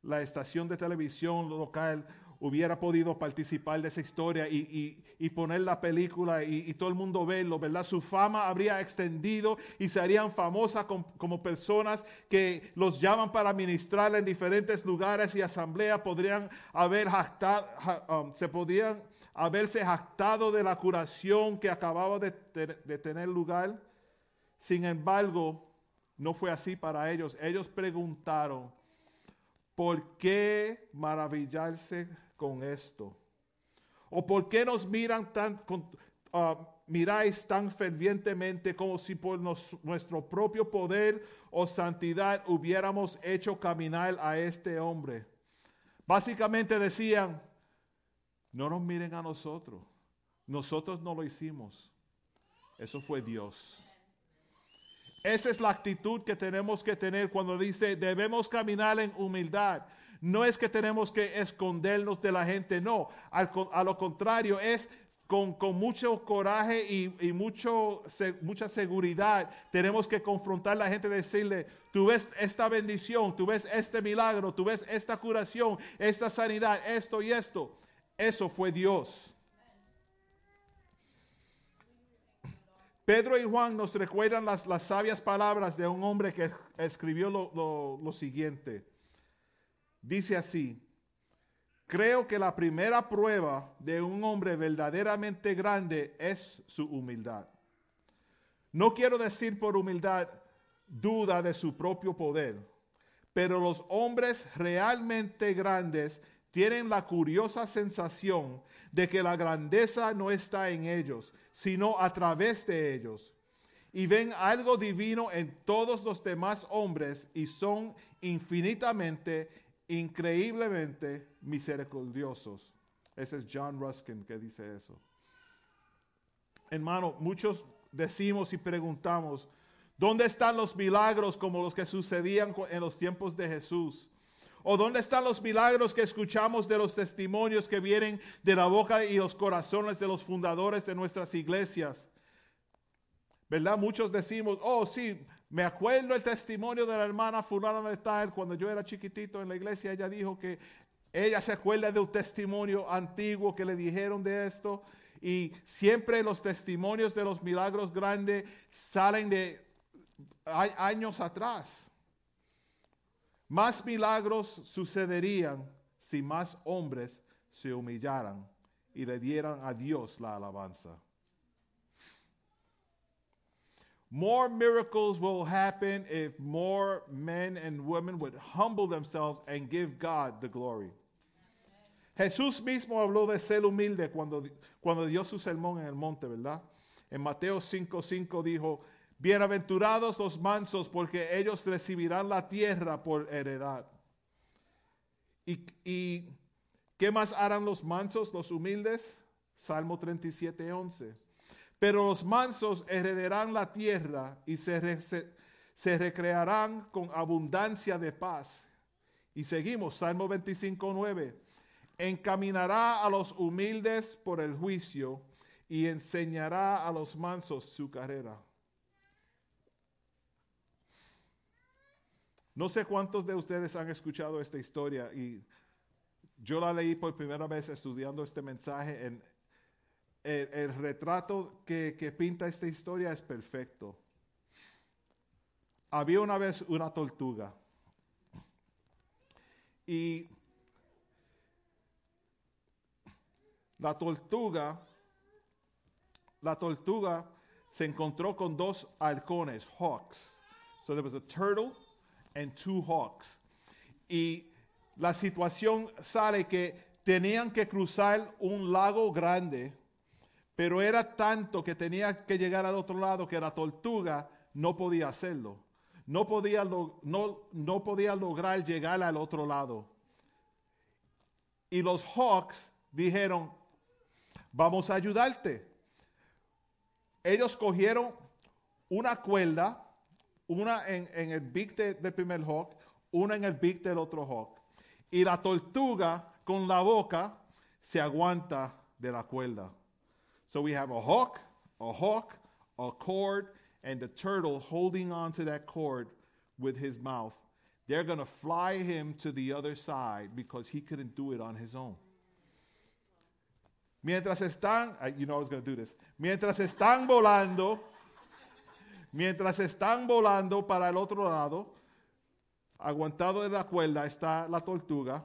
la 0.02 0.22
estación 0.22 0.68
de 0.68 0.78
televisión 0.78 1.48
local 1.50 2.06
hubiera 2.46 2.78
podido 2.78 3.18
participar 3.18 3.82
de 3.82 3.88
esa 3.88 4.02
historia 4.02 4.50
y, 4.50 4.58
y- 4.58 5.04
y 5.18 5.30
poner 5.30 5.62
la 5.62 5.80
película 5.80 6.44
y, 6.44 6.66
y 6.68 6.74
todo 6.74 6.90
el 6.90 6.96
mundo 6.96 7.26
verlo, 7.26 7.58
¿verdad? 7.58 7.84
Su 7.86 8.02
fama 8.02 8.48
habría 8.50 8.82
extendido 8.82 9.58
y 9.80 9.88
serían 9.88 10.30
famosas 10.30 10.84
com- 10.86 11.06
como 11.18 11.42
personas 11.42 12.04
que 12.30 12.74
los 12.76 13.00
llaman 13.00 13.32
para 13.32 13.54
ministrar 13.54 14.14
en 14.16 14.26
diferentes 14.26 14.84
lugares 14.86 15.34
y 15.36 15.42
asambleas, 15.42 16.02
podrían 16.02 16.50
haber 16.74 17.08
jactado, 17.10 17.66
ja- 17.80 18.04
um, 18.10 18.34
se 18.34 18.50
podrían 18.50 19.02
haberse 19.34 19.84
jactado 19.86 20.52
de 20.52 20.64
la 20.64 20.76
curación 20.76 21.58
que 21.58 21.70
acababa 21.70 22.20
de, 22.20 22.32
te- 22.32 22.68
de 22.68 22.98
tener 22.98 23.30
lugar. 23.30 23.80
Sin 24.58 24.84
embargo, 24.84 25.72
no 26.18 26.34
fue 26.34 26.52
así 26.52 26.76
para 26.76 27.10
ellos. 27.10 27.38
Ellos 27.42 27.70
preguntaron, 27.70 28.70
¿por 29.76 30.18
qué 30.18 30.90
maravillarse 30.94 32.08
con 32.36 32.64
esto? 32.64 33.18
¿O 34.10 34.26
por 34.26 34.50
qué 34.50 34.66
nos 34.66 34.86
miran 34.88 35.32
tan, 35.34 35.58
con- 35.58 35.90
ah, 36.32 36.58
miráis 36.86 37.46
tan 37.48 37.72
fervientemente 37.72 38.76
como 38.76 38.98
si 38.98 39.16
por 39.16 39.40
nuestro 39.84 40.28
propio 40.28 40.70
poder 40.70 41.26
o 41.52 41.66
santidad 41.66 42.44
hubiéramos 42.48 43.18
hecho 43.24 43.60
caminar 43.60 44.18
a 44.22 44.38
este 44.38 44.80
hombre? 44.80 45.26
Básicamente 46.06 46.78
decían, 46.78 47.42
no 48.52 48.70
nos 48.70 48.82
miren 48.82 49.14
a 49.14 49.22
nosotros, 49.22 49.82
nosotros 50.46 51.02
no 51.02 51.16
lo 51.16 51.24
hicimos, 51.24 51.90
eso 52.78 53.02
fue 53.02 53.22
Dios. 53.22 53.84
Esa 55.24 55.50
es 55.50 55.62
la 55.62 55.70
actitud 55.70 56.22
que 56.22 56.36
tenemos 56.36 56.84
que 56.84 56.98
tener 56.98 57.32
cuando 57.32 57.58
dice 57.58 57.96
debemos 57.96 58.50
caminar 58.50 59.00
en 59.00 59.14
humildad. 59.16 59.86
No 60.24 60.46
es 60.46 60.58
que 60.58 60.70
tenemos 60.70 61.12
que 61.12 61.38
escondernos 61.38 62.22
de 62.22 62.32
la 62.32 62.46
gente, 62.46 62.80
no. 62.80 63.10
Al 63.30 63.52
a 63.74 63.84
lo 63.84 63.98
contrario, 63.98 64.58
es 64.58 64.88
con, 65.28 65.54
con 65.54 65.76
mucho 65.76 66.24
coraje 66.24 66.82
y, 66.90 67.14
y 67.20 67.34
mucho, 67.34 68.04
mucha 68.42 68.70
seguridad. 68.70 69.50
Tenemos 69.70 70.08
que 70.08 70.22
confrontar 70.22 70.74
a 70.74 70.86
la 70.86 70.88
gente 70.88 71.10
y 71.10 71.12
decirle, 71.12 71.68
tú 71.92 72.06
ves 72.06 72.30
esta 72.40 72.70
bendición, 72.70 73.36
tú 73.36 73.46
ves 73.46 73.68
este 73.74 74.02
milagro, 74.02 74.54
tú 74.54 74.64
ves 74.64 74.86
esta 74.90 75.18
curación, 75.18 75.78
esta 76.00 76.30
sanidad, 76.30 76.80
esto 76.88 77.22
y 77.22 77.34
esto. 77.34 77.78
Eso 78.18 78.48
fue 78.48 78.72
Dios. 78.72 79.36
Pedro 83.04 83.38
y 83.38 83.44
Juan 83.44 83.76
nos 83.76 83.94
recuerdan 83.96 84.46
las, 84.46 84.66
las 84.68 84.84
sabias 84.84 85.20
palabras 85.20 85.76
de 85.76 85.86
un 85.86 86.02
hombre 86.02 86.34
que 86.34 86.50
escribió 86.78 87.30
lo, 87.30 87.52
lo- 87.54 88.00
lo 88.02 88.14
siguiente. 88.14 88.93
Dice 90.04 90.36
así, 90.36 90.86
creo 91.88 92.28
que 92.28 92.38
la 92.38 92.54
primera 92.54 93.08
prueba 93.08 93.74
de 93.80 94.02
un 94.02 94.22
hombre 94.26 94.58
verdaderamente 94.58 95.56
grande 95.56 96.14
es 96.20 96.62
su 96.68 96.86
humildad. 96.86 97.48
No 98.74 98.94
quiero 98.94 99.18
decir 99.18 99.58
por 99.58 99.78
humildad 99.78 100.28
duda 100.86 101.42
de 101.42 101.54
su 101.54 101.78
propio 101.78 102.14
poder, 102.14 102.60
pero 103.32 103.62
los 103.62 103.86
hombres 103.88 104.46
realmente 104.58 105.54
grandes 105.54 106.22
tienen 106.52 106.90
la 106.90 107.08
curiosa 107.08 107.66
sensación 107.66 108.62
de 108.92 109.08
que 109.08 109.24
la 109.24 109.38
grandeza 109.38 110.14
no 110.14 110.32
está 110.32 110.70
en 110.70 110.86
ellos, 110.86 111.34
sino 111.52 111.98
a 111.98 112.14
través 112.14 112.68
de 112.68 112.94
ellos. 112.94 113.34
Y 113.94 114.06
ven 114.06 114.34
algo 114.38 114.76
divino 114.76 115.32
en 115.32 115.56
todos 115.64 116.04
los 116.04 116.22
demás 116.24 116.68
hombres 116.70 117.28
y 117.34 117.48
son 117.48 117.96
infinitamente, 118.22 119.50
increíblemente 119.88 121.28
misericordiosos. 121.42 122.74
Ese 123.16 123.38
es 123.38 123.46
John 123.52 123.80
Ruskin 123.80 124.24
que 124.24 124.38
dice 124.38 124.76
eso. 124.76 125.00
Hermano, 126.70 127.16
muchos 127.20 127.66
decimos 127.92 128.52
y 128.54 128.58
preguntamos, 128.58 129.48
¿dónde 129.98 130.26
están 130.26 130.58
los 130.58 130.76
milagros 130.76 131.38
como 131.38 131.62
los 131.62 131.74
que 131.74 131.86
sucedían 131.86 132.56
en 132.70 132.80
los 132.80 132.98
tiempos 132.98 133.38
de 133.38 133.48
Jesús? 133.48 134.10
¿O 134.64 134.78
dónde 134.78 135.00
están 135.00 135.26
los 135.26 135.42
milagros 135.42 135.94
que 135.94 136.02
escuchamos 136.02 136.68
de 136.68 136.78
los 136.78 136.96
testimonios 136.96 137.68
que 137.68 137.82
vienen 137.82 138.20
de 138.42 138.56
la 138.56 138.66
boca 138.66 139.04
y 139.06 139.18
los 139.18 139.36
corazones 139.36 140.00
de 140.00 140.08
los 140.08 140.24
fundadores 140.24 140.86
de 140.86 140.96
nuestras 140.96 141.36
iglesias? 141.36 142.08
¿Verdad? 143.50 143.78
Muchos 143.78 144.12
decimos, 144.12 144.58
oh 144.62 144.86
sí, 144.86 145.28
me 145.54 145.64
acuerdo 145.64 146.16
el 146.16 146.24
testimonio 146.24 146.84
de 146.84 146.98
la 146.98 147.06
hermana 147.06 147.44
fulana 147.44 147.88
de 147.88 147.98
tal, 147.98 148.34
cuando 148.34 148.56
yo 148.56 148.72
era 148.72 148.84
chiquitito 148.84 149.40
en 149.40 149.48
la 149.48 149.56
iglesia, 149.56 149.92
ella 149.92 150.10
dijo 150.10 150.36
que 150.40 150.58
ella 151.14 151.40
se 151.42 151.52
acuerda 151.52 151.92
de 151.92 152.00
un 152.00 152.12
testimonio 152.12 152.90
antiguo 152.90 153.54
que 153.54 153.64
le 153.64 153.76
dijeron 153.76 154.24
de 154.24 154.48
esto. 154.48 154.82
Y 155.22 155.54
siempre 155.64 156.24
los 156.24 156.42
testimonios 156.42 157.14
de 157.14 157.24
los 157.24 157.44
milagros 157.44 157.94
grandes 157.94 158.46
salen 158.72 159.30
de 159.30 159.64
años 160.44 161.20
atrás. 161.20 161.88
Más 163.48 163.86
milagros 163.86 164.48
sucederían 164.66 165.70
si 166.00 166.24
más 166.24 166.58
hombres 166.64 167.22
se 167.52 167.72
humillaran 167.72 168.44
y 168.96 169.06
le 169.06 169.20
dieran 169.20 169.60
a 169.64 169.72
Dios 169.72 170.20
la 170.20 170.36
alabanza. 170.36 171.00
More 174.16 174.48
miracles 174.48 175.20
will 175.20 175.44
happen 175.44 176.06
if 176.08 176.38
more 176.38 177.02
men 177.12 177.58
and 177.58 177.82
women 177.82 178.20
would 178.20 178.36
humble 178.36 178.86
themselves 178.86 179.40
and 179.48 179.68
give 179.68 179.98
God 179.98 180.40
the 180.40 180.48
glory. 180.48 180.92
Jesús 182.16 182.62
mismo 182.62 183.02
habló 183.02 183.26
de 183.26 183.40
ser 183.40 183.66
humilde 183.66 184.12
cuando, 184.12 184.44
cuando 184.82 185.08
dio 185.08 185.24
su 185.24 185.40
sermón 185.40 185.80
en 185.80 185.88
el 185.88 185.96
monte, 185.96 186.28
¿verdad? 186.28 186.62
En 187.10 187.22
Mateo 187.22 187.58
5:5 187.58 188.44
dijo, 188.44 188.82
bienaventurados 189.18 190.20
los 190.20 190.40
mansos 190.40 190.88
porque 190.88 191.36
ellos 191.36 191.66
recibirán 191.66 192.30
la 192.30 192.48
tierra 192.48 193.02
por 193.02 193.28
heredad. 193.34 193.88
¿Y, 195.44 195.66
y 195.84 196.30
qué 196.98 197.12
más 197.12 197.34
harán 197.34 197.66
los 197.66 197.84
mansos, 197.84 198.32
los 198.32 198.52
humildes? 198.52 199.26
Salmo 199.56 200.00
37:11. 200.00 201.23
Pero 201.84 202.08
los 202.08 202.24
mansos 202.24 202.86
heredarán 202.88 203.54
la 203.54 203.74
tierra 203.74 204.38
y 204.46 204.56
se, 204.56 205.02
se- 205.02 205.98
recrearán 205.98 206.88
con 206.92 207.12
abundancia 207.14 207.98
de 207.98 208.14
paz. 208.14 208.66
Y 209.36 209.44
seguimos, 209.44 209.98
Salmo 209.98 210.30
25:9. 210.30 211.36
Encaminará 211.98 213.04
a 213.04 213.10
los 213.10 213.34
humildes 213.34 214.16
por 214.24 214.40
el 214.40 214.56
juicio 214.56 215.22
y 215.68 215.88
enseñará 215.88 216.88
a 216.88 216.92
los 216.94 217.18
mansos 217.18 217.66
su 217.66 217.92
carrera. 217.92 218.42
No 222.56 222.70
sé 222.70 222.86
cuántos 222.86 223.26
de 223.28 223.36
ustedes 223.36 223.76
han 223.76 223.90
escuchado 223.90 224.40
esta 224.40 224.58
historia 224.58 225.12
y 225.14 225.44
yo 226.38 226.62
la 226.62 226.72
leí 226.72 226.96
por 226.96 227.14
primera 227.18 227.46
vez 227.46 227.68
estudiando 227.68 228.24
este 228.24 228.42
mensaje. 228.42 229.06
En, 229.06 229.33
el, 230.24 230.74
retrato 230.76 231.62
que, 231.66 231.96
que 231.98 232.12
pinta 232.12 232.48
esta 232.48 232.68
historia 232.68 233.12
es 233.12 233.22
perfecto. 233.22 233.98
Había 235.92 236.22
una 236.22 236.38
vez 236.38 236.64
una 236.68 236.90
tortuga 236.92 237.54
y 239.86 240.30
la 243.80 243.98
tortuga, 243.98 244.80
la 246.42 246.56
tortuga 246.56 247.30
se 247.70 247.86
encontró 247.86 248.36
con 248.36 248.56
dos 248.56 248.88
halcones, 249.00 249.66
hawks. 249.78 250.38
So 250.86 250.94
there 250.94 251.04
was 251.04 251.16
a 251.16 251.20
turtle 251.22 251.74
and 252.36 252.56
two 252.56 252.82
hawks. 252.82 253.40
Y 254.08 254.46
la 254.98 255.14
situación 255.14 255.92
sale 256.02 256.46
que 256.46 256.76
tenían 257.04 257.52
que 257.52 257.68
cruzar 257.68 258.34
un 258.40 258.72
lago 258.72 259.12
grande, 259.12 259.74
pero 260.56 260.82
era 260.82 261.16
tanto 261.16 261.64
que 261.64 261.76
tenía 261.76 262.26
que 262.26 262.38
llegar 262.38 262.66
al 262.66 262.76
otro 262.76 262.98
lado 263.00 263.28
que 263.28 263.40
la 263.40 263.52
tortuga 263.54 264.30
no 264.54 264.76
podía 264.76 265.08
hacerlo. 265.08 265.64
No 266.06 266.28
podía, 266.28 266.64
no, 266.66 267.00
no 267.52 267.84
podía 267.84 268.16
lograr 268.16 268.64
llegar 268.64 269.02
al 269.02 269.18
otro 269.18 269.46
lado. 269.46 269.88
Y 271.70 271.82
los 271.82 272.04
hawks 272.04 272.70
dijeron, 272.92 273.52
vamos 274.52 274.90
a 274.90 274.96
ayudarte. 274.96 275.66
Ellos 277.24 277.56
cogieron 277.58 278.14
una 278.90 279.16
cuerda, 279.22 279.90
una 280.46 280.88
en, 280.88 281.08
el 281.32 281.40
beak 281.42 281.76
de- 281.76 281.94
del 281.96 282.14
primer 282.14 282.42
hawk, 282.44 282.76
una 283.12 283.36
en 283.36 283.46
el 283.46 283.54
beak 283.54 283.82
del 283.82 283.98
otro 283.98 284.24
hawk. 284.26 284.60
Y 285.10 285.24
la 285.24 285.42
tortuga 285.42 286.34
con 286.44 286.68
la 286.68 286.82
boca 286.82 287.38
se 287.82 288.00
aguanta 288.02 288.76
de 289.00 289.12
la 289.12 289.24
cuerda. 289.24 289.72
So 290.54 290.62
we 290.62 290.74
have 290.74 290.92
a 290.92 291.02
hawk, 291.02 291.40
a 291.82 291.92
hawk, 291.92 292.36
a 292.78 292.92
cord, 292.92 293.48
and 293.84 294.00
the 294.00 294.08
turtle 294.08 294.60
holding 294.60 295.12
on 295.12 295.32
to 295.32 295.46
that 295.46 295.66
cord 295.66 296.10
with 296.60 296.78
his 296.78 297.00
mouth. 297.00 297.34
They're 297.88 298.04
going 298.04 298.20
to 298.20 298.28
fly 298.28 298.78
him 298.78 299.16
to 299.24 299.32
the 299.32 299.52
other 299.52 299.74
side 299.74 300.36
because 300.36 300.68
he 300.68 300.80
couldn't 300.80 301.16
do 301.16 301.32
it 301.32 301.42
on 301.42 301.56
his 301.56 301.74
own. 301.74 301.96
Mientras 304.06 304.42
están, 304.42 304.94
you 305.18 305.26
know 305.26 305.38
I 305.38 305.40
was 305.40 305.50
going 305.50 305.64
to 305.64 305.68
do 305.72 305.76
this. 305.76 305.96
Mientras 306.20 306.60
están 306.60 307.08
volando, 307.08 307.80
mientras 309.12 309.58
están 309.58 310.06
volando 310.06 310.68
para 310.68 310.88
el 310.88 310.98
otro 310.98 311.24
lado, 311.24 311.66
aguantado 312.80 313.42
de 313.42 313.50
la 313.50 313.64
cuerda 313.64 314.06
está 314.06 314.48
la 314.48 314.60
tortuga. 314.60 315.24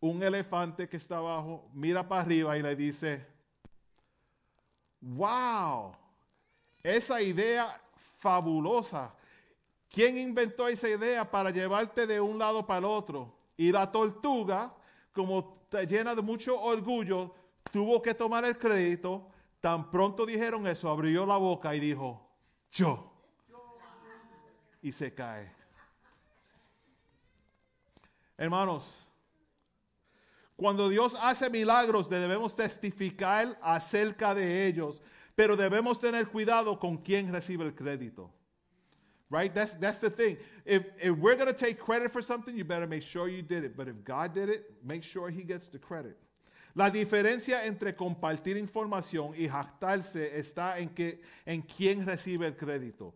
Un 0.00 0.24
elefante 0.24 0.88
que 0.88 0.96
está 0.96 1.18
abajo 1.18 1.70
mira 1.72 2.02
para 2.08 2.22
arriba 2.22 2.58
y 2.58 2.62
le 2.62 2.74
dice, 2.74 3.33
wow, 5.04 5.94
esa 6.82 7.20
idea 7.20 7.80
fabulosa. 8.18 9.14
¿Quién 9.88 10.18
inventó 10.18 10.66
esa 10.66 10.88
idea 10.88 11.30
para 11.30 11.50
llevarte 11.50 12.06
de 12.06 12.20
un 12.20 12.38
lado 12.38 12.66
para 12.66 12.78
el 12.78 12.84
otro? 12.86 13.32
Y 13.56 13.70
la 13.70 13.90
tortuga, 13.92 14.74
como 15.12 15.58
está 15.62 15.84
llena 15.84 16.14
de 16.14 16.22
mucho 16.22 16.60
orgullo, 16.60 17.34
tuvo 17.70 18.02
que 18.02 18.14
tomar 18.14 18.44
el 18.44 18.58
crédito. 18.58 19.28
Tan 19.60 19.90
pronto 19.90 20.26
dijeron 20.26 20.66
eso, 20.66 20.90
abrió 20.90 21.24
la 21.24 21.36
boca 21.36 21.74
y 21.74 21.80
dijo, 21.80 22.28
yo. 22.70 23.12
Y 24.82 24.90
se 24.90 25.14
cae. 25.14 25.52
Hermanos, 28.36 29.03
cuando 30.64 30.88
Dios 30.88 31.14
hace 31.20 31.50
milagros, 31.50 32.08
debemos 32.08 32.56
testificar 32.56 33.58
acerca 33.60 34.34
de 34.34 34.66
ellos, 34.66 35.02
pero 35.34 35.56
debemos 35.58 36.00
tener 36.00 36.28
cuidado 36.28 36.78
con 36.78 36.96
quién 36.96 37.30
recibe 37.30 37.66
el 37.66 37.74
crédito. 37.74 38.30
Right? 39.28 39.52
That's 39.52 39.78
that's 39.78 40.00
the 40.00 40.08
thing. 40.08 40.38
If 40.64 40.86
if 40.98 41.18
we're 41.18 41.36
gonna 41.36 41.52
take 41.52 41.78
credit 41.78 42.10
for 42.10 42.22
something, 42.22 42.56
you 42.56 42.64
better 42.64 42.86
make 42.86 43.02
sure 43.02 43.28
you 43.28 43.42
did 43.42 43.62
it. 43.62 43.76
But 43.76 43.88
if 43.88 44.02
God 44.04 44.32
did 44.32 44.48
it, 44.48 44.64
make 44.82 45.02
sure 45.02 45.28
He 45.28 45.42
gets 45.42 45.68
the 45.68 45.78
credit. 45.78 46.16
La 46.74 46.88
diferencia 46.88 47.66
entre 47.66 47.94
compartir 47.94 48.56
información 48.56 49.34
y 49.36 49.46
jactarse 49.46 50.34
está 50.34 50.78
en 50.78 50.88
que 50.94 51.20
en 51.44 51.60
quién 51.60 52.06
recibe 52.06 52.46
el 52.46 52.56
crédito. 52.56 53.12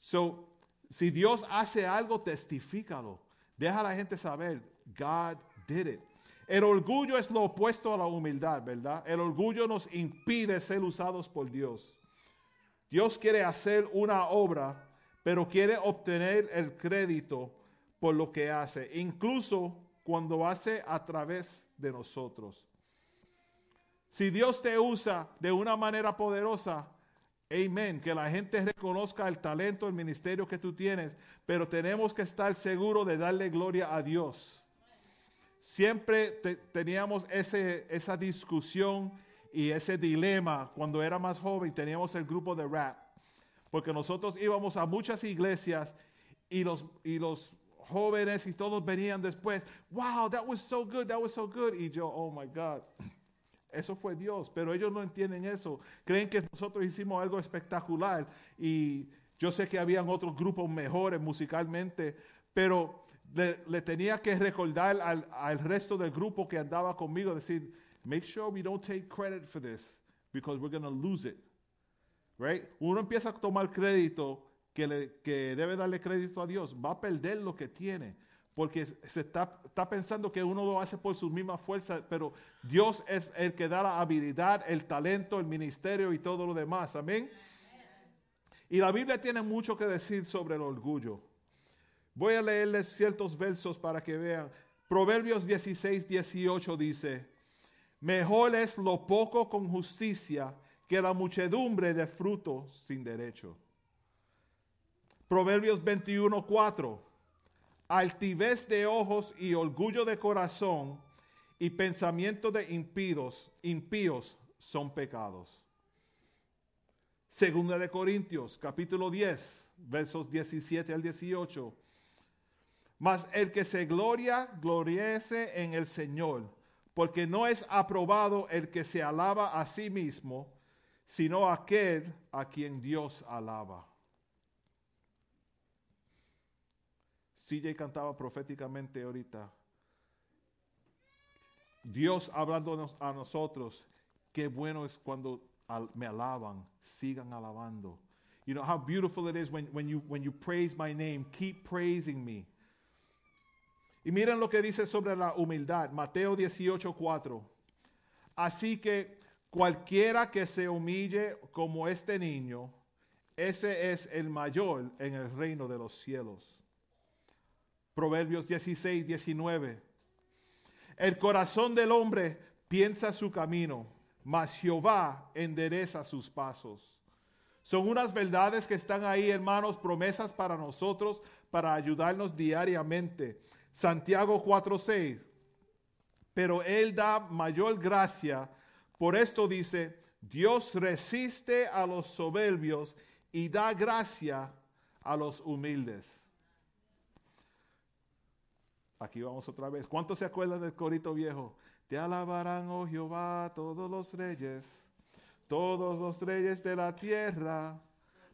So, 0.00 0.48
si 0.90 1.10
Dios 1.10 1.44
hace 1.48 1.86
algo, 1.86 2.20
testifícalo. 2.22 3.20
Deja 3.56 3.78
a 3.78 3.82
la 3.84 3.92
gente 3.92 4.16
saber, 4.16 4.60
God 4.98 5.36
did 5.68 5.86
it. 5.86 6.15
El 6.46 6.62
orgullo 6.62 7.18
es 7.18 7.30
lo 7.30 7.42
opuesto 7.42 7.92
a 7.92 7.96
la 7.96 8.06
humildad, 8.06 8.62
¿verdad? 8.62 9.02
El 9.06 9.20
orgullo 9.20 9.66
nos 9.66 9.92
impide 9.92 10.60
ser 10.60 10.82
usados 10.82 11.28
por 11.28 11.50
Dios. 11.50 11.94
Dios 12.88 13.18
quiere 13.18 13.42
hacer 13.42 13.88
una 13.92 14.26
obra, 14.26 14.88
pero 15.24 15.48
quiere 15.48 15.76
obtener 15.76 16.48
el 16.52 16.76
crédito 16.76 17.52
por 17.98 18.14
lo 18.14 18.30
que 18.30 18.50
hace, 18.50 18.90
incluso 18.94 19.76
cuando 20.04 20.46
hace 20.46 20.84
a 20.86 21.04
través 21.04 21.64
de 21.76 21.90
nosotros. 21.90 22.64
Si 24.08 24.30
Dios 24.30 24.62
te 24.62 24.78
usa 24.78 25.28
de 25.40 25.50
una 25.50 25.76
manera 25.76 26.16
poderosa, 26.16 26.86
amén, 27.50 28.00
que 28.00 28.14
la 28.14 28.30
gente 28.30 28.64
reconozca 28.64 29.26
el 29.26 29.38
talento, 29.40 29.88
el 29.88 29.92
ministerio 29.92 30.46
que 30.46 30.58
tú 30.58 30.72
tienes, 30.72 31.16
pero 31.44 31.66
tenemos 31.66 32.14
que 32.14 32.22
estar 32.22 32.54
seguros 32.54 33.06
de 33.06 33.16
darle 33.16 33.50
gloria 33.50 33.94
a 33.94 34.02
Dios. 34.02 34.65
Siempre 35.66 36.30
te- 36.30 36.54
teníamos 36.54 37.26
ese, 37.28 37.88
esa 37.90 38.16
discusión 38.16 39.12
y 39.52 39.70
ese 39.70 39.98
dilema 39.98 40.70
cuando 40.76 41.02
era 41.02 41.18
más 41.18 41.40
joven, 41.40 41.74
teníamos 41.74 42.14
el 42.14 42.24
grupo 42.24 42.54
de 42.54 42.68
rap, 42.68 42.96
porque 43.68 43.92
nosotros 43.92 44.36
íbamos 44.40 44.76
a 44.76 44.86
muchas 44.86 45.24
iglesias 45.24 45.92
y 46.48 46.62
los, 46.62 46.84
y 47.02 47.18
los 47.18 47.52
jóvenes 47.78 48.46
y 48.46 48.52
todos 48.52 48.84
venían 48.84 49.20
después, 49.20 49.64
wow, 49.90 50.30
that 50.30 50.46
was 50.46 50.60
so 50.60 50.84
good, 50.84 51.08
that 51.08 51.20
was 51.20 51.32
so 51.34 51.48
good, 51.48 51.74
y 51.74 51.90
yo, 51.90 52.06
oh 52.06 52.30
my 52.30 52.46
God. 52.46 52.82
Eso 53.72 53.96
fue 53.96 54.14
Dios, 54.14 54.48
pero 54.54 54.72
ellos 54.72 54.92
no 54.92 55.02
entienden 55.02 55.44
eso. 55.46 55.80
Creen 56.04 56.30
que 56.30 56.42
nosotros 56.52 56.84
hicimos 56.84 57.20
algo 57.20 57.40
espectacular 57.40 58.24
y 58.56 59.08
yo 59.36 59.50
sé 59.50 59.66
que 59.66 59.80
habían 59.80 60.08
otros 60.08 60.36
grupos 60.36 60.70
mejores 60.70 61.20
musicalmente, 61.20 62.16
pero 62.54 63.04
le, 63.36 63.80
tenía 63.82 64.18
que 64.18 64.34
recordar 64.36 65.00
al, 65.00 65.58
resto 65.58 65.96
del 65.96 66.10
grupo 66.10 66.48
que 66.48 66.58
andaba 66.58 66.96
conmigo, 66.96 67.34
decir, 67.34 67.72
make 68.04 68.26
sure 68.26 68.48
we 68.48 68.62
don't 68.62 68.82
take 68.82 69.08
credit 69.08 69.46
for 69.46 69.60
this 69.60 69.98
because 70.32 70.58
we're 70.58 70.70
going 70.70 70.82
to 70.82 70.90
lose 70.90 71.26
it. 71.26 71.36
Right? 72.38 72.64
Uno 72.80 73.00
empieza 73.00 73.30
a 73.30 73.32
tomar 73.32 73.70
crédito 73.70 74.42
que 74.72 75.54
debe 75.56 75.76
darle 75.76 76.00
crédito 76.00 76.42
a 76.42 76.46
Dios, 76.46 76.74
va 76.74 76.90
a 76.90 77.00
perder 77.00 77.38
lo 77.38 77.54
que 77.54 77.66
tiene, 77.66 78.14
porque 78.54 78.84
se 78.84 79.20
está, 79.20 79.60
está 79.64 79.88
pensando 79.88 80.30
que 80.30 80.42
uno 80.42 80.64
lo 80.64 80.80
hace 80.80 80.98
por 80.98 81.14
sus 81.14 81.30
mismas 81.30 81.60
fuerzas, 81.60 82.02
pero 82.08 82.32
Dios 82.62 83.02
es 83.08 83.32
el 83.36 83.54
que 83.54 83.68
da 83.68 83.82
la 83.82 84.00
habilidad, 84.00 84.64
el 84.66 84.84
talento, 84.84 85.38
el 85.38 85.46
ministerio 85.46 86.12
y 86.12 86.18
todo 86.18 86.46
lo 86.46 86.52
demás. 86.52 86.94
Amén. 86.94 87.30
Y 88.68 88.78
la 88.78 88.92
Biblia 88.92 89.20
tiene 89.20 89.42
mucho 89.42 89.76
que 89.76 89.86
decir 89.86 90.26
sobre 90.26 90.56
el 90.56 90.62
orgullo. 90.62 91.20
Voy 92.16 92.32
a 92.34 92.40
leerles 92.40 92.88
ciertos 92.88 93.36
versos 93.36 93.78
para 93.78 94.02
que 94.02 94.16
vean. 94.16 94.50
Proverbios 94.88 95.46
16, 95.46 96.08
18 96.08 96.76
dice, 96.78 97.26
mejor 98.00 98.54
es 98.54 98.78
lo 98.78 99.06
poco 99.06 99.50
con 99.50 99.68
justicia 99.68 100.54
que 100.88 101.02
la 101.02 101.12
muchedumbre 101.12 101.92
de 101.92 102.06
frutos 102.06 102.72
sin 102.86 103.04
derecho. 103.04 103.54
Proverbios 105.28 105.84
21, 105.84 106.46
4. 106.46 107.02
Altivez 107.88 108.66
de 108.66 108.86
ojos 108.86 109.34
y 109.38 109.52
orgullo 109.52 110.06
de 110.06 110.18
corazón 110.18 110.98
y 111.58 111.68
pensamiento 111.68 112.50
de 112.50 112.72
impíos, 112.72 113.52
impíos 113.60 114.38
son 114.58 114.92
pecados. 114.94 115.60
Segunda 117.28 117.78
de 117.78 117.90
Corintios, 117.90 118.56
capítulo 118.56 119.10
10, 119.10 119.70
versos 119.76 120.30
17 120.30 120.94
al 120.94 121.02
18. 121.02 121.85
Mas 122.98 123.28
el 123.32 123.52
que 123.52 123.64
se 123.64 123.84
gloria, 123.84 124.48
gloriese 124.60 125.62
en 125.62 125.74
el 125.74 125.86
Señor, 125.86 126.48
porque 126.94 127.26
no 127.26 127.46
es 127.46 127.66
aprobado 127.68 128.48
el 128.48 128.70
que 128.70 128.84
se 128.84 129.02
alaba 129.02 129.58
a 129.58 129.66
sí 129.66 129.90
mismo, 129.90 130.52
sino 131.04 131.50
aquel 131.50 132.14
a 132.32 132.48
quien 132.48 132.80
Dios 132.80 133.24
alaba. 133.28 133.86
CJ 137.36 137.76
cantaba 137.76 138.16
proféticamente 138.16 139.02
ahorita. 139.02 139.52
Dios 141.84 142.30
hablándonos 142.34 142.96
a 142.98 143.12
nosotros, 143.12 143.84
qué 144.32 144.48
bueno 144.48 144.84
es 144.84 144.98
cuando 144.98 145.40
me 145.94 146.06
alaban, 146.06 146.66
sigan 146.80 147.32
alabando. 147.32 147.98
You 148.46 148.54
know 148.54 148.64
how 148.64 148.78
beautiful 148.78 149.28
it 149.28 149.36
is 149.36 149.50
when, 149.50 149.66
when, 149.66 149.88
you, 149.88 150.02
when 150.08 150.22
you 150.22 150.32
praise 150.32 150.76
my 150.76 150.92
name, 150.92 151.26
keep 151.32 151.68
praising 151.68 152.24
me. 152.24 152.46
Y 154.06 154.12
miren 154.12 154.38
lo 154.38 154.48
que 154.48 154.62
dice 154.62 154.86
sobre 154.86 155.16
la 155.16 155.34
humildad, 155.34 155.90
Mateo 155.90 156.36
18, 156.36 156.92
4. 156.92 157.42
Así 158.36 158.76
que 158.76 159.18
cualquiera 159.50 160.30
que 160.30 160.46
se 160.46 160.68
humille 160.68 161.36
como 161.50 161.88
este 161.88 162.16
niño, 162.16 162.72
ese 163.36 163.90
es 163.90 164.08
el 164.12 164.30
mayor 164.30 164.92
en 165.00 165.14
el 165.14 165.28
reino 165.36 165.66
de 165.66 165.76
los 165.76 166.00
cielos. 166.00 166.56
Proverbios 167.94 168.46
16, 168.46 169.08
19. 169.08 169.82
El 170.96 171.18
corazón 171.18 171.74
del 171.74 171.90
hombre 171.90 172.38
piensa 172.68 173.12
su 173.12 173.32
camino, 173.32 173.88
mas 174.22 174.54
Jehová 174.54 175.32
endereza 175.34 176.04
sus 176.04 176.30
pasos. 176.30 176.96
Son 177.64 177.88
unas 177.88 178.14
verdades 178.14 178.68
que 178.68 178.74
están 178.74 179.02
ahí, 179.02 179.30
hermanos, 179.30 179.76
promesas 179.78 180.32
para 180.32 180.56
nosotros, 180.56 181.20
para 181.50 181.74
ayudarnos 181.74 182.36
diariamente. 182.36 183.44
Santiago 183.76 184.42
4:6. 184.42 185.20
Pero 186.32 186.62
Él 186.62 186.94
da 186.94 187.20
mayor 187.20 187.78
gracia. 187.78 188.48
Por 188.96 189.14
esto 189.14 189.46
dice, 189.46 190.02
Dios 190.18 190.74
resiste 190.74 191.66
a 191.66 191.86
los 191.86 192.06
soberbios 192.06 192.96
y 193.30 193.50
da 193.50 193.74
gracia 193.74 194.50
a 195.02 195.14
los 195.14 195.42
humildes. 195.42 196.24
Aquí 198.98 199.20
vamos 199.20 199.46
otra 199.46 199.68
vez. 199.68 199.86
¿Cuántos 199.86 200.20
se 200.20 200.24
acuerdan 200.24 200.62
del 200.62 200.72
corito 200.72 201.12
viejo? 201.12 201.54
Te 201.86 201.98
alabarán, 201.98 202.70
oh 202.70 202.86
Jehová, 202.86 203.52
todos 203.54 203.90
los 203.90 204.14
reyes, 204.14 204.86
todos 205.46 205.98
los 205.98 206.18
reyes 206.22 206.62
de 206.62 206.76
la 206.76 206.94
tierra, 206.94 207.78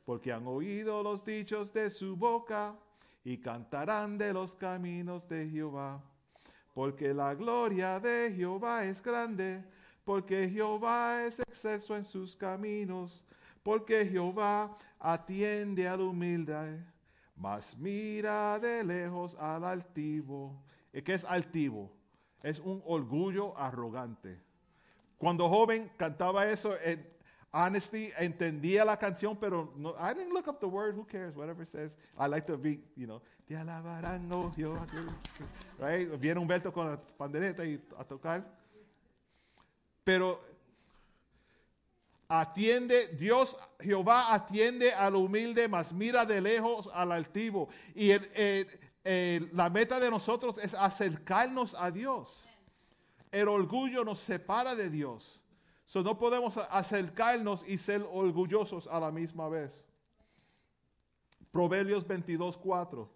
porque 0.05 0.33
han 0.33 0.47
oído 0.47 1.03
los 1.03 1.25
dichos 1.25 1.73
de 1.73 1.91
su 1.91 2.17
boca 2.17 2.77
y 3.25 3.39
cantarán 3.39 4.19
de 4.19 4.33
los 4.33 4.55
caminos 4.55 5.29
de 5.29 5.49
Jehová. 5.49 6.03
Porque 6.75 7.13
la 7.13 7.35
gloria 7.35 8.01
de 8.01 8.33
Jehová 8.35 8.85
es 8.85 9.03
grande, 9.03 9.65
porque 10.05 10.49
Jehová 10.49 11.25
es 11.25 11.39
excelso 11.39 11.97
en 11.97 12.05
sus 12.05 12.35
caminos, 12.35 13.25
porque 13.63 14.07
Jehová 14.07 14.77
atiende 14.99 15.87
al 15.87 16.01
humilde, 16.01 16.83
mas 17.37 17.77
mira 17.77 18.59
de 18.59 18.83
lejos 18.83 19.37
al 19.37 19.65
altivo. 19.65 20.63
¿Y 20.93 21.03
¿Qué 21.03 21.15
es 21.15 21.25
altivo? 21.25 21.91
Es 22.43 22.59
un 22.59 22.83
orgullo 22.87 23.57
arrogante. 23.57 24.41
Cuando 25.19 25.49
joven 25.49 25.91
cantaba 25.97 26.49
eso, 26.49 26.75
en 26.83 27.07
honesty, 27.53 28.11
entendía 28.19 28.85
la 28.85 28.97
canción, 28.97 29.37
pero 29.39 29.73
no, 29.77 29.95
I 29.99 30.15
didn't 30.15 30.33
look 30.33 30.49
up 30.49 30.59
the 30.61 30.67
word, 30.67 30.95
who 30.97 31.05
cares, 31.05 31.37
whatever 31.37 31.63
it 31.63 31.69
says. 31.69 31.97
I 32.19 32.27
like 32.27 32.47
to 32.47 32.57
be, 32.57 32.81
you 32.97 33.07
know, 33.07 33.21
te 33.47 33.55
alabarán, 33.55 34.31
oh. 34.33 34.53
Right? 35.79 36.09
Viene 36.19 36.41
Humberto 36.41 36.73
con 36.73 36.91
la 36.91 36.97
pandereta 37.19 37.65
y 37.65 37.79
a 37.99 38.05
tocar. 38.05 38.43
Pero 40.05 40.41
atiende, 42.29 43.09
Dios, 43.09 43.57
Jehová 43.81 44.33
atiende 44.33 44.93
al 44.93 45.15
humilde, 45.17 45.69
mas 45.69 45.93
mira 45.93 46.25
de 46.25 46.41
lejos 46.41 46.89
al 46.95 47.13
altivo. 47.13 47.69
Y 47.95 48.11
el- 48.11 49.51
la 49.53 49.69
meta 49.69 50.01
de 50.01 50.11
nosotros 50.11 50.57
es 50.59 50.75
acercarnos 50.75 51.75
a 51.75 51.91
Dios. 51.91 52.49
El 53.31 53.49
orgullo 53.49 54.05
nos 54.05 54.19
separa 54.21 54.75
de 54.75 54.89
Dios. 54.89 55.42
So, 55.93 56.03
no 56.03 56.19
podemos 56.19 56.57
acercarnos 56.57 57.63
y 57.69 57.77
ser 57.77 58.03
orgullosos 58.11 58.87
a 58.87 58.99
la 58.99 59.11
misma 59.11 59.51
vez. 59.51 59.85
Proverbios 61.51 62.09
22, 62.09 62.57
4. 62.57 63.11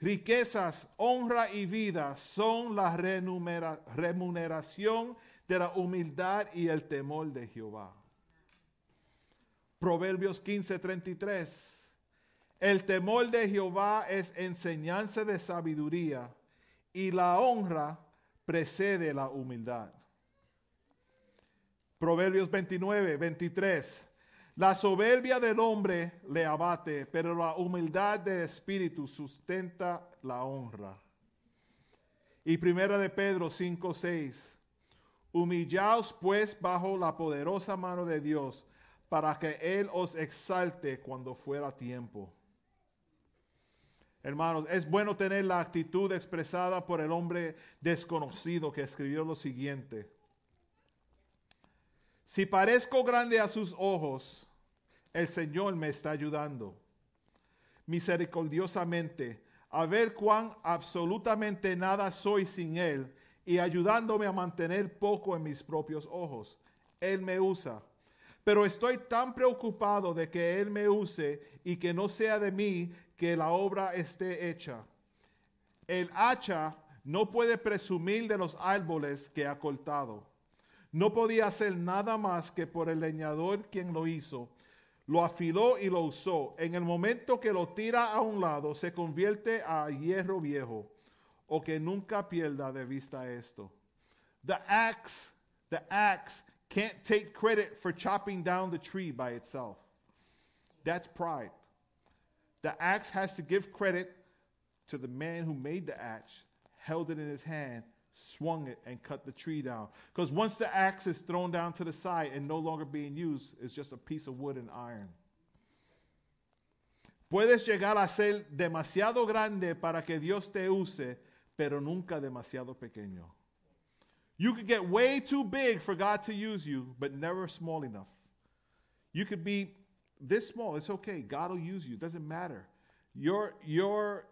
Riquezas, 0.00 0.86
honra 0.98 1.50
y 1.50 1.64
vida 1.64 2.14
son 2.14 2.76
la 2.76 2.94
remuneración 2.94 5.16
de 5.48 5.58
la 5.58 5.70
humildad 5.70 6.46
y 6.52 6.68
el 6.68 6.84
temor 6.84 7.32
de 7.32 7.48
Jehová. 7.48 7.90
Proverbios 9.78 10.42
15, 10.42 10.78
33. 10.78 11.88
El 12.60 12.84
temor 12.84 13.30
de 13.30 13.48
Jehová 13.48 14.04
es 14.10 14.34
enseñanza 14.36 15.24
de 15.24 15.38
sabiduría 15.38 16.30
y 16.92 17.10
la 17.10 17.40
honra 17.40 17.98
precede 18.44 19.14
la 19.14 19.30
humildad. 19.30 19.90
Proverbios 22.00 22.50
29, 22.50 23.18
23. 23.18 24.06
La 24.56 24.74
soberbia 24.74 25.38
del 25.38 25.60
hombre 25.60 26.22
le 26.30 26.46
abate, 26.46 27.04
pero 27.04 27.34
la 27.34 27.54
humildad 27.56 28.20
del 28.20 28.40
espíritu 28.40 29.06
sustenta 29.06 30.08
la 30.22 30.42
honra. 30.42 30.98
Y 32.42 32.56
primera 32.56 32.96
de 32.96 33.10
Pedro 33.10 33.50
5, 33.50 33.92
6. 33.92 34.58
Humillaos 35.32 36.14
pues 36.14 36.58
bajo 36.58 36.96
la 36.96 37.14
poderosa 37.18 37.76
mano 37.76 38.06
de 38.06 38.18
Dios, 38.22 38.66
para 39.10 39.38
que 39.38 39.58
Él 39.60 39.90
os 39.92 40.14
exalte 40.14 41.00
cuando 41.00 41.34
fuera 41.34 41.70
tiempo. 41.76 42.32
Hermanos, 44.22 44.64
es 44.70 44.88
bueno 44.88 45.18
tener 45.18 45.44
la 45.44 45.60
actitud 45.60 46.10
expresada 46.12 46.86
por 46.86 47.02
el 47.02 47.12
hombre 47.12 47.56
desconocido 47.78 48.72
que 48.72 48.80
escribió 48.80 49.22
lo 49.22 49.36
siguiente. 49.36 50.18
Si 52.30 52.46
parezco 52.46 53.02
grande 53.02 53.40
a 53.40 53.48
sus 53.48 53.74
ojos, 53.76 54.46
el 55.12 55.26
Señor 55.26 55.74
me 55.74 55.88
está 55.88 56.12
ayudando 56.12 56.76
misericordiosamente 57.86 59.42
a 59.68 59.84
ver 59.84 60.14
cuán 60.14 60.56
absolutamente 60.62 61.74
nada 61.74 62.08
soy 62.12 62.46
sin 62.46 62.76
Él 62.76 63.12
y 63.44 63.58
ayudándome 63.58 64.26
a 64.26 64.32
mantener 64.32 64.96
poco 64.96 65.34
en 65.34 65.42
mis 65.42 65.60
propios 65.60 66.08
ojos. 66.08 66.56
Él 67.00 67.20
me 67.20 67.40
usa. 67.40 67.82
Pero 68.44 68.64
estoy 68.64 68.98
tan 68.98 69.34
preocupado 69.34 70.14
de 70.14 70.30
que 70.30 70.60
Él 70.60 70.70
me 70.70 70.88
use 70.88 71.42
y 71.64 71.78
que 71.78 71.92
no 71.92 72.08
sea 72.08 72.38
de 72.38 72.52
mí 72.52 72.92
que 73.16 73.36
la 73.36 73.50
obra 73.50 73.92
esté 73.92 74.48
hecha. 74.48 74.84
El 75.84 76.08
hacha 76.14 76.76
no 77.02 77.28
puede 77.28 77.58
presumir 77.58 78.28
de 78.28 78.38
los 78.38 78.56
árboles 78.60 79.28
que 79.30 79.48
ha 79.48 79.58
cortado. 79.58 80.29
No 80.92 81.12
podía 81.12 81.46
hacer 81.46 81.76
nada 81.76 82.16
más 82.16 82.50
que 82.50 82.66
por 82.66 82.88
el 82.88 83.00
leñador 83.00 83.68
quien 83.70 83.92
lo 83.92 84.06
hizo. 84.06 84.48
Lo 85.06 85.24
afiló 85.24 85.78
y 85.78 85.88
lo 85.88 86.00
usó. 86.00 86.54
En 86.58 86.74
el 86.74 86.82
momento 86.82 87.40
que 87.40 87.52
lo 87.52 87.68
tira 87.68 88.12
a 88.12 88.20
un 88.20 88.40
lado, 88.40 88.74
se 88.74 88.92
convierte 88.92 89.62
a 89.62 89.88
hierro 89.90 90.40
viejo. 90.40 90.90
O 91.46 91.60
que 91.60 91.80
nunca 91.80 92.28
pierda 92.28 92.72
de 92.72 92.84
vista 92.84 93.28
esto. 93.28 93.72
The 94.44 94.58
axe, 94.68 95.32
the 95.68 95.82
axe 95.90 96.42
can't 96.68 97.02
take 97.02 97.32
credit 97.32 97.76
for 97.76 97.92
chopping 97.92 98.42
down 98.42 98.70
the 98.70 98.78
tree 98.78 99.10
by 99.10 99.32
itself. 99.32 99.76
That's 100.84 101.08
pride. 101.08 101.50
The 102.62 102.80
axe 102.80 103.10
has 103.10 103.34
to 103.34 103.42
give 103.42 103.72
credit 103.72 104.16
to 104.88 104.98
the 104.98 105.08
man 105.08 105.44
who 105.44 105.54
made 105.54 105.86
the 105.86 106.00
axe, 106.00 106.44
held 106.78 107.10
it 107.10 107.18
in 107.18 107.28
his 107.28 107.42
hand, 107.42 107.84
swung 108.20 108.68
it, 108.68 108.78
and 108.86 109.02
cut 109.02 109.24
the 109.24 109.32
tree 109.32 109.62
down. 109.62 109.88
Because 110.14 110.30
once 110.30 110.56
the 110.56 110.74
axe 110.74 111.06
is 111.06 111.18
thrown 111.18 111.50
down 111.50 111.72
to 111.74 111.84
the 111.84 111.92
side 111.92 112.32
and 112.34 112.46
no 112.46 112.58
longer 112.58 112.84
being 112.84 113.16
used, 113.16 113.54
it's 113.62 113.74
just 113.74 113.92
a 113.92 113.96
piece 113.96 114.26
of 114.26 114.38
wood 114.38 114.56
and 114.56 114.68
iron. 114.74 115.08
Puedes 117.30 117.64
llegar 117.66 117.96
a 117.96 118.08
ser 118.08 118.44
demasiado 118.54 119.26
grande 119.26 119.74
para 119.74 120.02
que 120.02 120.18
Dios 120.18 120.48
te 120.48 120.66
use, 120.68 121.16
pero 121.56 121.80
nunca 121.80 122.20
demasiado 122.20 122.74
pequeño. 122.74 123.24
You 124.36 124.54
could 124.54 124.66
get 124.66 124.88
way 124.88 125.20
too 125.20 125.44
big 125.44 125.80
for 125.80 125.94
God 125.94 126.22
to 126.24 126.34
use 126.34 126.66
you, 126.66 126.94
but 126.98 127.14
never 127.14 127.46
small 127.46 127.82
enough. 127.84 128.08
You 129.12 129.24
could 129.24 129.44
be 129.44 129.74
this 130.20 130.48
small, 130.48 130.76
it's 130.76 130.90
okay. 130.90 131.20
God 131.20 131.50
will 131.50 131.58
use 131.58 131.86
you. 131.86 131.94
It 131.94 132.00
doesn't 132.00 132.26
matter. 132.26 132.66
Your 133.14 133.54
your 133.64 134.24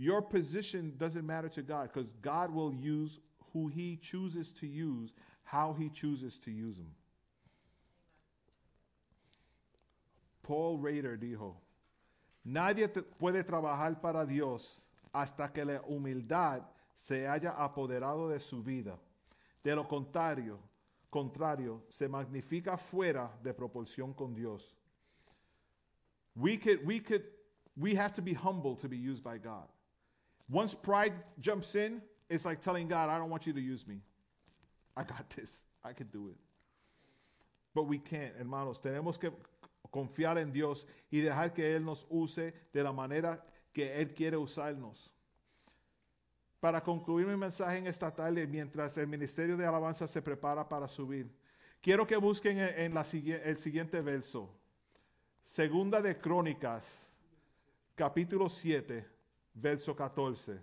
your 0.00 0.22
position 0.22 0.94
doesn't 0.96 1.26
matter 1.26 1.50
to 1.50 1.60
God 1.60 1.90
because 1.92 2.08
God 2.22 2.50
will 2.54 2.72
use 2.72 3.18
who 3.52 3.68
he 3.68 3.98
chooses 4.00 4.50
to 4.54 4.66
use, 4.66 5.12
how 5.44 5.76
he 5.78 5.90
chooses 5.90 6.38
to 6.38 6.50
use 6.50 6.74
them. 6.76 6.94
Paul 10.42 10.78
Rader 10.78 11.18
dijo, 11.18 11.52
nadie 12.46 12.88
puede 12.88 13.44
trabajar 13.44 14.00
para 14.00 14.24
Dios 14.24 14.88
hasta 15.14 15.52
que 15.52 15.66
la 15.66 15.80
humildad 15.80 16.62
se 16.96 17.26
haya 17.26 17.52
apoderado 17.58 18.30
de 18.32 18.40
su 18.40 18.62
vida. 18.62 18.96
De 19.62 19.76
lo 19.76 19.84
contrario, 19.84 20.56
contrario, 21.10 21.82
se 21.90 22.08
magnifica 22.08 22.78
fuera 22.78 23.28
de 23.42 23.52
proporción 23.52 24.14
con 24.16 24.34
Dios. 24.34 24.74
We 26.34 26.56
could, 26.56 26.86
we 26.86 27.00
could, 27.00 27.24
we 27.76 27.94
have 27.96 28.14
to 28.14 28.22
be 28.22 28.32
humble 28.32 28.76
to 28.76 28.88
be 28.88 28.96
used 28.96 29.22
by 29.22 29.36
God. 29.36 29.68
Once 30.50 30.74
pride 30.74 31.12
jumps 31.40 31.76
in, 31.76 32.02
it's 32.28 32.44
like 32.44 32.60
telling 32.60 32.88
God, 32.88 33.08
I 33.08 33.18
don't 33.18 33.30
want 33.30 33.46
you 33.46 33.52
to 33.52 33.60
use 33.60 33.86
me. 33.86 34.00
I 34.96 35.04
got 35.04 35.30
this. 35.36 35.62
I 35.84 35.92
can 35.92 36.08
do 36.08 36.28
it. 36.28 36.36
But 37.74 37.84
we 37.84 37.98
can't, 37.98 38.34
hermanos. 38.36 38.80
Tenemos 38.80 39.18
que 39.18 39.30
confiar 39.90 40.38
en 40.38 40.52
Dios 40.52 40.84
y 41.10 41.20
dejar 41.20 41.54
que 41.54 41.74
Él 41.74 41.84
nos 41.84 42.04
use 42.10 42.52
de 42.72 42.82
la 42.82 42.92
manera 42.92 43.42
que 43.72 44.00
Él 44.00 44.12
quiere 44.14 44.36
usarnos. 44.36 45.10
Para 46.58 46.82
concluir 46.82 47.26
mi 47.26 47.36
mensaje 47.36 47.78
en 47.78 47.86
esta 47.86 48.14
tarde, 48.14 48.46
mientras 48.46 48.98
el 48.98 49.06
ministerio 49.06 49.56
de 49.56 49.64
alabanza 49.64 50.06
se 50.06 50.20
prepara 50.20 50.68
para 50.68 50.88
subir, 50.88 51.30
quiero 51.80 52.06
que 52.06 52.16
busquen 52.16 52.58
en, 52.58 52.96
el 52.96 53.56
siguiente 53.58 54.00
verso. 54.02 54.54
Segunda 55.42 56.02
de 56.02 56.18
Crónicas, 56.18 57.14
capítulo 57.94 58.48
7, 58.50 59.06
verso 59.54 59.94
14. 59.94 60.60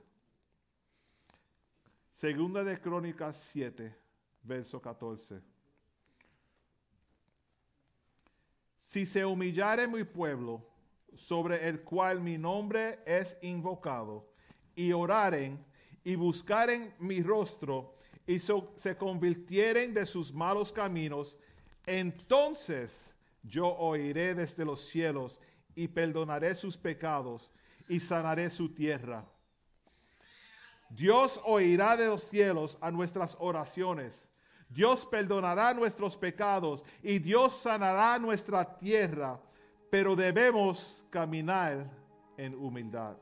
Segunda 2.11 2.63
de 2.63 2.79
Crónicas 2.79 3.37
7, 3.51 3.95
verso 4.43 4.81
14. 4.81 5.41
Si 8.79 9.05
se 9.05 9.25
humillare 9.25 9.87
mi 9.87 10.03
pueblo, 10.03 10.65
sobre 11.15 11.67
el 11.67 11.81
cual 11.81 12.21
mi 12.21 12.37
nombre 12.37 12.99
es 13.05 13.37
invocado, 13.41 14.31
y 14.75 14.93
oraren 14.93 15.63
y 16.03 16.15
buscaren 16.15 16.93
mi 16.99 17.21
rostro, 17.21 17.95
y 18.25 18.39
so- 18.39 18.73
se 18.77 18.95
convirtieren 18.95 19.93
de 19.93 20.05
sus 20.05 20.33
malos 20.33 20.71
caminos, 20.71 21.37
entonces 21.85 23.13
yo 23.43 23.67
oiré 23.77 24.33
desde 24.35 24.63
los 24.65 24.81
cielos 24.81 25.39
y 25.75 25.87
perdonaré 25.87 26.53
sus 26.55 26.77
pecados 26.77 27.51
y 27.87 27.99
sanaré 27.99 28.49
su 28.49 28.73
tierra. 28.73 29.25
Dios 30.89 31.41
oirá 31.45 31.97
de 31.97 32.07
los 32.07 32.23
cielos 32.23 32.77
a 32.81 32.91
nuestras 32.91 33.35
oraciones. 33.39 34.27
Dios 34.69 35.05
perdonará 35.05 35.73
nuestros 35.73 36.17
pecados 36.17 36.83
y 37.01 37.19
Dios 37.19 37.53
sanará 37.55 38.19
nuestra 38.19 38.77
tierra, 38.77 39.39
pero 39.89 40.15
debemos 40.15 41.05
caminar 41.09 41.89
en 42.37 42.53
humildad. 42.55 43.17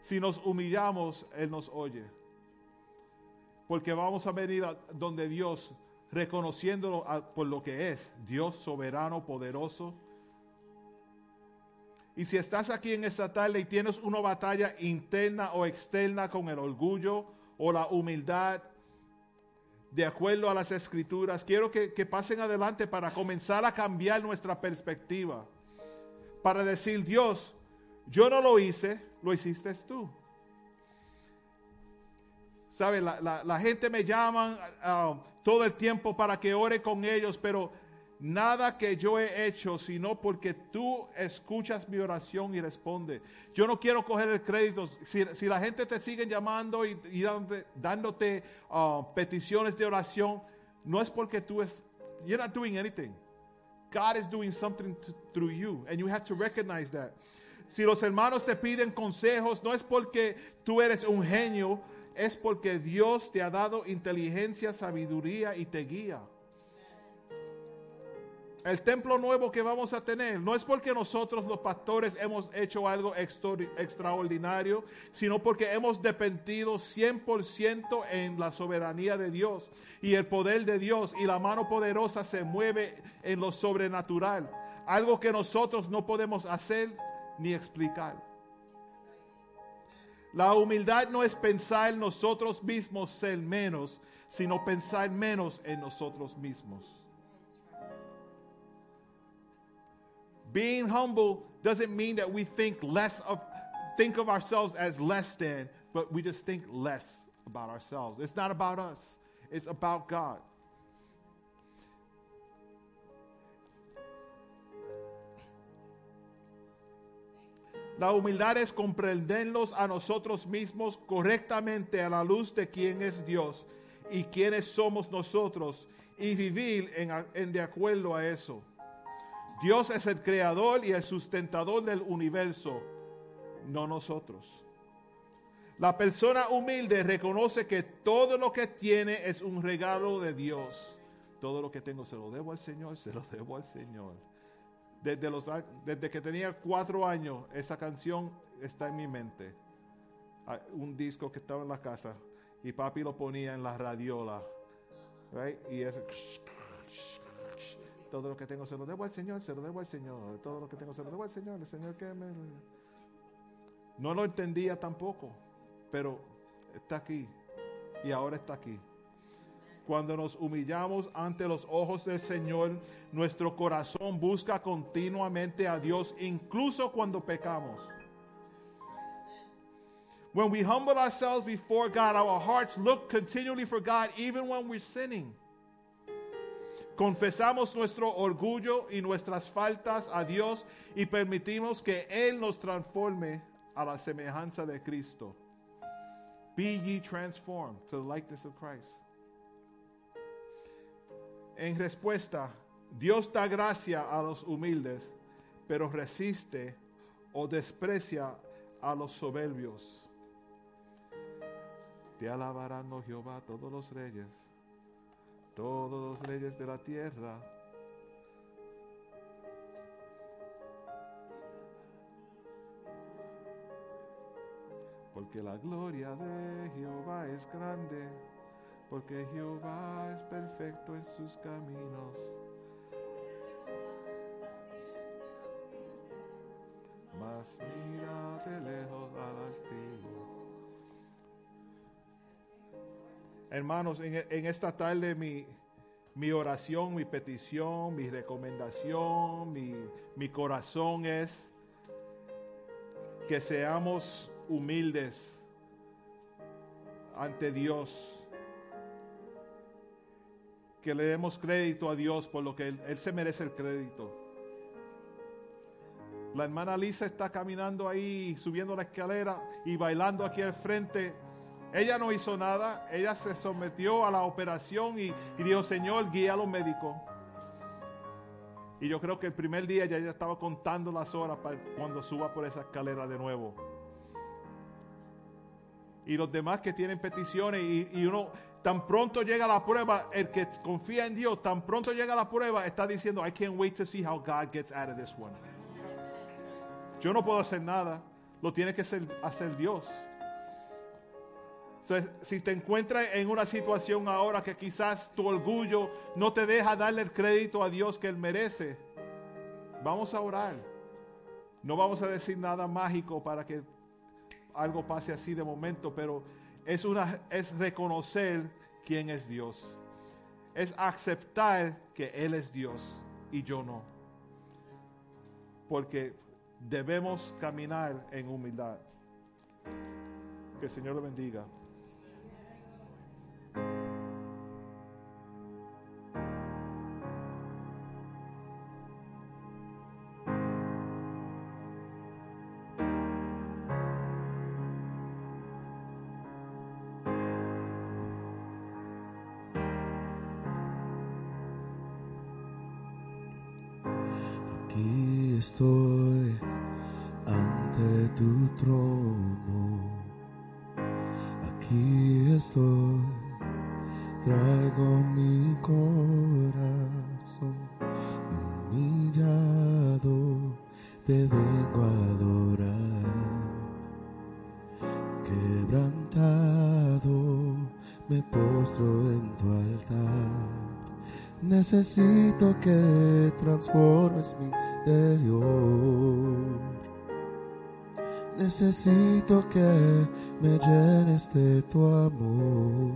Si 0.00 0.20
nos 0.20 0.38
humillamos, 0.44 1.26
Él 1.34 1.50
nos 1.50 1.68
oye. 1.70 2.04
Porque 3.66 3.94
vamos 3.94 4.26
a 4.26 4.32
venir 4.32 4.64
a 4.64 4.74
donde 4.92 5.28
Dios, 5.28 5.72
reconociéndolo 6.10 7.08
a- 7.08 7.32
por 7.32 7.46
lo 7.46 7.62
que 7.62 7.90
es, 7.90 8.12
Dios 8.26 8.56
soberano, 8.56 9.24
poderoso, 9.24 9.94
y 12.16 12.24
si 12.24 12.36
estás 12.36 12.70
aquí 12.70 12.92
en 12.92 13.04
esta 13.04 13.32
tarde 13.32 13.58
y 13.60 13.64
tienes 13.64 13.98
una 13.98 14.20
batalla 14.20 14.74
interna 14.78 15.52
o 15.52 15.66
externa 15.66 16.30
con 16.30 16.48
el 16.48 16.58
orgullo 16.58 17.26
o 17.58 17.72
la 17.72 17.86
humildad, 17.88 18.62
de 19.90 20.04
acuerdo 20.04 20.50
a 20.50 20.54
las 20.54 20.72
escrituras, 20.72 21.44
quiero 21.44 21.70
que, 21.70 21.92
que 21.92 22.04
pasen 22.06 22.40
adelante 22.40 22.86
para 22.86 23.12
comenzar 23.12 23.64
a 23.64 23.72
cambiar 23.72 24.22
nuestra 24.22 24.60
perspectiva. 24.60 25.44
Para 26.42 26.64
decir, 26.64 27.04
Dios, 27.04 27.54
yo 28.06 28.28
no 28.28 28.40
lo 28.40 28.58
hice, 28.58 29.00
lo 29.22 29.32
hiciste 29.32 29.72
tú. 29.88 30.10
¿Sabe? 32.70 33.00
La, 33.00 33.20
la- 33.44 33.60
gente 33.60 33.88
me 33.88 34.04
llama 34.04 34.58
ah, 34.82 35.14
todo 35.44 35.64
el 35.64 35.74
tiempo 35.74 36.16
para 36.16 36.38
que 36.40 36.52
ore 36.54 36.82
con 36.82 37.04
ellos, 37.04 37.38
pero 37.38 37.70
nada 38.20 38.76
que 38.78 38.96
yo 38.96 39.18
he 39.18 39.46
hecho, 39.46 39.78
sino 39.78 40.20
porque 40.20 40.54
tú 40.54 41.06
escuchas 41.16 41.88
mi 41.88 41.98
oración 41.98 42.54
y 42.54 42.60
responde. 42.60 43.20
Yo 43.52 43.66
no 43.66 43.78
quiero 43.78 44.04
coger 44.04 44.28
el 44.28 44.42
crédito. 44.42 44.86
Si, 44.86 45.46
la 45.46 45.60
gente 45.60 45.86
te 45.86 46.00
sigue 46.00 46.26
llamando 46.26 46.84
y, 46.84 46.94
dándote, 47.22 47.66
dándote, 47.74 48.42
ah, 48.70 49.06
peticiones 49.14 49.76
de 49.76 49.84
oración, 49.84 50.42
no 50.84 51.00
es 51.00 51.10
porque 51.10 51.40
tú 51.40 51.62
es, 51.62 51.82
you're 52.24 52.42
not 52.42 52.54
doing 52.54 52.78
anything. 52.78 53.14
God 53.90 54.16
is 54.16 54.28
doing 54.28 54.52
something 54.52 54.96
through 55.32 55.52
you, 55.52 55.84
and 55.88 55.98
you 55.98 56.08
have 56.08 56.24
to 56.24 56.34
recognize 56.34 56.90
that. 56.90 57.12
Si 57.68 57.82
los 57.84 58.02
hermanos 58.02 58.44
te 58.44 58.56
piden 58.56 58.90
consejos, 58.90 59.62
no 59.62 59.72
es 59.72 59.82
porque 59.82 60.36
tú 60.64 60.80
eres 60.80 61.04
un 61.04 61.22
genio, 61.22 61.80
es 62.14 62.36
porque 62.36 62.78
Dios 62.78 63.30
te 63.32 63.42
ha 63.42 63.50
dado 63.50 63.84
inteligencia, 63.86 64.72
sabiduría 64.72 65.56
y 65.56 65.64
te 65.64 65.84
guía. 65.84 66.20
El 68.64 68.80
templo 68.80 69.18
nuevo 69.18 69.52
que 69.52 69.60
vamos 69.60 69.92
a 69.92 70.02
tener 70.02 70.40
no 70.40 70.54
es 70.54 70.64
porque 70.64 70.94
nosotros 70.94 71.44
los 71.44 71.58
pastores 71.58 72.16
hemos 72.18 72.48
hecho 72.54 72.88
algo 72.88 73.14
extraor- 73.14 73.68
extraordinario, 73.76 74.84
sino 75.12 75.38
porque 75.38 75.70
hemos 75.70 76.00
dependido 76.00 76.78
100% 76.78 78.06
en 78.10 78.40
la 78.40 78.50
soberanía 78.50 79.18
de 79.18 79.30
Dios 79.30 79.70
y 80.00 80.14
el 80.14 80.26
poder 80.26 80.64
de 80.64 80.78
Dios 80.78 81.12
y 81.20 81.26
la 81.26 81.38
mano 81.38 81.68
poderosa 81.68 82.24
se 82.24 82.42
mueve 82.42 83.02
en 83.22 83.38
lo 83.38 83.52
sobrenatural, 83.52 84.50
algo 84.86 85.20
que 85.20 85.30
nosotros 85.30 85.90
no 85.90 86.06
podemos 86.06 86.46
hacer 86.46 86.96
ni 87.38 87.52
explicar. 87.52 88.16
La 90.32 90.54
humildad 90.54 91.10
no 91.10 91.22
es 91.22 91.36
pensar 91.36 91.94
nosotros 91.94 92.62
mismos 92.62 93.10
ser 93.10 93.36
menos, 93.36 94.00
sino 94.30 94.64
pensar 94.64 95.10
menos 95.10 95.60
en 95.64 95.80
nosotros 95.80 96.34
mismos. 96.38 97.03
Being 100.54 100.88
humble 100.88 101.42
doesn't 101.64 101.94
mean 101.94 102.16
that 102.16 102.32
we 102.32 102.44
think 102.44 102.78
less 102.80 103.18
of 103.26 103.40
think 103.96 104.18
of 104.18 104.28
ourselves 104.28 104.76
as 104.76 105.00
less 105.00 105.34
than, 105.34 105.68
but 105.92 106.12
we 106.12 106.22
just 106.22 106.46
think 106.46 106.62
less 106.70 107.22
about 107.44 107.68
ourselves. 107.70 108.20
It's 108.20 108.36
not 108.36 108.52
about 108.52 108.78
us. 108.78 109.16
It's 109.50 109.66
about 109.66 110.08
God. 110.08 110.38
La 117.98 118.12
humildad 118.12 118.56
es 118.56 118.72
comprendernos 118.72 119.72
a 119.76 119.88
nosotros 119.88 120.46
mismos 120.46 120.96
correctamente 121.08 122.00
a 122.04 122.08
la 122.08 122.22
luz 122.22 122.54
de 122.54 122.66
quién 122.66 123.02
es 123.02 123.24
Dios 123.26 123.64
y 124.08 124.22
quiénes 124.24 124.66
somos 124.66 125.10
nosotros 125.10 125.88
y 126.16 126.34
vivir 126.36 126.92
en, 126.96 127.10
en 127.34 127.52
de 127.52 127.60
acuerdo 127.60 128.14
a 128.14 128.24
eso. 128.24 128.62
Dios 129.62 129.90
es 129.90 130.06
el 130.06 130.22
creador 130.22 130.84
y 130.84 130.92
el 130.92 131.02
sustentador 131.02 131.84
del 131.84 132.02
universo, 132.02 132.82
no 133.66 133.86
nosotros. 133.86 134.64
La 135.78 135.96
persona 135.98 136.48
humilde 136.48 137.02
reconoce 137.02 137.66
que 137.66 137.82
todo 137.82 138.38
lo 138.38 138.52
que 138.52 138.68
tiene 138.68 139.26
es 139.26 139.42
un 139.42 139.62
regalo 139.62 140.20
de 140.20 140.32
Dios. 140.32 140.98
Todo 141.40 141.60
lo 141.60 141.70
que 141.70 141.80
tengo 141.80 142.04
se 142.04 142.16
lo 142.16 142.30
debo 142.30 142.52
al 142.52 142.58
Señor, 142.58 142.96
se 142.96 143.12
lo 143.12 143.22
debo 143.30 143.56
al 143.56 143.64
Señor. 143.64 144.14
Desde, 145.02 145.28
los, 145.28 145.50
desde 145.84 146.10
que 146.10 146.20
tenía 146.20 146.52
cuatro 146.52 147.06
años, 147.06 147.44
esa 147.52 147.76
canción 147.76 148.32
está 148.62 148.88
en 148.88 148.96
mi 148.96 149.08
mente. 149.08 149.54
Ah, 150.46 150.60
Un 150.72 150.96
disco 150.96 151.30
que 151.32 151.40
estaba 151.40 151.62
en 151.62 151.68
la 151.68 151.80
casa 151.80 152.16
y 152.62 152.72
papi 152.72 153.02
lo 153.02 153.16
ponía 153.16 153.54
en 153.54 153.62
la 153.62 153.76
radiola. 153.76 154.42
Y 155.70 155.82
ese 155.82 156.04
todo 158.14 158.28
lo 158.28 158.36
que 158.36 158.46
tengo 158.46 158.64
se 158.64 158.78
lo 158.78 158.86
debo 158.86 159.02
al 159.02 159.10
Señor, 159.10 159.42
se 159.42 159.52
lo 159.52 159.60
debo 159.60 159.80
al 159.80 159.86
Señor. 159.86 160.38
Todo 160.40 160.60
lo 160.60 160.68
que 160.68 160.76
tengo 160.76 160.94
se 160.94 161.02
lo 161.02 161.10
debo 161.10 161.24
al 161.24 161.30
Señor. 161.30 161.58
El 161.58 161.66
Señor 161.66 161.96
que 161.96 162.14
me... 162.14 162.26
No 163.98 164.14
lo 164.14 164.24
entendía 164.24 164.78
tampoco, 164.78 165.32
pero 165.90 166.20
está 166.72 166.94
aquí. 166.94 167.26
Y 168.04 168.12
ahora 168.12 168.36
está 168.36 168.54
aquí. 168.54 168.78
Cuando 169.84 170.16
nos 170.16 170.36
humillamos 170.36 171.10
ante 171.12 171.48
los 171.48 171.66
ojos 171.68 172.04
del 172.04 172.20
Señor, 172.20 172.78
nuestro 173.10 173.56
corazón 173.56 174.20
busca 174.20 174.62
continuamente 174.62 175.66
a 175.66 175.80
Dios, 175.80 176.14
incluso 176.20 176.92
cuando 176.92 177.20
pecamos. 177.20 177.80
When 180.32 180.52
we 180.52 180.62
humble 180.62 180.96
ourselves 180.96 181.44
before 181.44 181.88
God, 181.88 182.14
our 182.14 182.38
hearts 182.38 182.78
look 182.78 183.10
continually 183.10 183.64
for 183.64 183.80
God 183.80 184.10
even 184.16 184.46
when 184.46 184.68
we're 184.68 184.78
sinning. 184.78 185.34
Confesamos 186.96 187.74
nuestro 187.74 188.14
orgullo 188.14 188.86
y 188.90 189.02
nuestras 189.02 189.48
faltas 189.50 190.08
a 190.12 190.24
Dios 190.24 190.64
y 190.94 191.06
permitimos 191.06 191.82
que 191.82 192.06
Él 192.08 192.38
nos 192.38 192.58
transforme 192.58 193.42
a 193.74 193.84
la 193.84 193.98
semejanza 193.98 194.64
de 194.64 194.80
Cristo. 194.80 195.34
Be 196.56 196.78
ye 196.78 197.00
transformed 197.00 197.78
to 197.90 197.96
the 197.96 198.02
likeness 198.02 198.44
of 198.44 198.54
Christ. 198.54 198.88
En 201.56 201.76
respuesta, 201.76 202.50
Dios 202.96 203.32
da 203.32 203.48
gracia 203.48 204.02
a 204.08 204.22
los 204.22 204.44
humildes, 204.44 205.12
pero 205.66 205.88
resiste 205.88 206.76
o 207.32 207.48
desprecia 207.48 208.36
a 208.80 208.94
los 208.94 209.12
soberbios. 209.12 210.08
Te 212.20 212.28
alabarán, 212.28 212.92
oh 212.92 213.02
Jehová, 213.02 213.40
todos 213.44 213.72
los 213.72 213.92
reyes, 213.92 214.28
todos 215.54 216.18
los 216.18 216.20
reyes 216.26 216.58
de 216.58 216.66
la 216.66 216.78
tierra. 216.78 217.38
Porque 225.12 225.42
la 225.42 225.56
gloria 225.56 226.10
de 226.16 226.70
Jehová 226.76 227.26
es 227.28 227.48
grande, 227.52 228.08
porque 228.90 229.26
Jehová 229.32 230.12
es 230.12 230.22
perfecto 230.24 230.96
en 230.96 231.04
sus 231.04 231.36
caminos. 231.36 232.18
Mas 237.20 237.58
mira 237.60 238.44
de 238.44 238.60
lejos 238.60 239.16
al 239.16 239.36
altivo. 239.46 240.23
Hermanos, 243.54 244.00
en, 244.00 244.46
esta 244.46 244.76
tarde 244.76 245.14
mi, 245.14 246.32
oración, 246.32 246.92
mi 246.92 247.04
petición, 247.04 247.94
mi 247.94 248.10
recomendación, 248.10 249.52
mi, 249.52 249.76
mi 250.16 250.28
corazón 250.28 251.06
es 251.06 251.52
que 253.28 253.40
seamos 253.40 254.32
humildes 254.48 255.40
ante 257.16 257.52
Dios. 257.52 258.26
Que 260.82 260.92
le 260.92 261.04
demos 261.04 261.38
crédito 261.38 261.88
a 261.88 261.94
Dios 261.94 262.26
por 262.26 262.42
lo 262.42 262.56
que 262.56 262.66
Él, 262.66 262.80
Él 262.88 262.98
se 262.98 263.12
merece 263.12 263.44
el 263.44 263.52
crédito. 263.52 264.12
La 266.34 266.42
hermana 266.42 266.76
Lisa 266.76 267.06
está 267.06 267.30
caminando 267.30 267.88
ahí, 267.88 268.34
subiendo 268.36 268.74
la 268.74 268.82
escalera 268.82 269.40
y 269.64 269.76
bailando 269.76 270.24
aquí 270.24 270.42
al 270.42 270.54
frente. 270.54 271.14
Ella 271.74 271.98
no 271.98 272.12
hizo 272.12 272.36
nada, 272.36 272.88
ella 272.92 273.16
se 273.16 273.34
sometió 273.34 274.06
a 274.06 274.10
la 274.12 274.22
operación 274.22 274.96
y, 274.96 275.12
dijo, 275.36 275.64
Señor, 275.64 276.08
guía 276.12 276.34
a 276.34 276.36
los 276.36 276.46
médicos. 276.46 276.94
Y 278.80 278.86
yo 278.86 279.00
creo 279.00 279.18
que 279.18 279.26
el 279.26 279.32
primer 279.32 279.66
día 279.66 279.84
ya 279.84 279.96
estaba 279.96 280.38
contando 280.38 280.92
las 280.92 281.12
horas 281.16 281.36
para 281.38 281.56
cuando 281.76 282.00
suba 282.00 282.32
por 282.32 282.46
esa 282.46 282.60
escalera 282.60 283.08
de 283.08 283.18
nuevo. 283.18 283.56
Y 286.06 286.16
los 286.16 286.30
demás 286.30 286.60
que 286.60 286.72
tienen 286.72 287.00
peticiones 287.00 287.60
y, 287.60 287.88
y 287.92 288.06
uno, 288.06 288.28
tan 288.62 288.86
pronto 288.86 289.22
llega 289.22 289.48
la 289.48 289.64
prueba, 289.64 290.10
el 290.12 290.30
que 290.30 290.46
confía 290.62 291.06
en 291.06 291.16
Dios, 291.16 291.42
tan 291.42 291.62
pronto 291.62 291.92
llega 291.92 292.14
la 292.14 292.30
prueba, 292.30 292.64
está 292.66 292.86
diciendo, 292.86 293.26
I 293.26 293.32
can't 293.32 293.58
wait 293.58 293.74
to 293.78 293.84
see 293.84 294.04
how 294.04 294.20
God 294.20 294.52
gets 294.52 294.70
out 294.70 294.90
of 294.90 294.96
this 294.96 295.12
one. 295.18 295.32
Yo 297.00 297.12
no 297.12 297.24
puedo 297.24 297.40
hacer 297.40 297.60
nada, 297.60 298.00
lo 298.40 298.52
tiene 298.52 298.72
que 298.72 298.82
hacer, 298.82 299.02
hacer 299.24 299.56
Dios. 299.56 299.90
Si 302.22 302.40
te 302.40 302.50
encuentras 302.50 303.08
en 303.12 303.28
una 303.28 303.44
situación 303.44 304.08
ahora 304.08 304.42
que 304.42 304.56
quizás 304.56 305.14
tu 305.14 305.26
orgullo 305.26 305.90
no 306.16 306.32
te 306.32 306.46
deja 306.46 306.74
darle 306.76 307.02
el 307.02 307.12
crédito 307.12 307.62
a 307.62 307.68
Dios 307.68 307.98
que 307.98 308.08
Él 308.08 308.16
merece, 308.16 308.78
vamos 309.82 310.14
a 310.14 310.20
orar. 310.20 310.54
No 311.62 311.76
vamos 311.76 312.00
a 312.00 312.08
decir 312.08 312.38
nada 312.38 312.66
mágico 312.66 313.22
para 313.22 313.46
que 313.46 313.62
algo 314.54 314.86
pase 314.86 315.12
así 315.12 315.34
de 315.34 315.44
momento, 315.44 315.94
pero 315.94 316.22
es, 316.64 316.86
una, 316.86 317.20
es 317.28 317.56
reconocer 317.58 318.48
quién 318.86 319.10
es 319.10 319.28
Dios. 319.28 319.76
Es 320.54 320.72
aceptar 320.78 321.78
que 321.94 322.06
Él 322.14 322.32
es 322.32 322.50
Dios 322.50 322.96
y 323.30 323.42
yo 323.42 323.62
no. 323.62 323.82
Porque 325.68 326.14
debemos 326.60 327.34
caminar 327.40 328.06
en 328.10 328.28
humildad. 328.28 328.78
Que 330.60 330.66
el 330.66 330.72
Señor 330.72 330.94
lo 330.94 331.02
bendiga. 331.02 331.44
Necesito 381.74 382.54
que 382.60 383.32
transformes 383.40 384.36
mi 384.38 384.46
interior. 384.46 385.42
Necesito 388.38 389.44
que 389.48 390.06
me 390.40 390.56
llenes 390.56 391.32
de 391.34 391.62
tu 391.62 391.84
amor. 391.84 392.92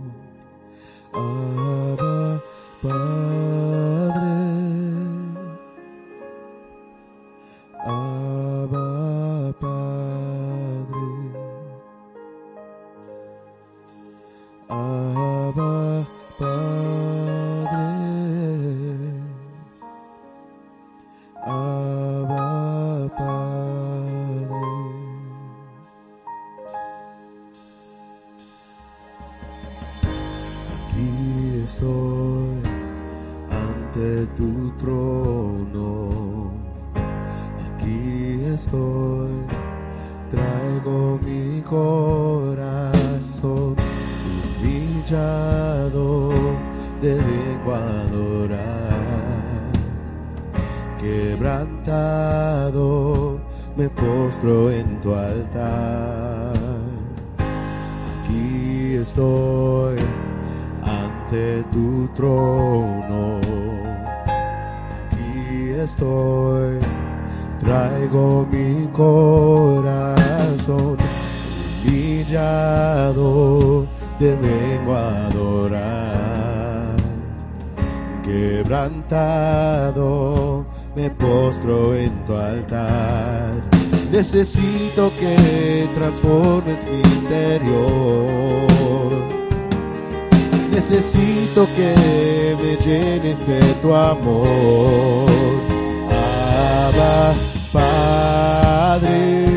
Tu 61.71 62.07
trono. 62.15 63.39
Aquí 65.11 65.71
estoy, 65.71 66.79
traigo 67.59 68.47
mi 68.51 68.87
corazón 68.93 70.97
humillado, 72.29 73.87
te 74.19 74.35
vengo 74.35 74.93
a 74.95 75.25
adorar. 75.27 76.95
Quebrantado, 78.23 80.65
me 80.95 81.09
postro 81.09 81.95
en 81.95 82.11
tu 82.25 82.35
altar. 82.35 83.51
Necesito 84.11 85.11
que 85.19 85.89
transformes 85.95 86.87
mi 86.87 87.01
interior. 87.01 88.69
Necesito 90.79 91.67
que 91.75 92.55
me 92.57 92.77
llenes 92.77 93.45
de 93.45 93.59
tu 93.81 93.93
amor. 93.93 95.29
Abba, 96.09 97.33
Padre. 97.73 99.48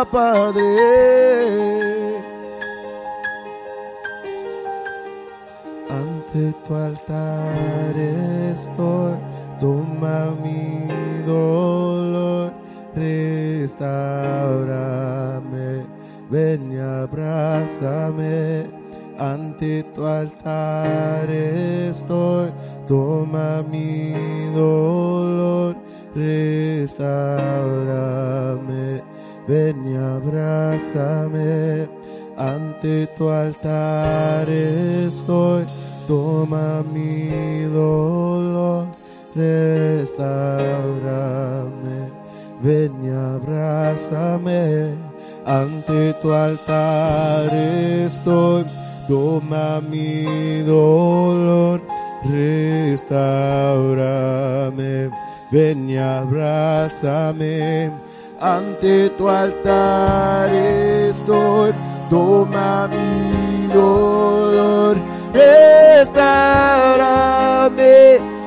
Abba 0.00 0.10
Padre, 0.10 0.64
ante 5.90 6.54
tu 6.64 6.74
altar 6.74 7.94
estoy, 7.98 9.14
toma 9.60 10.30
mi 10.42 10.88
dolor, 11.26 12.50
restaurame, 12.94 15.84
ven 16.30 16.72
y 16.72 16.78
abrázame, 16.78 18.70
ante 19.18 19.82
tu 19.94 20.06
altar 20.06 21.30
estoy, 21.30 22.50
toma 22.88 23.62
mi 23.70 24.14
dolor, 24.54 25.76
restaurame, 26.14 28.19
ven 29.50 29.78
y 29.84 29.96
abrázame, 29.96 31.88
ante 32.36 33.08
tu 33.18 33.28
altar 33.28 34.48
estoy, 34.48 35.64
toma 36.06 36.84
mi 36.94 37.64
dolor, 37.64 38.86
restaurame, 39.34 40.30
ven 42.62 42.92
y 43.02 43.10
abrázame, 43.10 44.94
ante 45.44 46.14
tu 46.22 46.32
altar 46.32 47.52
estoy, 47.52 48.64
toma 49.08 49.80
mi 49.80 50.62
dolor, 50.62 51.80
restaurame, 52.22 53.50
ven 55.50 55.90
y 55.90 55.96
abrázame, 55.96 57.90
ante 58.40 59.10
tu 59.10 59.28
altar 59.28 60.48
estoy, 60.50 61.72
toma 62.08 62.88
mi 62.88 63.66
dolor, 63.72 64.96
restaurame, 65.34 66.08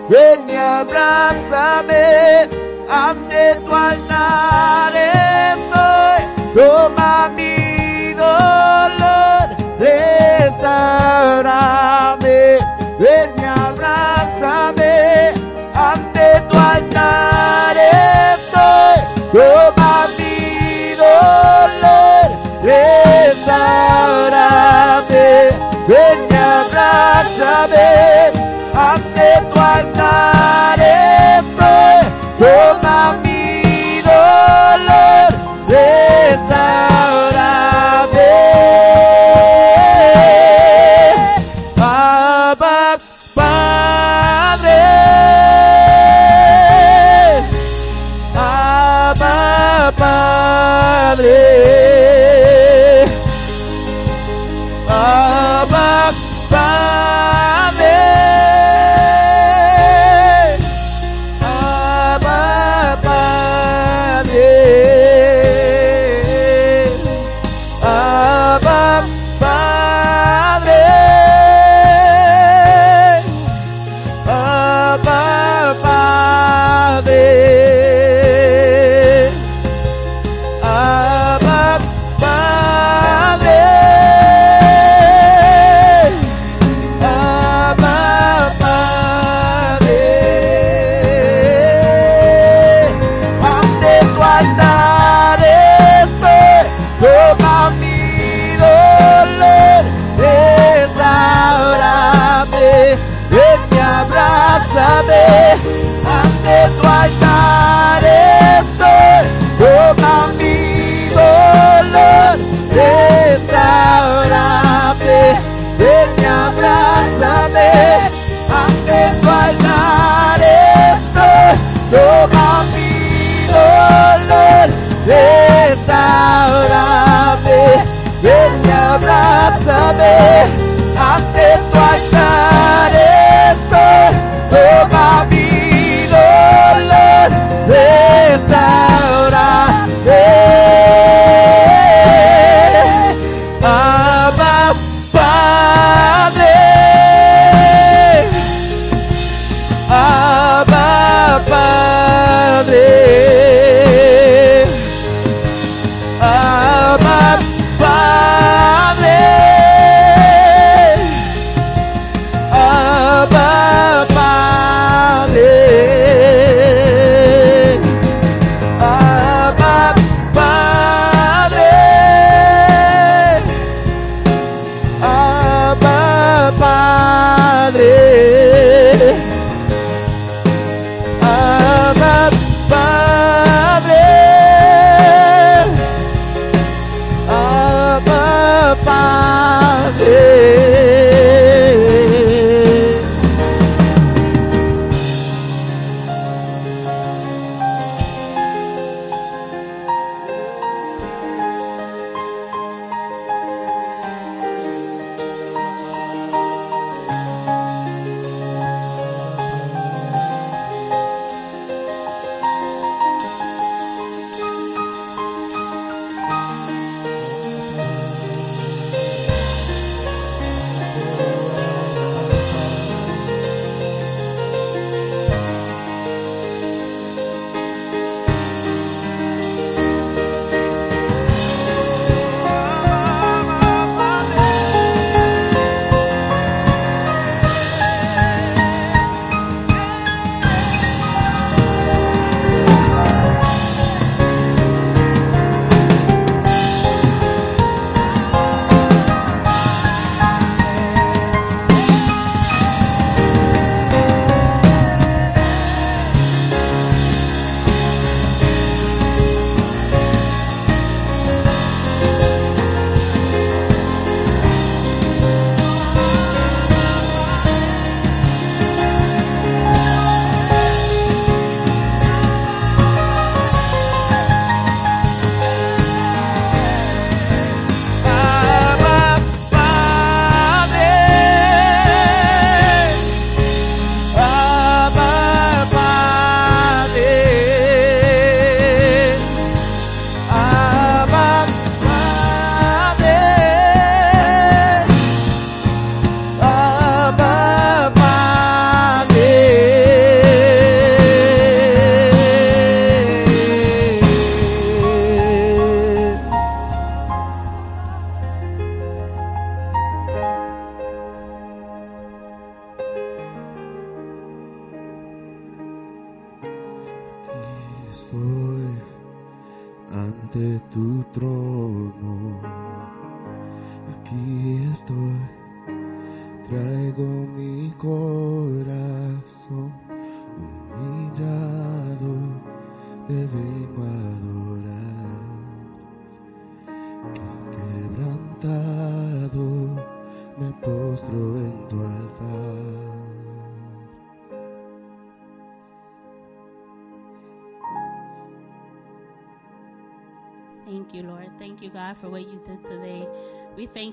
ven 0.09 0.49
y 0.49 0.55
abrázame, 0.55 2.49
ante 2.89 3.55
tu 3.63 3.71
altar 3.71 4.93
estoy, 4.95 6.25
toma 6.55 7.29
mi 7.35 8.13
dolor, 8.13 9.47
restaurame, 9.79 10.97
ven 12.99 13.31
y 13.37 13.43
abrázame, 13.43 14.02
saber. 27.67 27.92
啊。 130.23 130.62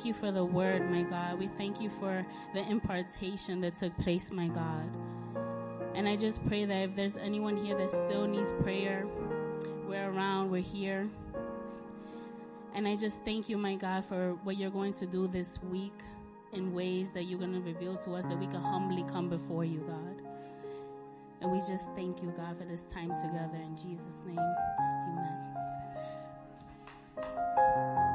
thank 0.00 0.16
you 0.16 0.18
for 0.18 0.32
the 0.32 0.42
word, 0.42 0.90
my 0.90 1.02
God. 1.02 1.38
We 1.38 1.48
thank 1.58 1.78
you 1.78 1.90
for 1.90 2.24
the 2.54 2.66
impartation 2.70 3.60
that 3.60 3.76
took 3.76 3.94
place, 3.98 4.32
my 4.32 4.48
God. 4.48 4.88
And 5.94 6.08
I 6.08 6.16
just 6.16 6.42
pray 6.48 6.64
that 6.64 6.74
if 6.74 6.96
there's 6.96 7.18
anyone 7.18 7.62
here 7.62 7.76
that 7.76 7.90
still 7.90 8.26
needs 8.26 8.50
prayer, 8.62 9.06
we're 9.86 10.10
around, 10.10 10.50
we're 10.50 10.62
here. 10.62 11.06
And 12.74 12.88
I 12.88 12.96
just 12.96 13.22
thank 13.26 13.50
you, 13.50 13.58
my 13.58 13.74
God, 13.74 14.06
for 14.06 14.38
what 14.42 14.56
you're 14.56 14.70
going 14.70 14.94
to 14.94 15.04
do 15.04 15.26
this 15.26 15.62
week 15.64 15.98
in 16.54 16.72
ways 16.72 17.10
that 17.10 17.24
you're 17.24 17.38
going 17.38 17.52
to 17.52 17.60
reveal 17.60 17.96
to 17.96 18.14
us 18.14 18.24
that 18.24 18.38
we 18.38 18.46
can 18.46 18.62
humbly 18.62 19.02
come 19.02 19.28
before 19.28 19.66
you, 19.66 19.80
God. 19.80 20.22
And 21.42 21.52
we 21.52 21.58
just 21.58 21.90
thank 21.94 22.22
you, 22.22 22.32
God, 22.38 22.56
for 22.56 22.64
this 22.64 22.84
time 22.84 23.10
together. 23.10 23.58
In 23.62 23.76
Jesus' 23.76 24.16
name, 24.24 24.38
amen. 27.18 28.09